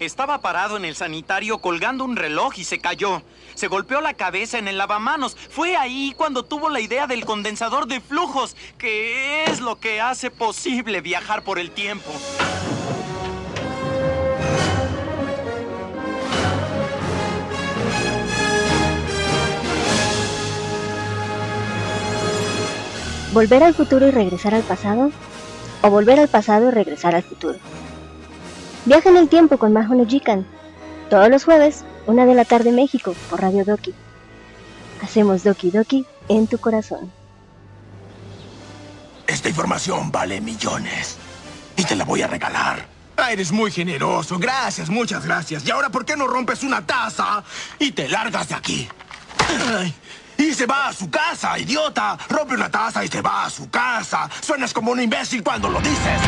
[0.00, 3.22] Estaba parado en el sanitario colgando un reloj y se cayó.
[3.54, 5.36] Se golpeó la cabeza en el lavamanos.
[5.50, 10.30] Fue ahí cuando tuvo la idea del condensador de flujos, que es lo que hace
[10.30, 12.10] posible viajar por el tiempo.
[23.32, 25.10] ¿Volver al futuro y regresar al pasado?
[25.84, 27.58] ¿O volver al pasado y regresar al futuro?
[28.86, 30.46] Viaja en el tiempo con Majo no Jikan.
[31.10, 33.92] Todos los jueves, una de la tarde México, por Radio Doki.
[35.02, 37.12] Hacemos Doki Doki en tu corazón.
[39.26, 41.18] Esta información vale millones.
[41.76, 42.86] Y te la voy a regalar.
[43.18, 44.38] Ah, eres muy generoso.
[44.38, 45.66] Gracias, muchas gracias.
[45.66, 47.44] ¿Y ahora por qué no rompes una taza
[47.78, 48.88] y te largas de aquí?
[49.76, 49.94] Ay,
[50.38, 52.18] y se va a su casa, idiota.
[52.28, 54.28] Rompe una taza y se va a su casa.
[54.40, 56.20] Suenas como un imbécil cuando lo dices.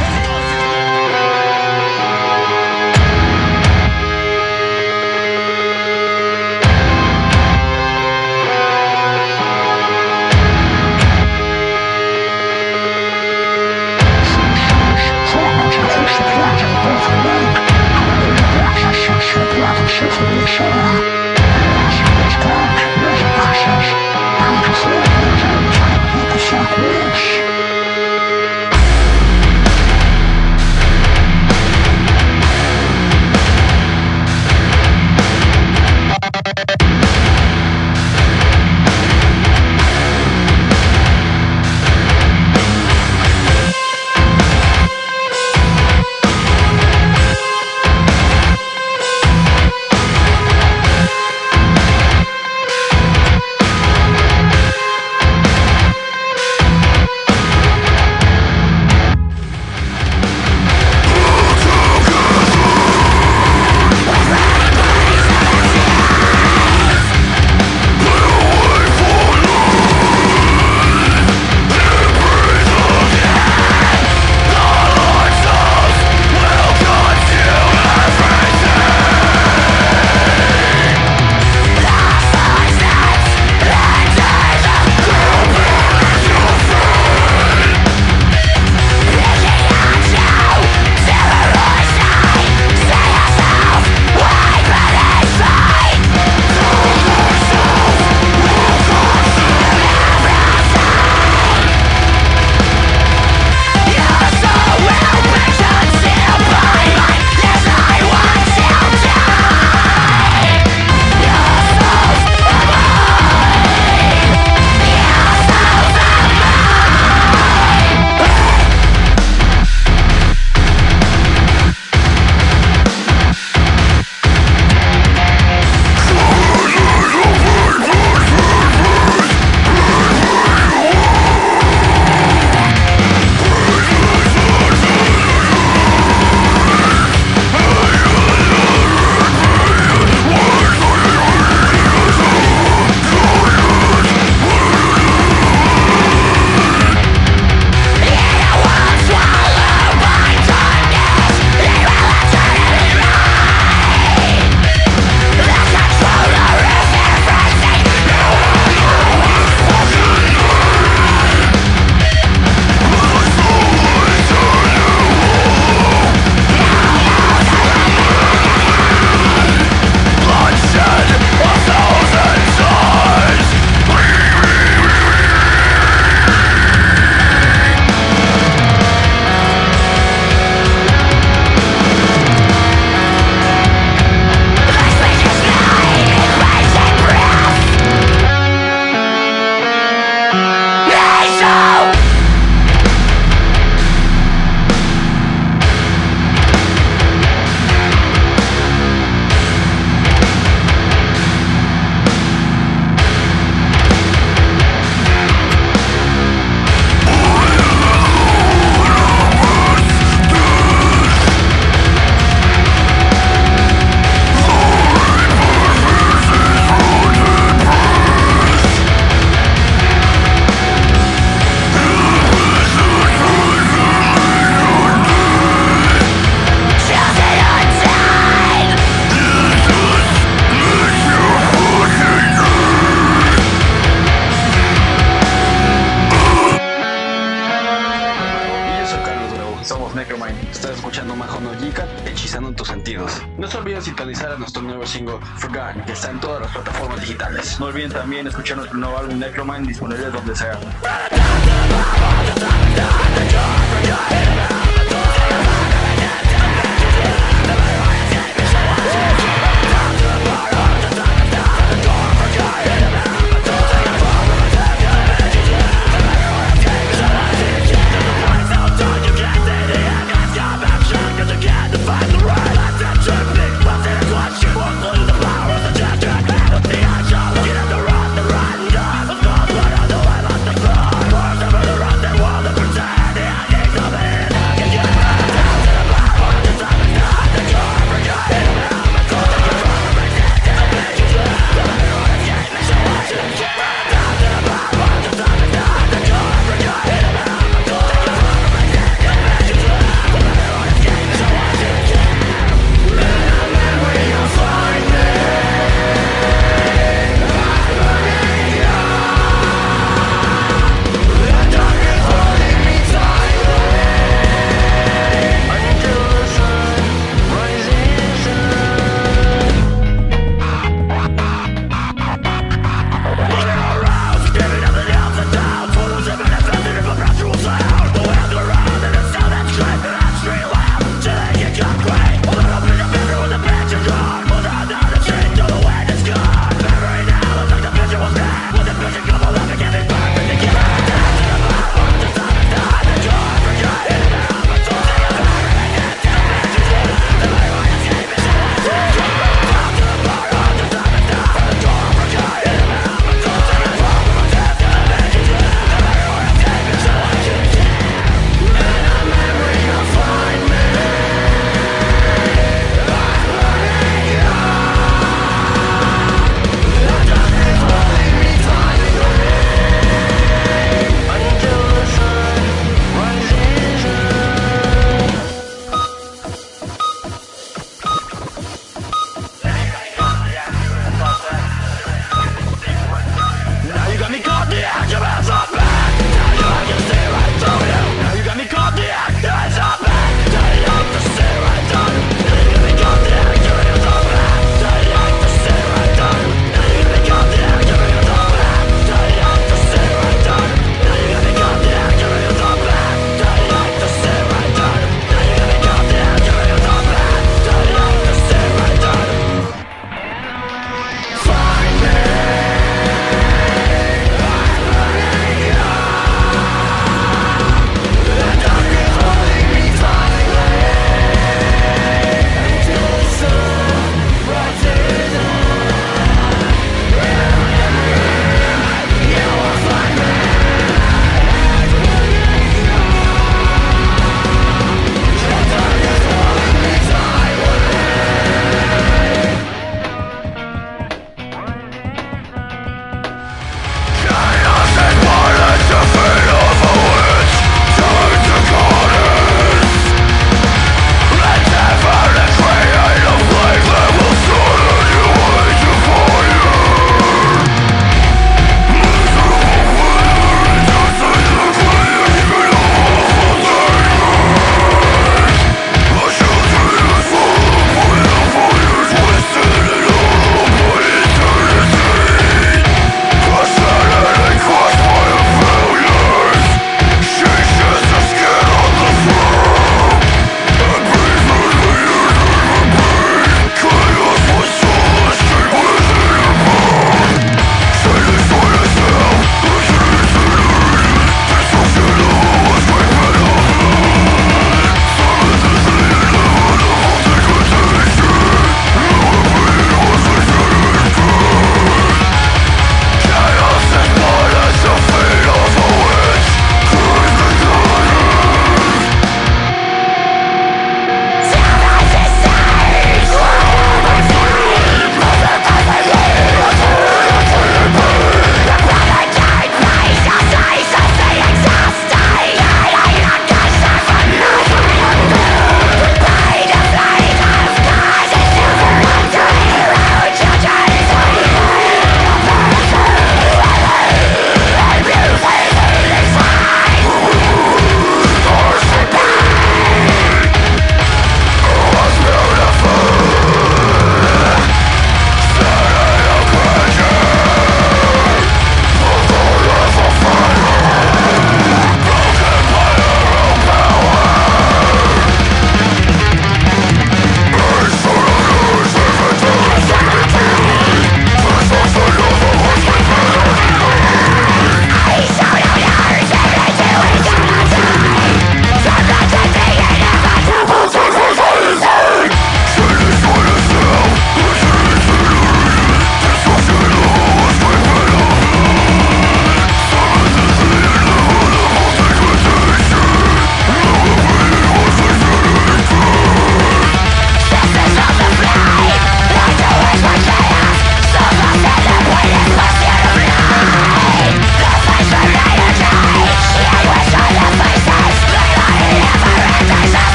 [243.97, 247.59] Sintonizar a nuestro nuevo single, Forgotten, que está en todas las plataformas digitales.
[247.59, 250.59] No olviden también escuchar nuestro nuevo álbum Necromind, disponible donde sea.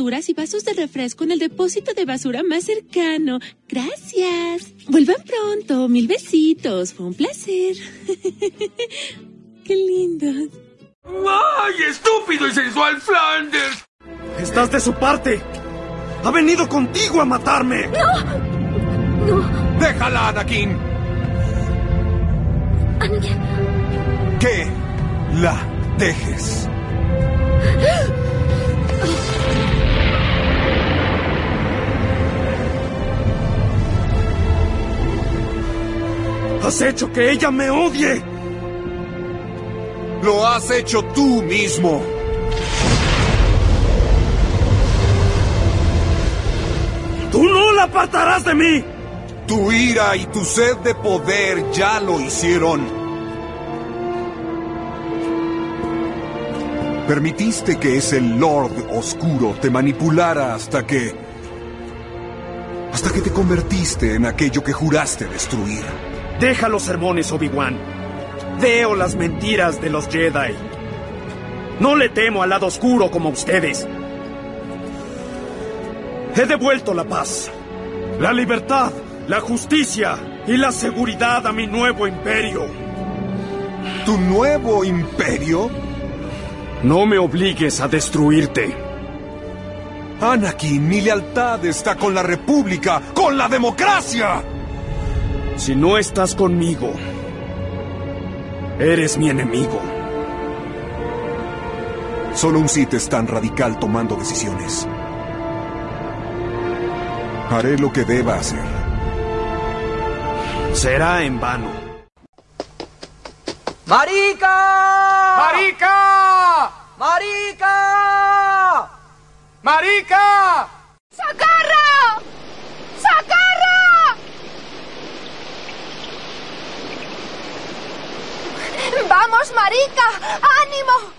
[0.00, 3.38] Y vasos de refresco en el depósito de basura más cercano.
[3.68, 4.72] Gracias.
[4.88, 6.94] Vuelvan pronto, mil besitos.
[6.94, 7.76] Fue un placer.
[9.64, 10.48] Qué lindos.
[11.04, 13.84] ¡Ay, estúpido y sensual Flanders!
[14.38, 15.42] Estás de su parte.
[16.24, 17.86] Ha venido contigo a matarme.
[17.88, 18.24] ¡No!
[19.26, 19.78] ¡No!
[19.80, 20.78] Déjala, Anakin.
[23.00, 23.38] Anakin.
[24.38, 24.66] Que
[25.42, 25.62] la
[25.98, 26.68] dejes.
[36.62, 38.22] Has hecho que ella me odie.
[40.22, 42.02] Lo has hecho tú mismo.
[47.32, 48.84] ¡Tú no la apartarás de mí!
[49.46, 52.86] Tu ira y tu sed de poder ya lo hicieron.
[57.08, 61.14] Permitiste que ese Lord Oscuro te manipulara hasta que...
[62.92, 66.09] hasta que te convertiste en aquello que juraste destruir.
[66.40, 67.76] Deja los sermones, Obi-Wan.
[68.62, 70.54] Veo las mentiras de los Jedi.
[71.80, 73.86] No le temo al lado oscuro como ustedes.
[76.34, 77.50] He devuelto la paz,
[78.18, 78.90] la libertad,
[79.28, 82.64] la justicia y la seguridad a mi nuevo imperio.
[84.06, 85.70] ¿Tu nuevo imperio?
[86.82, 88.74] No me obligues a destruirte.
[90.22, 94.42] Anakin, mi lealtad está con la República, con la democracia.
[95.60, 96.90] Si no estás conmigo,
[98.78, 99.78] eres mi enemigo.
[102.34, 104.88] Solo un Sith es tan radical tomando decisiones.
[107.50, 108.64] Haré lo que deba hacer.
[110.72, 111.68] Será en vano.
[113.84, 115.36] ¡Marica!
[115.36, 116.70] ¡Marica!
[116.96, 117.68] ¡Marica!
[119.62, 120.79] ¡Marica!
[129.10, 130.06] ¡Vamos, marica!
[130.62, 131.12] ¡Ánimo!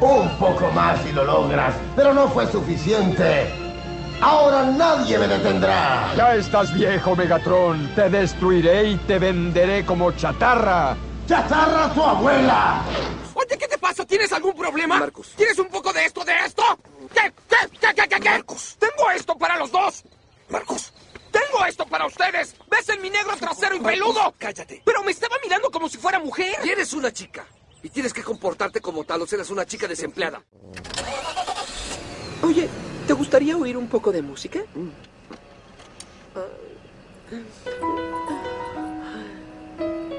[0.00, 3.52] Un poco más si lo logras, pero no fue suficiente.
[4.22, 6.14] Ahora nadie me detendrá.
[6.16, 7.94] Ya estás viejo, Megatron.
[7.94, 10.96] Te destruiré y te venderé como chatarra.
[11.28, 12.80] ¡Chatarra tu abuela!
[13.34, 14.06] Oye, ¿qué te pasa?
[14.06, 14.98] ¿Tienes algún problema?
[14.98, 15.34] Marcos.
[15.36, 16.62] ¿Tienes un poco de esto, de esto?
[17.12, 17.30] ¿Qué?
[17.46, 17.56] ¿Qué?
[17.78, 17.94] ¿Qué?
[17.94, 18.08] ¿Qué?
[18.08, 18.20] ¿Qué?
[18.20, 18.30] qué?
[18.30, 18.78] Marcos.
[18.78, 20.02] Tengo esto para los dos.
[20.48, 20.94] Marcos.
[21.30, 22.54] Tengo esto para ustedes.
[22.70, 24.34] ¿Ves en mi negro trasero y peludo?
[24.38, 24.82] cállate.
[24.84, 26.56] Pero me estaba mirando como si fuera mujer.
[26.64, 27.46] Y eres una chica.
[27.82, 30.42] Y tienes que comportarte como tal o serás una chica desempleada.
[32.42, 32.68] Oye,
[33.06, 34.60] ¿te gustaría oír un poco de música?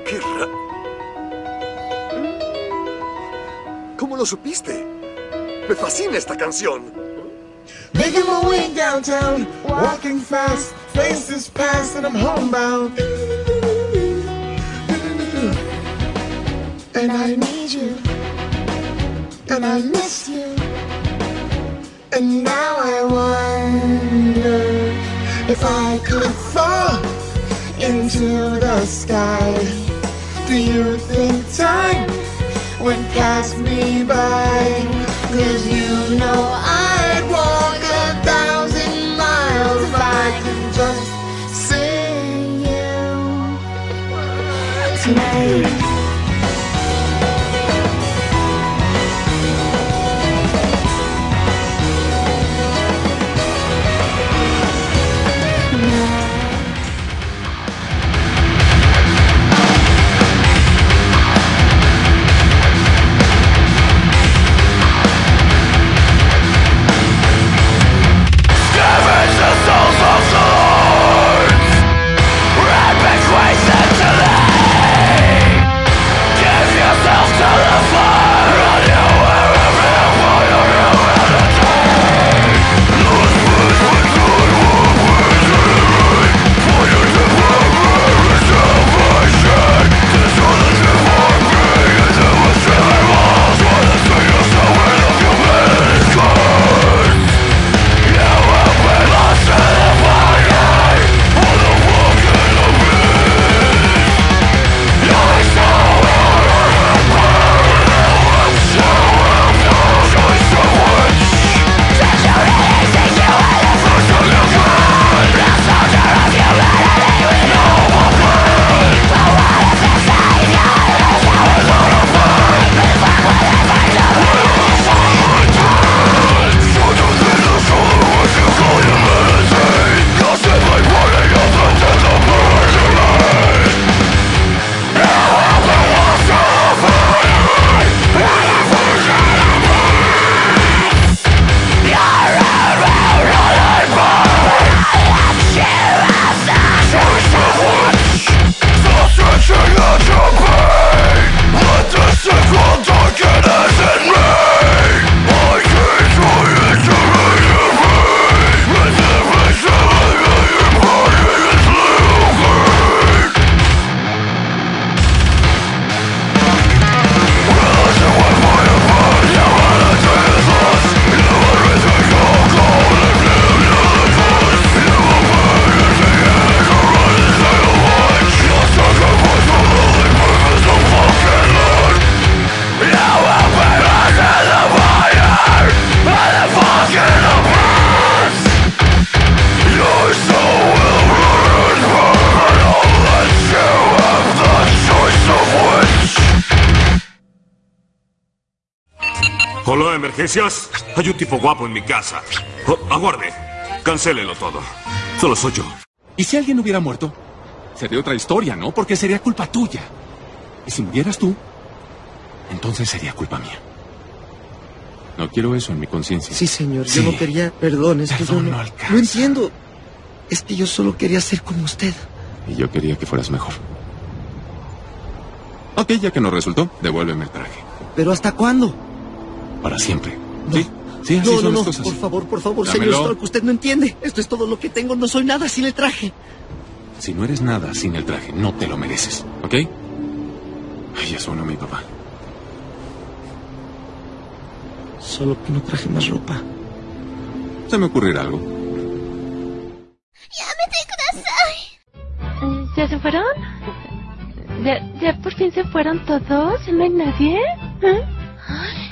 [0.05, 0.47] ¡Qué ra...
[3.97, 4.85] ¿Cómo lo supiste?
[5.67, 6.91] Me fascina esta canción.
[7.93, 12.99] Making my way downtown, walking fast, faces past, and I'm homebound.
[16.99, 17.91] And I need you,
[19.53, 20.49] and I miss you.
[22.15, 24.61] And now I wonder
[25.53, 26.99] if I could fall
[27.89, 28.27] into
[28.65, 29.51] the sky.
[30.47, 32.09] Do you think time
[32.83, 34.59] would pass me by?
[35.31, 36.41] Cause you know
[36.75, 36.88] I'd
[45.15, 45.78] made
[200.23, 200.69] Emergencias.
[200.97, 202.21] Hay un tipo guapo en mi casa.
[202.67, 203.31] Oh, aguarde.
[203.83, 204.59] Cancélelo todo.
[205.19, 205.63] Solo soy yo.
[206.17, 207.13] ¿Y si alguien hubiera muerto?
[207.75, 208.71] Sería otra historia, ¿no?
[208.71, 209.79] Porque sería culpa tuya.
[210.67, 211.33] Y si murieras tú,
[212.51, 213.57] entonces sería culpa mía.
[215.17, 216.35] No quiero eso en mi conciencia.
[216.35, 217.01] Sí, señor, Sí.
[217.01, 217.51] yo no quería...
[217.51, 218.51] Perdón, es que yo no...
[218.51, 219.51] no No, entiendo.
[220.29, 221.93] Es que yo solo quería ser como usted.
[222.45, 223.53] Y yo quería que fueras mejor.
[225.77, 227.63] Ok, ya que no resultó, devuélveme el traje.
[227.95, 228.75] ¿Pero hasta cuándo?
[229.61, 230.17] Para siempre.
[230.51, 230.65] Sí,
[231.03, 231.83] sí, así no, son no, las no, cosas.
[231.85, 232.83] por favor, por favor, Dámelo.
[232.85, 233.95] señor Stork, usted no entiende.
[234.01, 236.11] Esto es todo lo que tengo, no soy nada sin el traje.
[236.99, 239.53] Si no eres nada sin el traje, no te lo mereces, ¿ok?
[239.53, 239.67] Ay,
[241.11, 241.81] ya suena mi papá.
[244.99, 246.41] Solo que no traje más ropa.
[247.69, 248.39] Se me ocurrirá algo.
[252.77, 253.23] ¿Ya se fueron?
[254.63, 256.59] ¿Ya, ya por fin se fueron todos?
[256.71, 257.37] ¿No hay nadie?
[257.81, 258.01] ¿Eh?